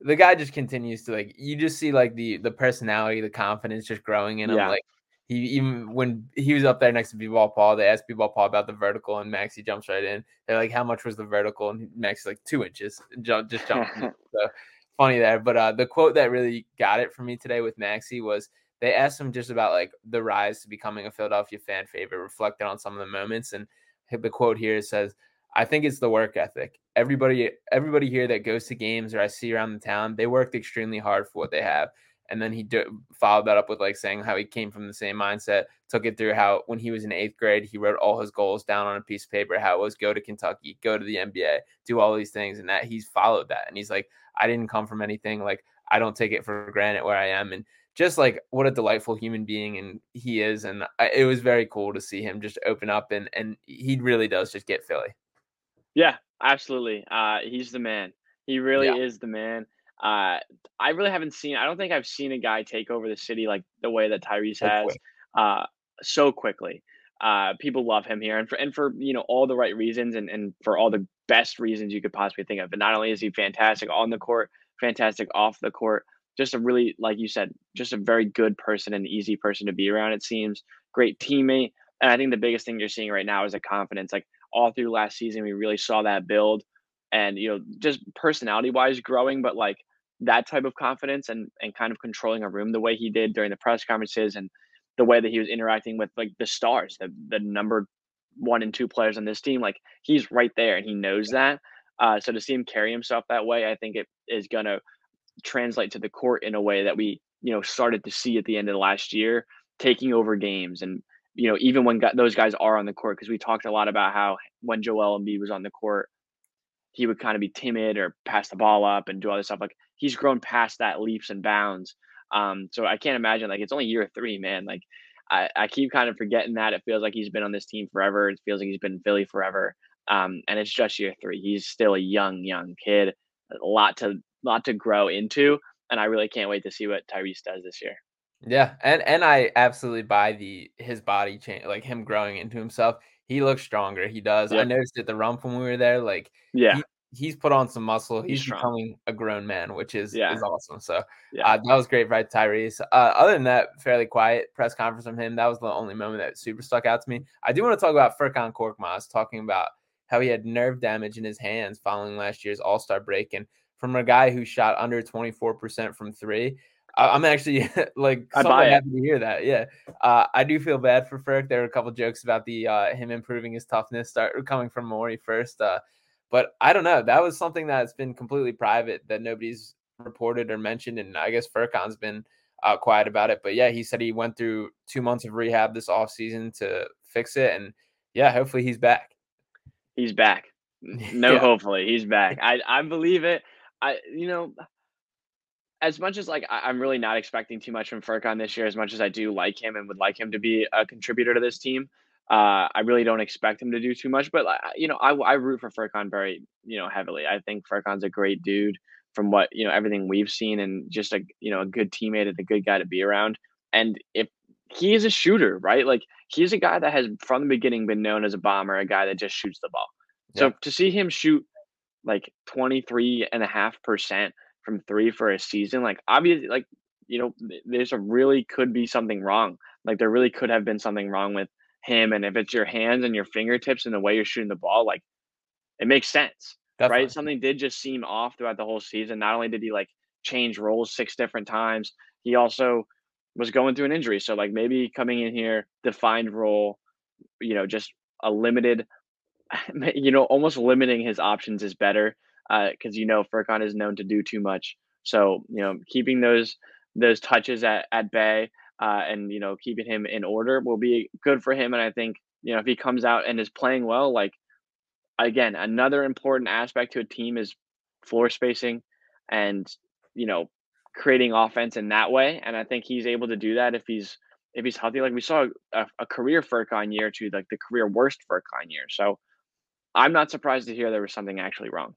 the 0.00 0.16
guy 0.16 0.34
just 0.34 0.52
continues 0.52 1.04
to 1.04 1.12
like 1.12 1.36
you 1.38 1.54
just 1.54 1.78
see 1.78 1.92
like 1.92 2.16
the 2.16 2.38
the 2.38 2.50
personality, 2.50 3.20
the 3.20 3.30
confidence 3.30 3.86
just 3.86 4.02
growing 4.02 4.40
in 4.40 4.50
him. 4.50 4.56
Yeah. 4.56 4.70
Like 4.70 4.84
he 5.26 5.36
even 5.36 5.92
when 5.94 6.28
he 6.34 6.54
was 6.54 6.64
up 6.64 6.80
there 6.80 6.92
next 6.92 7.10
to 7.10 7.16
B-ball 7.16 7.50
Paul, 7.50 7.76
they 7.76 7.86
asked 7.86 8.04
B-ball 8.06 8.28
Paul 8.30 8.46
about 8.46 8.66
the 8.66 8.72
vertical, 8.72 9.18
and 9.18 9.30
Maxey 9.30 9.62
jumps 9.62 9.88
right 9.88 10.04
in. 10.04 10.24
They're 10.46 10.58
like, 10.58 10.70
"How 10.70 10.84
much 10.84 11.04
was 11.04 11.16
the 11.16 11.24
vertical?" 11.24 11.70
And 11.70 11.88
Maxey's 11.96 12.26
like, 12.26 12.44
two 12.44 12.64
inches." 12.64 13.00
Jump, 13.22 13.48
just 13.48 13.66
jump. 13.66 13.88
so 13.98 14.48
funny 14.96 15.18
there. 15.18 15.40
But 15.40 15.56
uh, 15.56 15.72
the 15.72 15.86
quote 15.86 16.14
that 16.14 16.30
really 16.30 16.66
got 16.78 17.00
it 17.00 17.12
for 17.12 17.22
me 17.22 17.36
today 17.36 17.62
with 17.62 17.78
Maxey 17.78 18.20
was 18.20 18.50
they 18.80 18.94
asked 18.94 19.18
him 19.18 19.32
just 19.32 19.50
about 19.50 19.72
like 19.72 19.92
the 20.10 20.22
rise 20.22 20.60
to 20.60 20.68
becoming 20.68 21.06
a 21.06 21.10
Philadelphia 21.10 21.58
fan 21.58 21.86
favorite, 21.86 22.18
reflected 22.18 22.66
on 22.66 22.78
some 22.78 22.92
of 22.92 22.98
the 22.98 23.06
moments, 23.06 23.54
and 23.54 23.66
the 24.10 24.30
quote 24.30 24.58
here 24.58 24.80
says, 24.82 25.14
I 25.56 25.64
think 25.64 25.84
it's 25.84 26.00
the 26.00 26.10
work 26.10 26.36
ethic. 26.36 26.80
Everybody, 26.96 27.50
everybody 27.72 28.10
here 28.10 28.26
that 28.28 28.44
goes 28.44 28.66
to 28.66 28.74
games 28.74 29.14
or 29.14 29.20
I 29.20 29.26
see 29.28 29.52
around 29.52 29.72
the 29.72 29.78
town, 29.80 30.16
they 30.16 30.26
worked 30.26 30.54
extremely 30.54 30.98
hard 30.98 31.26
for 31.28 31.40
what 31.40 31.50
they 31.50 31.62
have. 31.62 31.90
And 32.30 32.40
then 32.40 32.52
he 32.52 32.62
do, 32.62 33.02
followed 33.12 33.46
that 33.46 33.58
up 33.58 33.68
with 33.68 33.80
like 33.80 33.96
saying 33.96 34.22
how 34.22 34.36
he 34.36 34.44
came 34.44 34.70
from 34.70 34.86
the 34.86 34.94
same 34.94 35.16
mindset, 35.16 35.64
took 35.88 36.06
it 36.06 36.16
through 36.16 36.34
how 36.34 36.62
when 36.66 36.78
he 36.78 36.90
was 36.90 37.04
in 37.04 37.12
eighth 37.12 37.36
grade, 37.36 37.64
he 37.64 37.78
wrote 37.78 37.98
all 37.98 38.20
his 38.20 38.30
goals 38.30 38.64
down 38.64 38.86
on 38.86 38.96
a 38.96 39.02
piece 39.02 39.24
of 39.24 39.30
paper. 39.30 39.58
How 39.58 39.76
it 39.76 39.80
was 39.80 39.94
go 39.94 40.14
to 40.14 40.20
Kentucky, 40.20 40.78
go 40.82 40.96
to 40.96 41.04
the 41.04 41.16
NBA, 41.16 41.58
do 41.86 42.00
all 42.00 42.16
these 42.16 42.30
things, 42.30 42.58
and 42.58 42.68
that 42.68 42.84
he's 42.84 43.08
followed 43.08 43.48
that. 43.48 43.66
And 43.68 43.76
he's 43.76 43.90
like, 43.90 44.08
I 44.40 44.46
didn't 44.46 44.70
come 44.70 44.86
from 44.86 45.02
anything. 45.02 45.42
Like 45.42 45.64
I 45.90 45.98
don't 45.98 46.16
take 46.16 46.32
it 46.32 46.44
for 46.44 46.70
granted 46.72 47.04
where 47.04 47.16
I 47.16 47.28
am. 47.28 47.52
And 47.52 47.64
just 47.94 48.18
like 48.18 48.40
what 48.50 48.66
a 48.66 48.70
delightful 48.70 49.14
human 49.14 49.44
being 49.44 49.78
and 49.78 50.00
he 50.14 50.42
is 50.42 50.64
and 50.64 50.84
I, 50.98 51.10
it 51.14 51.24
was 51.24 51.40
very 51.40 51.66
cool 51.66 51.92
to 51.92 52.00
see 52.00 52.22
him 52.22 52.40
just 52.40 52.58
open 52.66 52.90
up 52.90 53.12
and 53.12 53.30
and 53.32 53.56
he 53.66 53.98
really 54.00 54.28
does 54.28 54.52
just 54.52 54.66
get 54.66 54.84
Philly. 54.84 55.14
Yeah, 55.94 56.16
absolutely. 56.42 57.04
Uh, 57.10 57.38
he's 57.44 57.70
the 57.70 57.78
man. 57.78 58.12
He 58.46 58.58
really 58.58 58.88
yeah. 58.88 58.96
is 58.96 59.18
the 59.18 59.28
man. 59.28 59.66
Uh, 60.02 60.38
I 60.78 60.90
really 60.90 61.10
haven't 61.10 61.34
seen. 61.34 61.56
I 61.56 61.64
don't 61.64 61.76
think 61.76 61.92
I've 61.92 62.06
seen 62.06 62.32
a 62.32 62.38
guy 62.38 62.62
take 62.62 62.90
over 62.90 63.08
the 63.08 63.16
city 63.16 63.46
like 63.46 63.62
the 63.82 63.90
way 63.90 64.08
that 64.08 64.22
Tyrese 64.22 64.60
has. 64.60 64.96
Uh, 65.36 65.66
so 66.02 66.32
quickly. 66.32 66.82
Uh, 67.20 67.54
people 67.58 67.86
love 67.86 68.04
him 68.04 68.20
here, 68.20 68.38
and 68.38 68.48
for 68.48 68.56
and 68.56 68.74
for 68.74 68.92
you 68.98 69.12
know 69.12 69.24
all 69.28 69.46
the 69.46 69.56
right 69.56 69.76
reasons, 69.76 70.14
and 70.14 70.28
and 70.28 70.52
for 70.62 70.76
all 70.76 70.90
the 70.90 71.06
best 71.28 71.58
reasons 71.58 71.92
you 71.92 72.02
could 72.02 72.12
possibly 72.12 72.44
think 72.44 72.60
of. 72.60 72.70
But 72.70 72.78
not 72.78 72.94
only 72.94 73.12
is 73.12 73.20
he 73.20 73.30
fantastic 73.30 73.88
on 73.90 74.10
the 74.10 74.18
court, 74.18 74.50
fantastic 74.80 75.28
off 75.34 75.58
the 75.60 75.70
court, 75.70 76.04
just 76.36 76.54
a 76.54 76.58
really 76.58 76.96
like 76.98 77.18
you 77.18 77.28
said, 77.28 77.54
just 77.76 77.92
a 77.92 77.96
very 77.96 78.24
good 78.24 78.58
person 78.58 78.94
and 78.94 79.06
easy 79.06 79.36
person 79.36 79.66
to 79.66 79.72
be 79.72 79.88
around. 79.88 80.12
It 80.12 80.22
seems 80.22 80.64
great 80.92 81.18
teammate, 81.18 81.72
and 82.00 82.10
I 82.10 82.16
think 82.16 82.30
the 82.30 82.36
biggest 82.36 82.66
thing 82.66 82.80
you're 82.80 82.88
seeing 82.88 83.10
right 83.10 83.26
now 83.26 83.44
is 83.44 83.54
a 83.54 83.60
confidence. 83.60 84.12
Like 84.12 84.26
all 84.52 84.72
through 84.72 84.90
last 84.90 85.16
season, 85.16 85.44
we 85.44 85.52
really 85.52 85.76
saw 85.78 86.02
that 86.02 86.26
build, 86.26 86.62
and 87.14 87.38
you 87.38 87.48
know 87.48 87.60
just 87.78 88.00
personality 88.16 88.70
wise 88.70 89.00
growing, 89.00 89.40
but 89.40 89.56
like 89.56 89.76
that 90.20 90.46
type 90.46 90.64
of 90.64 90.74
confidence 90.74 91.28
and 91.30 91.48
and 91.62 91.74
kind 91.74 91.92
of 91.92 91.98
controlling 92.00 92.42
a 92.42 92.48
room 92.48 92.72
the 92.72 92.80
way 92.80 92.96
he 92.96 93.08
did 93.08 93.32
during 93.32 93.50
the 93.50 93.56
press 93.56 93.84
conferences 93.84 94.36
and 94.36 94.50
the 94.98 95.04
way 95.04 95.20
that 95.20 95.30
he 95.30 95.38
was 95.38 95.48
interacting 95.48 95.96
with 95.96 96.10
like 96.16 96.32
the 96.38 96.46
stars, 96.46 96.96
the 97.00 97.08
the 97.28 97.38
number 97.38 97.86
one 98.36 98.62
and 98.62 98.74
two 98.74 98.88
players 98.88 99.16
on 99.16 99.24
this 99.24 99.40
team, 99.40 99.60
like 99.60 99.76
he's 100.02 100.30
right 100.30 100.50
there 100.56 100.76
and 100.76 100.84
he 100.84 100.94
knows 100.94 101.28
that. 101.28 101.60
Uh, 102.00 102.18
so 102.18 102.32
to 102.32 102.40
see 102.40 102.52
him 102.52 102.64
carry 102.64 102.90
himself 102.90 103.24
that 103.28 103.46
way, 103.46 103.70
I 103.70 103.76
think 103.76 103.94
it 103.94 104.08
is 104.26 104.48
gonna 104.48 104.78
translate 105.44 105.92
to 105.92 106.00
the 106.00 106.08
court 106.08 106.42
in 106.44 106.56
a 106.56 106.60
way 106.60 106.84
that 106.84 106.96
we 106.96 107.20
you 107.42 107.52
know 107.52 107.62
started 107.62 108.02
to 108.04 108.10
see 108.10 108.38
at 108.38 108.44
the 108.44 108.56
end 108.56 108.68
of 108.68 108.72
the 108.72 108.78
last 108.78 109.12
year, 109.12 109.46
taking 109.78 110.12
over 110.12 110.34
games 110.34 110.82
and 110.82 111.00
you 111.36 111.48
know 111.48 111.56
even 111.60 111.84
when 111.84 112.00
got, 112.00 112.16
those 112.16 112.34
guys 112.34 112.54
are 112.54 112.76
on 112.76 112.86
the 112.86 112.92
court 112.92 113.16
because 113.16 113.28
we 113.28 113.38
talked 113.38 113.66
a 113.66 113.72
lot 113.72 113.86
about 113.86 114.12
how 114.12 114.36
when 114.62 114.82
Joel 114.82 115.20
Embiid 115.20 115.38
was 115.38 115.52
on 115.52 115.62
the 115.62 115.70
court, 115.70 116.08
he 116.94 117.06
would 117.06 117.18
kind 117.18 117.34
of 117.34 117.40
be 117.40 117.48
timid 117.48 117.98
or 117.98 118.14
pass 118.24 118.48
the 118.48 118.56
ball 118.56 118.84
up 118.84 119.08
and 119.08 119.20
do 119.20 119.28
all 119.28 119.36
this 119.36 119.46
stuff. 119.46 119.60
Like 119.60 119.76
he's 119.96 120.16
grown 120.16 120.40
past 120.40 120.78
that 120.78 121.00
leaps 121.00 121.28
and 121.28 121.42
bounds. 121.42 121.96
Um, 122.32 122.68
so 122.72 122.86
I 122.86 122.96
can't 122.96 123.16
imagine 123.16 123.48
like 123.48 123.60
it's 123.60 123.72
only 123.72 123.84
year 123.84 124.08
three, 124.14 124.38
man. 124.38 124.64
Like 124.64 124.82
I, 125.30 125.48
I 125.56 125.66
keep 125.66 125.90
kind 125.90 126.08
of 126.08 126.16
forgetting 126.16 126.54
that 126.54 126.72
it 126.72 126.82
feels 126.84 127.02
like 127.02 127.12
he's 127.12 127.30
been 127.30 127.42
on 127.42 127.52
this 127.52 127.66
team 127.66 127.88
forever. 127.92 128.30
It 128.30 128.40
feels 128.44 128.60
like 128.60 128.68
he's 128.68 128.78
been 128.78 128.94
in 128.94 129.00
Philly 129.00 129.24
forever. 129.24 129.74
Um, 130.08 130.42
and 130.46 130.58
it's 130.58 130.72
just 130.72 130.98
year 130.98 131.14
three. 131.20 131.40
He's 131.40 131.66
still 131.66 131.94
a 131.94 131.98
young, 131.98 132.44
young 132.44 132.74
kid. 132.82 133.12
A 133.50 133.66
lot 133.66 133.96
to 133.98 134.14
lot 134.44 134.64
to 134.66 134.72
grow 134.72 135.08
into, 135.08 135.58
and 135.90 135.98
I 135.98 136.04
really 136.04 136.28
can't 136.28 136.50
wait 136.50 136.62
to 136.62 136.70
see 136.70 136.86
what 136.86 137.06
Tyrese 137.06 137.42
does 137.44 137.62
this 137.64 137.80
year. 137.82 137.96
Yeah, 138.46 138.74
and 138.82 139.02
and 139.02 139.24
I 139.24 139.50
absolutely 139.56 140.02
buy 140.02 140.32
the 140.32 140.70
his 140.78 141.00
body 141.00 141.38
change, 141.38 141.64
like 141.64 141.84
him 141.84 142.04
growing 142.04 142.36
into 142.36 142.58
himself. 142.58 142.96
He 143.26 143.42
looks 143.42 143.62
stronger. 143.62 144.06
He 144.06 144.20
does. 144.20 144.52
Yep. 144.52 144.60
I 144.60 144.64
noticed 144.64 144.98
at 144.98 145.06
the 145.06 145.16
rump 145.16 145.44
when 145.44 145.56
we 145.58 145.64
were 145.64 145.76
there. 145.76 146.00
Like, 146.00 146.30
yeah, 146.52 146.76
he, 146.76 146.82
he's 147.12 147.36
put 147.36 147.52
on 147.52 147.68
some 147.68 147.82
muscle. 147.82 148.20
He's, 148.20 148.42
he's 148.42 148.50
becoming 148.50 148.98
a 149.06 149.12
grown 149.12 149.46
man, 149.46 149.74
which 149.74 149.94
is 149.94 150.14
yeah. 150.14 150.34
is 150.34 150.42
awesome. 150.42 150.80
So 150.80 151.02
yeah. 151.32 151.46
uh, 151.46 151.56
that 151.56 151.74
was 151.74 151.86
great 151.86 152.08
by 152.10 152.24
Tyrese. 152.24 152.80
Uh, 152.80 152.94
other 152.94 153.32
than 153.32 153.44
that, 153.44 153.80
fairly 153.80 154.06
quiet 154.06 154.52
press 154.54 154.74
conference 154.74 155.06
from 155.06 155.18
him. 155.18 155.36
That 155.36 155.46
was 155.46 155.58
the 155.58 155.66
only 155.66 155.94
moment 155.94 156.20
that 156.20 156.38
super 156.38 156.62
stuck 156.62 156.86
out 156.86 157.02
to 157.02 157.10
me. 157.10 157.22
I 157.42 157.52
do 157.52 157.62
want 157.62 157.78
to 157.78 157.82
talk 157.82 157.92
about 157.92 158.18
Furkan 158.18 158.52
Korkmaz 158.52 159.10
talking 159.10 159.40
about 159.40 159.68
how 160.06 160.20
he 160.20 160.28
had 160.28 160.44
nerve 160.44 160.80
damage 160.80 161.16
in 161.16 161.24
his 161.24 161.38
hands 161.38 161.80
following 161.82 162.16
last 162.16 162.44
year's 162.44 162.60
All 162.60 162.78
Star 162.78 163.00
break, 163.00 163.32
and 163.32 163.46
from 163.78 163.96
a 163.96 164.04
guy 164.04 164.30
who 164.30 164.44
shot 164.44 164.76
under 164.78 165.00
twenty 165.00 165.30
four 165.30 165.54
percent 165.54 165.96
from 165.96 166.12
three. 166.12 166.58
I'm 166.96 167.24
actually 167.24 167.68
like 167.96 168.28
somewhat 168.32 168.68
happy 168.68 168.90
to 168.90 169.00
hear 169.00 169.18
that. 169.18 169.44
Yeah, 169.44 169.66
uh, 170.00 170.26
I 170.34 170.44
do 170.44 170.60
feel 170.60 170.78
bad 170.78 171.08
for 171.08 171.18
Ferk. 171.18 171.48
There 171.48 171.60
were 171.60 171.66
a 171.66 171.70
couple 171.70 171.90
jokes 171.90 172.22
about 172.22 172.44
the 172.44 172.68
uh, 172.68 172.94
him 172.94 173.10
improving 173.10 173.52
his 173.52 173.64
toughness, 173.64 174.10
start 174.10 174.34
coming 174.46 174.70
from 174.70 174.86
Morey 174.86 175.18
first. 175.24 175.60
Uh, 175.60 175.80
but 176.30 176.56
I 176.60 176.72
don't 176.72 176.84
know. 176.84 177.02
That 177.02 177.22
was 177.22 177.38
something 177.38 177.66
that's 177.66 177.92
been 177.92 178.14
completely 178.14 178.52
private 178.52 179.02
that 179.08 179.22
nobody's 179.22 179.74
reported 179.98 180.50
or 180.50 180.58
mentioned. 180.58 180.98
And 180.98 181.16
I 181.16 181.30
guess 181.30 181.46
Furkan's 181.48 181.96
been 181.96 182.24
uh, 182.62 182.76
quiet 182.76 183.06
about 183.06 183.30
it. 183.30 183.40
But 183.42 183.54
yeah, 183.54 183.70
he 183.70 183.82
said 183.82 184.00
he 184.00 184.12
went 184.12 184.36
through 184.36 184.70
two 184.86 185.02
months 185.02 185.24
of 185.24 185.34
rehab 185.34 185.74
this 185.74 185.88
off 185.88 186.10
season 186.10 186.50
to 186.58 186.86
fix 187.02 187.36
it. 187.36 187.54
And 187.54 187.72
yeah, 188.14 188.32
hopefully 188.32 188.62
he's 188.62 188.78
back. 188.78 189.14
He's 189.96 190.12
back. 190.12 190.46
No, 191.14 191.32
yeah. 191.32 191.38
hopefully 191.38 191.86
he's 191.86 192.04
back. 192.04 192.38
I, 192.42 192.60
I 192.68 192.82
believe 192.82 193.24
it. 193.24 193.42
I, 193.80 194.00
you 194.14 194.28
know, 194.28 194.52
as 195.84 196.00
much 196.00 196.16
as 196.16 196.26
like 196.26 196.46
I, 196.48 196.70
am 196.70 196.80
really 196.80 196.98
not 196.98 197.18
expecting 197.18 197.60
too 197.60 197.72
much 197.72 197.90
from 197.90 198.00
Furkan 198.00 198.38
this 198.38 198.56
year, 198.56 198.66
as 198.66 198.74
much 198.74 198.94
as 198.94 199.00
I 199.00 199.10
do 199.10 199.32
like 199.32 199.62
him 199.62 199.76
and 199.76 199.86
would 199.88 199.98
like 199.98 200.18
him 200.18 200.32
to 200.32 200.38
be 200.38 200.66
a 200.72 200.86
contributor 200.86 201.34
to 201.34 201.40
this 201.40 201.58
team, 201.58 201.90
uh, 202.30 202.68
I 202.74 202.80
really 202.84 203.04
don't 203.04 203.20
expect 203.20 203.60
him 203.60 203.70
to 203.72 203.80
do 203.80 203.94
too 203.94 204.08
much, 204.08 204.32
but 204.32 204.46
you 204.76 204.88
know, 204.88 204.96
I, 204.96 205.12
I 205.12 205.32
root 205.34 205.60
for 205.60 205.70
Furkan 205.70 206.10
very, 206.10 206.42
you 206.64 206.78
know, 206.78 206.88
heavily. 206.88 207.24
I 207.26 207.40
think 207.40 207.64
Furkan's 207.68 208.02
a 208.02 208.08
great 208.08 208.42
dude 208.42 208.78
from 209.12 209.30
what 209.30 209.50
you 209.52 209.66
know 209.66 209.72
everything 209.72 210.08
we've 210.08 210.30
seen, 210.30 210.58
and 210.58 210.90
just 210.90 211.12
a 211.12 211.20
you 211.40 211.50
know 211.50 211.60
a 211.60 211.66
good 211.66 211.92
teammate 211.92 212.28
and 212.28 212.38
a 212.38 212.44
good 212.44 212.64
guy 212.64 212.78
to 212.78 212.86
be 212.86 213.02
around. 213.02 213.38
And 213.74 213.98
if 214.14 214.28
he 214.70 214.94
is 214.94 215.04
a 215.04 215.10
shooter, 215.10 215.58
right? 215.58 215.86
Like 215.86 216.02
he's 216.28 216.54
a 216.54 216.58
guy 216.58 216.78
that 216.78 216.92
has 216.92 217.08
from 217.20 217.42
the 217.42 217.48
beginning 217.48 217.86
been 217.86 218.00
known 218.00 218.24
as 218.24 218.32
a 218.32 218.38
bomber, 218.38 218.78
a 218.78 218.86
guy 218.86 219.06
that 219.06 219.18
just 219.18 219.34
shoots 219.34 219.58
the 219.60 219.68
ball. 219.68 219.86
So 220.36 220.52
to 220.62 220.72
see 220.72 220.90
him 220.90 221.10
shoot 221.10 221.46
like 222.04 222.32
23 222.46 223.28
and 223.32 223.42
a 223.42 223.46
half 223.46 223.80
percent 223.82 224.34
from 224.64 224.80
three 224.80 225.10
for 225.10 225.30
a 225.30 225.38
season, 225.38 225.82
like 225.82 225.98
obviously, 226.08 226.48
like 226.48 226.66
you 227.06 227.18
know, 227.18 227.34
there's 227.66 227.92
a 227.92 227.98
really 227.98 228.44
could 228.44 228.72
be 228.72 228.86
something 228.86 229.20
wrong. 229.20 229.58
Like 229.84 229.98
there 229.98 230.10
really 230.10 230.30
could 230.30 230.50
have 230.50 230.64
been 230.64 230.78
something 230.78 231.08
wrong 231.08 231.34
with 231.34 231.48
him 231.84 232.12
and 232.12 232.24
if 232.24 232.36
it's 232.36 232.54
your 232.54 232.64
hands 232.64 233.04
and 233.04 233.14
your 233.14 233.26
fingertips 233.26 233.84
and 233.84 233.94
the 233.94 234.00
way 234.00 234.14
you're 234.16 234.24
shooting 234.24 234.48
the 234.48 234.56
ball 234.56 234.86
like 234.86 235.02
it 235.78 235.86
makes 235.86 236.08
sense 236.08 236.56
Definitely. 236.78 237.04
right 237.04 237.12
something 237.12 237.40
did 237.40 237.58
just 237.58 237.78
seem 237.78 238.04
off 238.04 238.36
throughout 238.36 238.56
the 238.56 238.64
whole 238.64 238.80
season 238.80 239.18
not 239.18 239.34
only 239.34 239.48
did 239.48 239.62
he 239.62 239.70
like 239.70 239.88
change 240.22 240.58
roles 240.58 240.94
six 240.94 241.14
different 241.14 241.46
times 241.46 241.92
he 242.22 242.36
also 242.36 242.86
was 243.36 243.50
going 243.50 243.74
through 243.74 243.84
an 243.84 243.92
injury 243.92 244.18
so 244.18 244.34
like 244.34 244.50
maybe 244.50 244.90
coming 244.94 245.20
in 245.20 245.34
here 245.34 245.66
defined 245.82 246.32
role 246.32 246.78
you 247.40 247.54
know 247.54 247.66
just 247.66 247.92
a 248.22 248.30
limited 248.30 248.86
you 249.94 250.10
know 250.10 250.24
almost 250.24 250.56
limiting 250.56 251.06
his 251.06 251.18
options 251.18 251.62
is 251.62 251.74
better 251.74 252.16
because 252.48 252.96
uh, 252.96 252.98
you 252.98 253.06
know 253.06 253.24
Furkan 253.24 253.64
is 253.64 253.74
known 253.74 253.96
to 253.96 254.04
do 254.04 254.22
too 254.22 254.40
much 254.40 254.76
so 255.02 255.44
you 255.48 255.62
know 255.62 255.78
keeping 255.88 256.20
those 256.20 256.56
those 256.96 257.20
touches 257.20 257.64
at, 257.64 257.86
at 257.92 258.10
bay 258.10 258.50
uh, 258.80 259.02
and 259.08 259.30
you 259.30 259.40
know 259.40 259.56
keeping 259.56 259.86
him 259.86 260.06
in 260.06 260.24
order 260.24 260.60
will 260.60 260.76
be 260.76 261.10
good 261.22 261.42
for 261.42 261.54
him. 261.54 261.74
And 261.74 261.82
I 261.82 261.90
think 261.90 262.16
you 262.42 262.54
know 262.54 262.60
if 262.60 262.66
he 262.66 262.76
comes 262.76 263.04
out 263.04 263.26
and 263.26 263.38
is 263.38 263.50
playing 263.50 263.84
well, 263.86 264.12
like 264.12 264.32
again, 265.18 265.54
another 265.54 266.04
important 266.04 266.48
aspect 266.48 266.94
to 266.94 267.00
a 267.00 267.04
team 267.04 267.38
is 267.38 267.54
floor 268.04 268.28
spacing 268.28 268.82
and 269.30 269.66
you 270.14 270.26
know 270.26 270.50
creating 270.94 271.32
offense 271.32 271.76
in 271.76 271.88
that 271.88 272.10
way. 272.10 272.40
And 272.44 272.56
I 272.56 272.64
think 272.64 272.84
he's 272.84 273.06
able 273.06 273.28
to 273.28 273.36
do 273.36 273.56
that 273.56 273.74
if 273.74 273.82
he's 273.86 274.18
if 274.54 274.64
he's 274.64 274.76
healthy. 274.76 275.00
Like 275.00 275.14
we 275.14 275.20
saw 275.20 275.46
a, 275.72 275.86
a 275.98 276.06
career 276.06 276.42
Furkan 276.42 276.92
year 276.92 277.10
to 277.10 277.30
like 277.32 277.46
the 277.50 277.58
career 277.58 277.86
worst 277.86 278.20
Furkan 278.30 278.66
year. 278.68 278.84
So 278.90 279.18
I'm 279.94 280.12
not 280.12 280.30
surprised 280.30 280.66
to 280.66 280.74
hear 280.74 280.90
there 280.90 281.02
was 281.02 281.12
something 281.12 281.38
actually 281.38 281.70
wrong. 281.70 281.94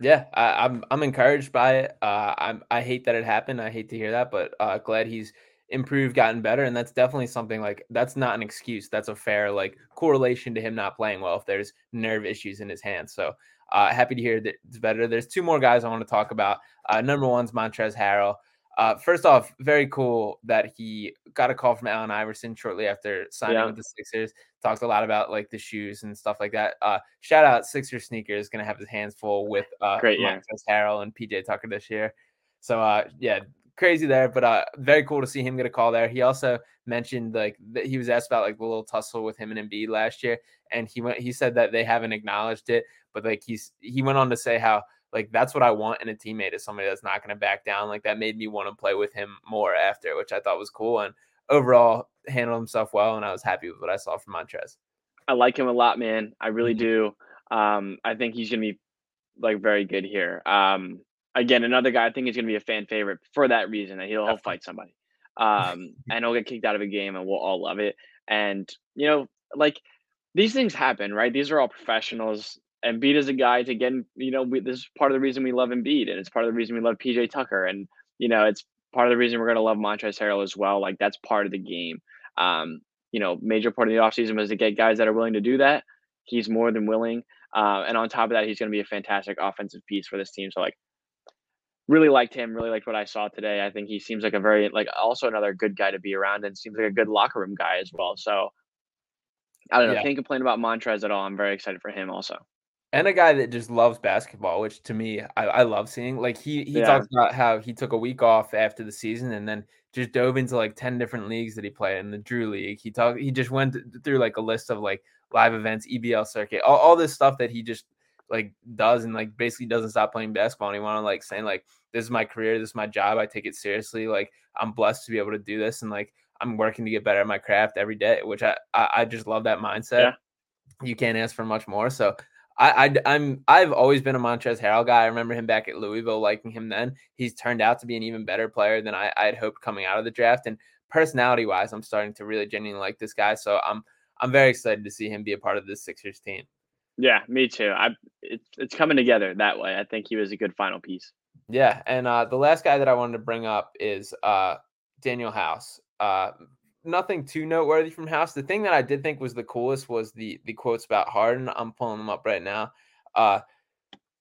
Yeah, 0.00 0.24
I, 0.34 0.64
am 0.64 0.74
I'm, 0.76 0.84
I'm 0.90 1.02
encouraged 1.02 1.52
by 1.52 1.74
it. 1.76 1.98
Uh, 2.02 2.34
I'm 2.38 2.62
I 2.70 2.80
hate 2.80 3.04
that 3.04 3.14
it 3.14 3.24
happened. 3.24 3.60
I 3.60 3.70
hate 3.70 3.88
to 3.90 3.96
hear 3.96 4.10
that, 4.12 4.30
but 4.30 4.54
uh, 4.58 4.78
glad 4.78 5.06
he's 5.06 5.32
improved, 5.68 6.14
gotten 6.14 6.40
better, 6.42 6.64
and 6.64 6.76
that's 6.76 6.92
definitely 6.92 7.26
something 7.26 7.60
like 7.60 7.84
that's 7.90 8.16
not 8.16 8.34
an 8.34 8.42
excuse. 8.42 8.88
That's 8.88 9.08
a 9.08 9.14
fair 9.14 9.50
like 9.50 9.76
correlation 9.94 10.54
to 10.54 10.60
him 10.60 10.74
not 10.74 10.96
playing 10.96 11.20
well 11.20 11.36
if 11.36 11.46
there's 11.46 11.72
nerve 11.92 12.24
issues 12.24 12.60
in 12.60 12.68
his 12.68 12.82
hands. 12.82 13.12
So 13.14 13.32
uh, 13.72 13.92
happy 13.92 14.14
to 14.14 14.22
hear 14.22 14.40
that 14.40 14.54
it's 14.68 14.78
better. 14.78 15.06
There's 15.06 15.26
two 15.26 15.42
more 15.42 15.58
guys 15.58 15.84
I 15.84 15.88
want 15.88 16.06
to 16.06 16.10
talk 16.10 16.30
about. 16.30 16.58
Uh, 16.88 17.00
number 17.00 17.26
one's 17.26 17.52
Montrezl 17.52 17.96
Harrell. 17.96 18.36
Uh, 18.78 18.96
first 18.96 19.26
off, 19.26 19.52
very 19.60 19.86
cool 19.88 20.40
that 20.44 20.72
he 20.76 21.14
got 21.34 21.50
a 21.50 21.54
call 21.54 21.74
from 21.74 21.88
Allen 21.88 22.10
Iverson 22.10 22.54
shortly 22.54 22.86
after 22.86 23.26
signing 23.30 23.56
yeah. 23.56 23.66
with 23.66 23.76
the 23.76 23.82
Sixers. 23.82 24.32
Talked 24.62 24.82
a 24.82 24.86
lot 24.86 25.04
about 25.04 25.30
like 25.30 25.50
the 25.50 25.58
shoes 25.58 26.04
and 26.04 26.16
stuff 26.16 26.38
like 26.40 26.52
that. 26.52 26.74
Uh, 26.80 26.98
shout 27.20 27.44
out 27.44 27.66
Sixer 27.66 28.00
sneakers, 28.00 28.48
gonna 28.48 28.64
have 28.64 28.78
his 28.78 28.88
hands 28.88 29.14
full 29.14 29.48
with 29.48 29.66
uh, 29.82 30.00
Great, 30.00 30.20
yeah. 30.20 30.40
Harrell 30.68 31.02
and 31.02 31.14
PJ 31.14 31.44
Tucker 31.44 31.68
this 31.68 31.90
year. 31.90 32.14
So 32.60 32.80
uh, 32.80 33.04
yeah, 33.18 33.40
crazy 33.76 34.06
there, 34.06 34.28
but 34.28 34.44
uh, 34.44 34.64
very 34.78 35.04
cool 35.04 35.20
to 35.20 35.26
see 35.26 35.42
him 35.42 35.56
get 35.56 35.66
a 35.66 35.70
call 35.70 35.92
there. 35.92 36.08
He 36.08 36.22
also 36.22 36.58
mentioned 36.86 37.34
like 37.34 37.56
that 37.72 37.86
he 37.86 37.98
was 37.98 38.08
asked 38.08 38.28
about 38.28 38.44
like 38.44 38.56
the 38.56 38.64
little 38.64 38.84
tussle 38.84 39.22
with 39.22 39.36
him 39.36 39.50
and 39.50 39.70
Embiid 39.70 39.88
last 39.88 40.22
year, 40.22 40.38
and 40.70 40.88
he 40.88 41.00
went 41.02 41.18
he 41.18 41.32
said 41.32 41.54
that 41.56 41.72
they 41.72 41.84
haven't 41.84 42.12
acknowledged 42.12 42.70
it, 42.70 42.84
but 43.12 43.24
like 43.24 43.42
he's 43.44 43.72
he 43.80 44.00
went 44.00 44.16
on 44.16 44.30
to 44.30 44.36
say 44.36 44.58
how 44.58 44.82
like 45.12 45.30
that's 45.30 45.54
what 45.54 45.62
I 45.62 45.70
want 45.70 46.02
in 46.02 46.08
a 46.08 46.14
teammate 46.14 46.54
is 46.54 46.64
somebody 46.64 46.88
that's 46.88 47.02
not 47.02 47.22
going 47.22 47.34
to 47.34 47.40
back 47.40 47.64
down. 47.64 47.88
Like 47.88 48.02
that 48.04 48.18
made 48.18 48.36
me 48.36 48.46
want 48.48 48.68
to 48.68 48.74
play 48.74 48.94
with 48.94 49.12
him 49.12 49.36
more 49.48 49.74
after, 49.74 50.16
which 50.16 50.32
I 50.32 50.40
thought 50.40 50.58
was 50.58 50.70
cool 50.70 51.00
and 51.00 51.14
overall 51.48 52.08
handled 52.28 52.60
himself 52.60 52.92
well, 52.92 53.16
and 53.16 53.24
I 53.24 53.32
was 53.32 53.42
happy 53.42 53.70
with 53.70 53.80
what 53.80 53.90
I 53.90 53.96
saw 53.96 54.16
from 54.16 54.34
Montrez. 54.34 54.76
I 55.28 55.34
like 55.34 55.58
him 55.58 55.68
a 55.68 55.72
lot, 55.72 55.98
man. 55.98 56.32
I 56.40 56.48
really 56.48 56.74
mm-hmm. 56.74 57.12
do. 57.50 57.56
Um, 57.56 57.98
I 58.04 58.14
think 58.14 58.34
he's 58.34 58.50
going 58.50 58.60
to 58.60 58.72
be 58.72 58.80
like 59.40 59.60
very 59.60 59.84
good 59.84 60.04
here. 60.04 60.42
Um, 60.46 61.00
again, 61.34 61.64
another 61.64 61.90
guy 61.90 62.06
I 62.06 62.12
think 62.12 62.28
is 62.28 62.36
going 62.36 62.46
to 62.46 62.50
be 62.50 62.56
a 62.56 62.60
fan 62.60 62.86
favorite 62.86 63.20
for 63.32 63.46
that 63.48 63.70
reason. 63.70 63.98
That 63.98 64.08
he'll, 64.08 64.26
he'll 64.26 64.38
fight 64.38 64.64
somebody, 64.64 64.94
um, 65.36 65.94
and 66.10 66.24
he'll 66.24 66.34
get 66.34 66.46
kicked 66.46 66.64
out 66.64 66.76
of 66.76 66.82
a 66.82 66.86
game, 66.86 67.16
and 67.16 67.26
we'll 67.26 67.38
all 67.38 67.62
love 67.62 67.78
it. 67.78 67.96
And 68.26 68.68
you 68.94 69.06
know, 69.06 69.26
like 69.54 69.80
these 70.34 70.54
things 70.54 70.74
happen, 70.74 71.12
right? 71.12 71.32
These 71.32 71.50
are 71.50 71.60
all 71.60 71.68
professionals. 71.68 72.58
Embiid 72.84 73.14
is 73.14 73.28
a 73.28 73.32
guy 73.32 73.62
to 73.62 73.74
get, 73.74 73.92
you 74.16 74.30
know, 74.30 74.42
we, 74.42 74.60
this 74.60 74.78
is 74.78 74.90
part 74.98 75.12
of 75.12 75.14
the 75.14 75.20
reason 75.20 75.44
we 75.44 75.52
love 75.52 75.70
Embiid, 75.70 76.10
and 76.10 76.18
it's 76.18 76.30
part 76.30 76.44
of 76.44 76.50
the 76.50 76.56
reason 76.56 76.74
we 76.74 76.82
love 76.82 76.96
PJ 76.96 77.30
Tucker, 77.30 77.64
and 77.64 77.88
you 78.18 78.28
know, 78.28 78.44
it's 78.44 78.64
part 78.94 79.08
of 79.08 79.10
the 79.10 79.16
reason 79.16 79.38
we're 79.38 79.46
going 79.46 79.56
to 79.56 79.62
love 79.62 79.78
Montrezl 79.78 80.20
Harrell 80.20 80.42
as 80.42 80.56
well. 80.56 80.80
Like 80.80 80.96
that's 80.98 81.16
part 81.26 81.46
of 81.46 81.52
the 81.52 81.58
game. 81.58 81.98
Um, 82.38 82.80
you 83.10 83.20
know, 83.20 83.38
major 83.40 83.70
part 83.70 83.88
of 83.88 83.92
the 83.92 84.00
offseason 84.00 84.36
was 84.36 84.48
to 84.50 84.56
get 84.56 84.76
guys 84.76 84.98
that 84.98 85.08
are 85.08 85.12
willing 85.12 85.34
to 85.34 85.40
do 85.40 85.58
that. 85.58 85.84
He's 86.24 86.48
more 86.48 86.72
than 86.72 86.86
willing. 86.86 87.22
Uh, 87.54 87.84
and 87.86 87.96
on 87.96 88.08
top 88.08 88.24
of 88.24 88.30
that, 88.30 88.46
he's 88.46 88.58
going 88.58 88.70
to 88.70 88.74
be 88.74 88.80
a 88.80 88.84
fantastic 88.84 89.38
offensive 89.40 89.82
piece 89.86 90.08
for 90.08 90.16
this 90.18 90.30
team. 90.30 90.50
So, 90.50 90.60
like, 90.60 90.74
really 91.88 92.08
liked 92.08 92.32
him. 92.32 92.54
Really 92.54 92.70
liked 92.70 92.86
what 92.86 92.96
I 92.96 93.04
saw 93.04 93.28
today. 93.28 93.64
I 93.64 93.70
think 93.70 93.88
he 93.88 93.98
seems 94.00 94.24
like 94.24 94.32
a 94.32 94.40
very, 94.40 94.70
like, 94.72 94.86
also 94.98 95.28
another 95.28 95.52
good 95.52 95.76
guy 95.76 95.90
to 95.90 96.00
be 96.00 96.14
around 96.14 96.44
and 96.44 96.56
seems 96.56 96.76
like 96.78 96.86
a 96.86 96.94
good 96.94 97.08
locker 97.08 97.40
room 97.40 97.54
guy 97.58 97.78
as 97.82 97.90
well. 97.92 98.14
So, 98.16 98.48
I 99.70 99.78
don't 99.78 99.88
know. 99.88 99.94
Yeah. 99.94 100.02
Can't 100.02 100.16
complain 100.16 100.40
about 100.40 100.58
Montrez 100.58 101.04
at 101.04 101.10
all. 101.10 101.26
I'm 101.26 101.36
very 101.36 101.54
excited 101.54 101.82
for 101.82 101.90
him 101.90 102.08
also 102.08 102.36
and 102.92 103.06
a 103.06 103.12
guy 103.12 103.32
that 103.32 103.50
just 103.50 103.70
loves 103.70 103.98
basketball, 103.98 104.60
which 104.60 104.82
to 104.82 104.94
me 104.94 105.22
I, 105.36 105.46
I 105.46 105.62
love 105.62 105.88
seeing. 105.88 106.18
Like 106.18 106.38
he 106.38 106.64
he 106.64 106.78
yeah. 106.78 106.86
talks 106.86 107.06
about 107.10 107.34
how 107.34 107.58
he 107.58 107.72
took 107.72 107.92
a 107.92 107.98
week 107.98 108.22
off 108.22 108.54
after 108.54 108.84
the 108.84 108.92
season 108.92 109.32
and 109.32 109.48
then 109.48 109.64
just 109.92 110.12
dove 110.12 110.36
into 110.36 110.56
like 110.56 110.76
ten 110.76 110.98
different 110.98 111.28
leagues 111.28 111.54
that 111.54 111.64
he 111.64 111.70
played 111.70 111.98
in 111.98 112.10
the 112.10 112.18
Drew 112.18 112.50
League. 112.50 112.80
He 112.80 112.90
talked 112.90 113.18
he 113.18 113.30
just 113.30 113.50
went 113.50 113.76
through 114.04 114.18
like 114.18 114.36
a 114.36 114.42
list 114.42 114.70
of 114.70 114.78
like 114.78 115.02
live 115.32 115.54
events, 115.54 115.86
EBL 115.86 116.26
circuit, 116.26 116.60
all, 116.62 116.76
all 116.76 116.96
this 116.96 117.14
stuff 117.14 117.38
that 117.38 117.50
he 117.50 117.62
just 117.62 117.86
like 118.30 118.52
does 118.76 119.04
and 119.04 119.14
like 119.14 119.36
basically 119.36 119.66
doesn't 119.66 119.90
stop 119.90 120.12
playing 120.12 120.34
basketball. 120.34 120.70
And 120.70 121.04
like 121.04 121.22
saying 121.22 121.44
like 121.44 121.64
this 121.92 122.04
is 122.04 122.10
my 122.10 122.24
career, 122.24 122.58
this 122.58 122.70
is 122.70 122.74
my 122.74 122.86
job. 122.86 123.16
I 123.16 123.24
take 123.24 123.46
it 123.46 123.54
seriously. 123.54 124.06
Like 124.06 124.32
I'm 124.56 124.72
blessed 124.72 125.06
to 125.06 125.12
be 125.12 125.18
able 125.18 125.32
to 125.32 125.38
do 125.38 125.58
this 125.58 125.80
and 125.80 125.90
like 125.90 126.12
I'm 126.42 126.58
working 126.58 126.84
to 126.84 126.90
get 126.90 127.04
better 127.04 127.20
at 127.20 127.26
my 127.26 127.38
craft 127.38 127.78
every 127.78 127.94
day, 127.94 128.20
which 128.22 128.42
I 128.42 128.56
I, 128.74 128.88
I 128.96 129.04
just 129.06 129.26
love 129.26 129.44
that 129.44 129.60
mindset. 129.60 130.00
Yeah. 130.02 130.12
You 130.82 130.96
can't 130.96 131.16
ask 131.16 131.34
for 131.34 131.44
much 131.44 131.68
more. 131.68 131.88
So 131.88 132.16
I, 132.58 132.94
I 133.06 133.14
am 133.14 133.44
I've 133.48 133.72
always 133.72 134.02
been 134.02 134.16
a 134.16 134.20
Montrezl 134.20 134.60
Harrell 134.60 134.86
guy. 134.86 135.02
I 135.02 135.06
remember 135.06 135.34
him 135.34 135.46
back 135.46 135.68
at 135.68 135.76
Louisville, 135.76 136.20
liking 136.20 136.50
him 136.50 136.68
then. 136.68 136.94
He's 137.14 137.34
turned 137.34 137.62
out 137.62 137.78
to 137.80 137.86
be 137.86 137.96
an 137.96 138.02
even 138.02 138.24
better 138.24 138.48
player 138.48 138.82
than 138.82 138.94
I, 138.94 139.12
I 139.16 139.24
had 139.24 139.36
hoped 139.36 139.60
coming 139.60 139.84
out 139.84 139.98
of 139.98 140.04
the 140.04 140.10
draft. 140.10 140.46
And 140.46 140.58
personality 140.90 141.46
wise, 141.46 141.72
I'm 141.72 141.82
starting 141.82 142.14
to 142.14 142.24
really 142.24 142.46
genuinely 142.46 142.80
like 142.80 142.98
this 142.98 143.14
guy. 143.14 143.34
So 143.34 143.60
I'm 143.66 143.82
I'm 144.20 144.30
very 144.30 144.50
excited 144.50 144.84
to 144.84 144.90
see 144.90 145.08
him 145.08 145.22
be 145.22 145.32
a 145.32 145.38
part 145.38 145.56
of 145.56 145.66
this 145.66 145.84
Sixers 145.84 146.20
team. 146.20 146.44
Yeah, 146.98 147.20
me 147.28 147.48
too. 147.48 147.72
I 147.74 147.90
it's 148.22 148.48
it's 148.58 148.74
coming 148.74 148.96
together 148.96 149.34
that 149.34 149.58
way. 149.58 149.78
I 149.78 149.84
think 149.84 150.06
he 150.08 150.16
was 150.16 150.30
a 150.32 150.36
good 150.36 150.54
final 150.56 150.80
piece. 150.80 151.12
Yeah, 151.48 151.82
and 151.86 152.06
uh, 152.06 152.26
the 152.26 152.36
last 152.36 152.64
guy 152.64 152.78
that 152.78 152.88
I 152.88 152.94
wanted 152.94 153.14
to 153.14 153.18
bring 153.18 153.46
up 153.46 153.72
is 153.80 154.14
uh, 154.22 154.56
Danuel 155.04 155.32
House. 155.32 155.80
Uh, 155.98 156.32
nothing 156.84 157.24
too 157.24 157.46
noteworthy 157.46 157.90
from 157.90 158.06
House. 158.06 158.32
The 158.32 158.42
thing 158.42 158.62
that 158.62 158.72
I 158.72 158.82
did 158.82 159.02
think 159.02 159.20
was 159.20 159.34
the 159.34 159.44
coolest 159.44 159.88
was 159.88 160.12
the 160.12 160.40
the 160.44 160.52
quotes 160.52 160.84
about 160.84 161.08
Harden. 161.08 161.50
I'm 161.54 161.72
pulling 161.72 161.98
them 161.98 162.10
up 162.10 162.22
right 162.24 162.42
now. 162.42 162.72
Uh, 163.14 163.40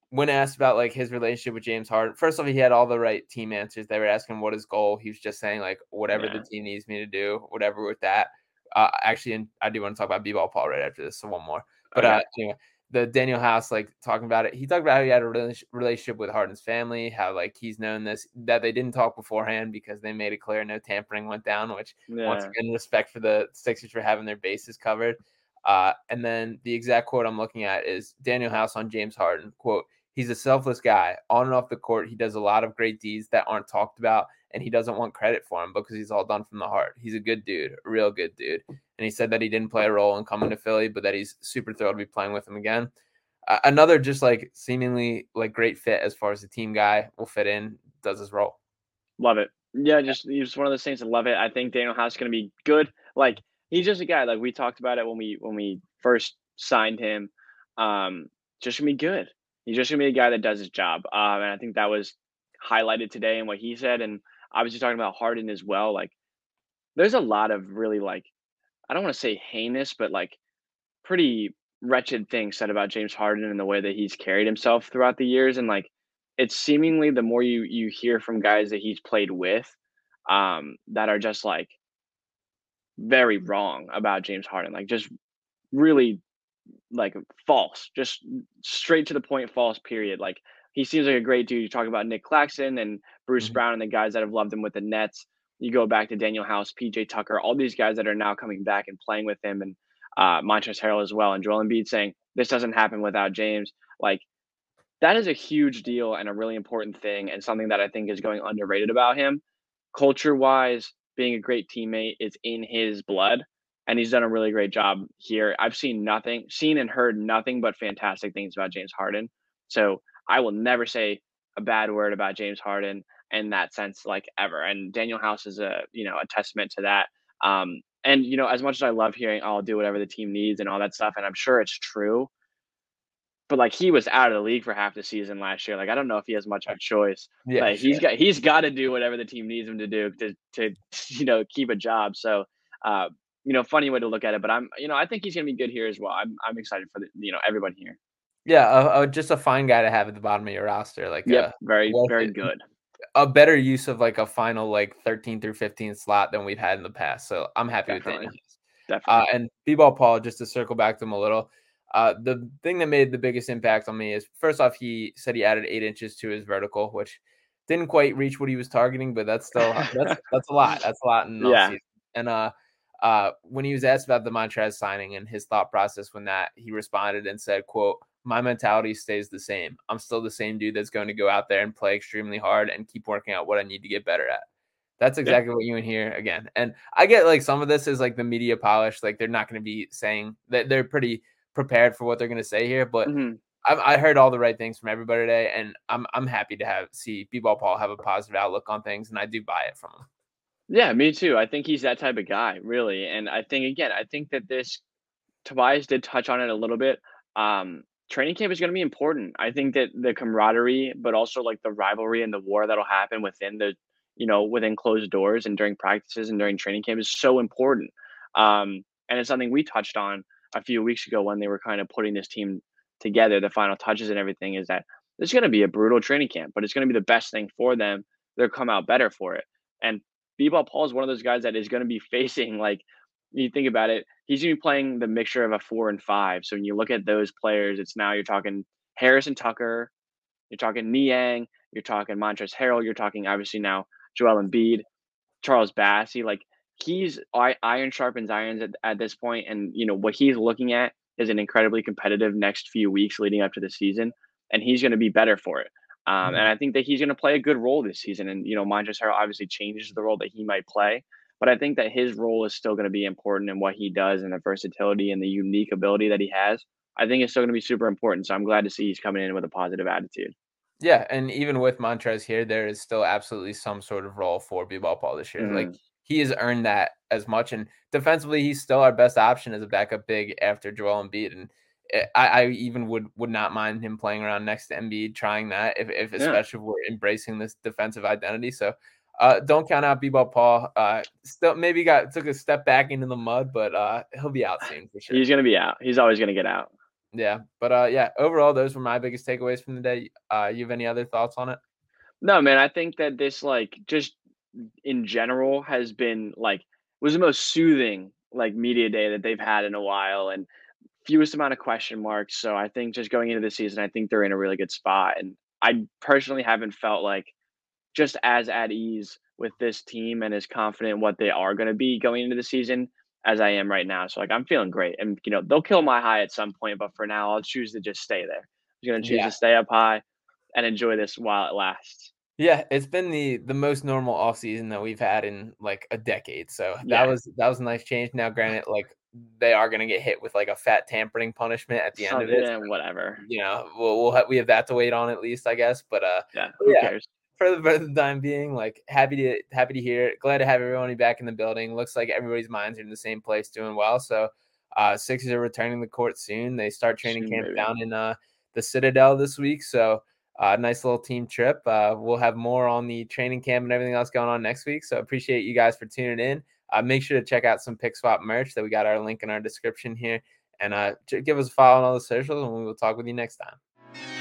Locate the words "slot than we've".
155.95-156.57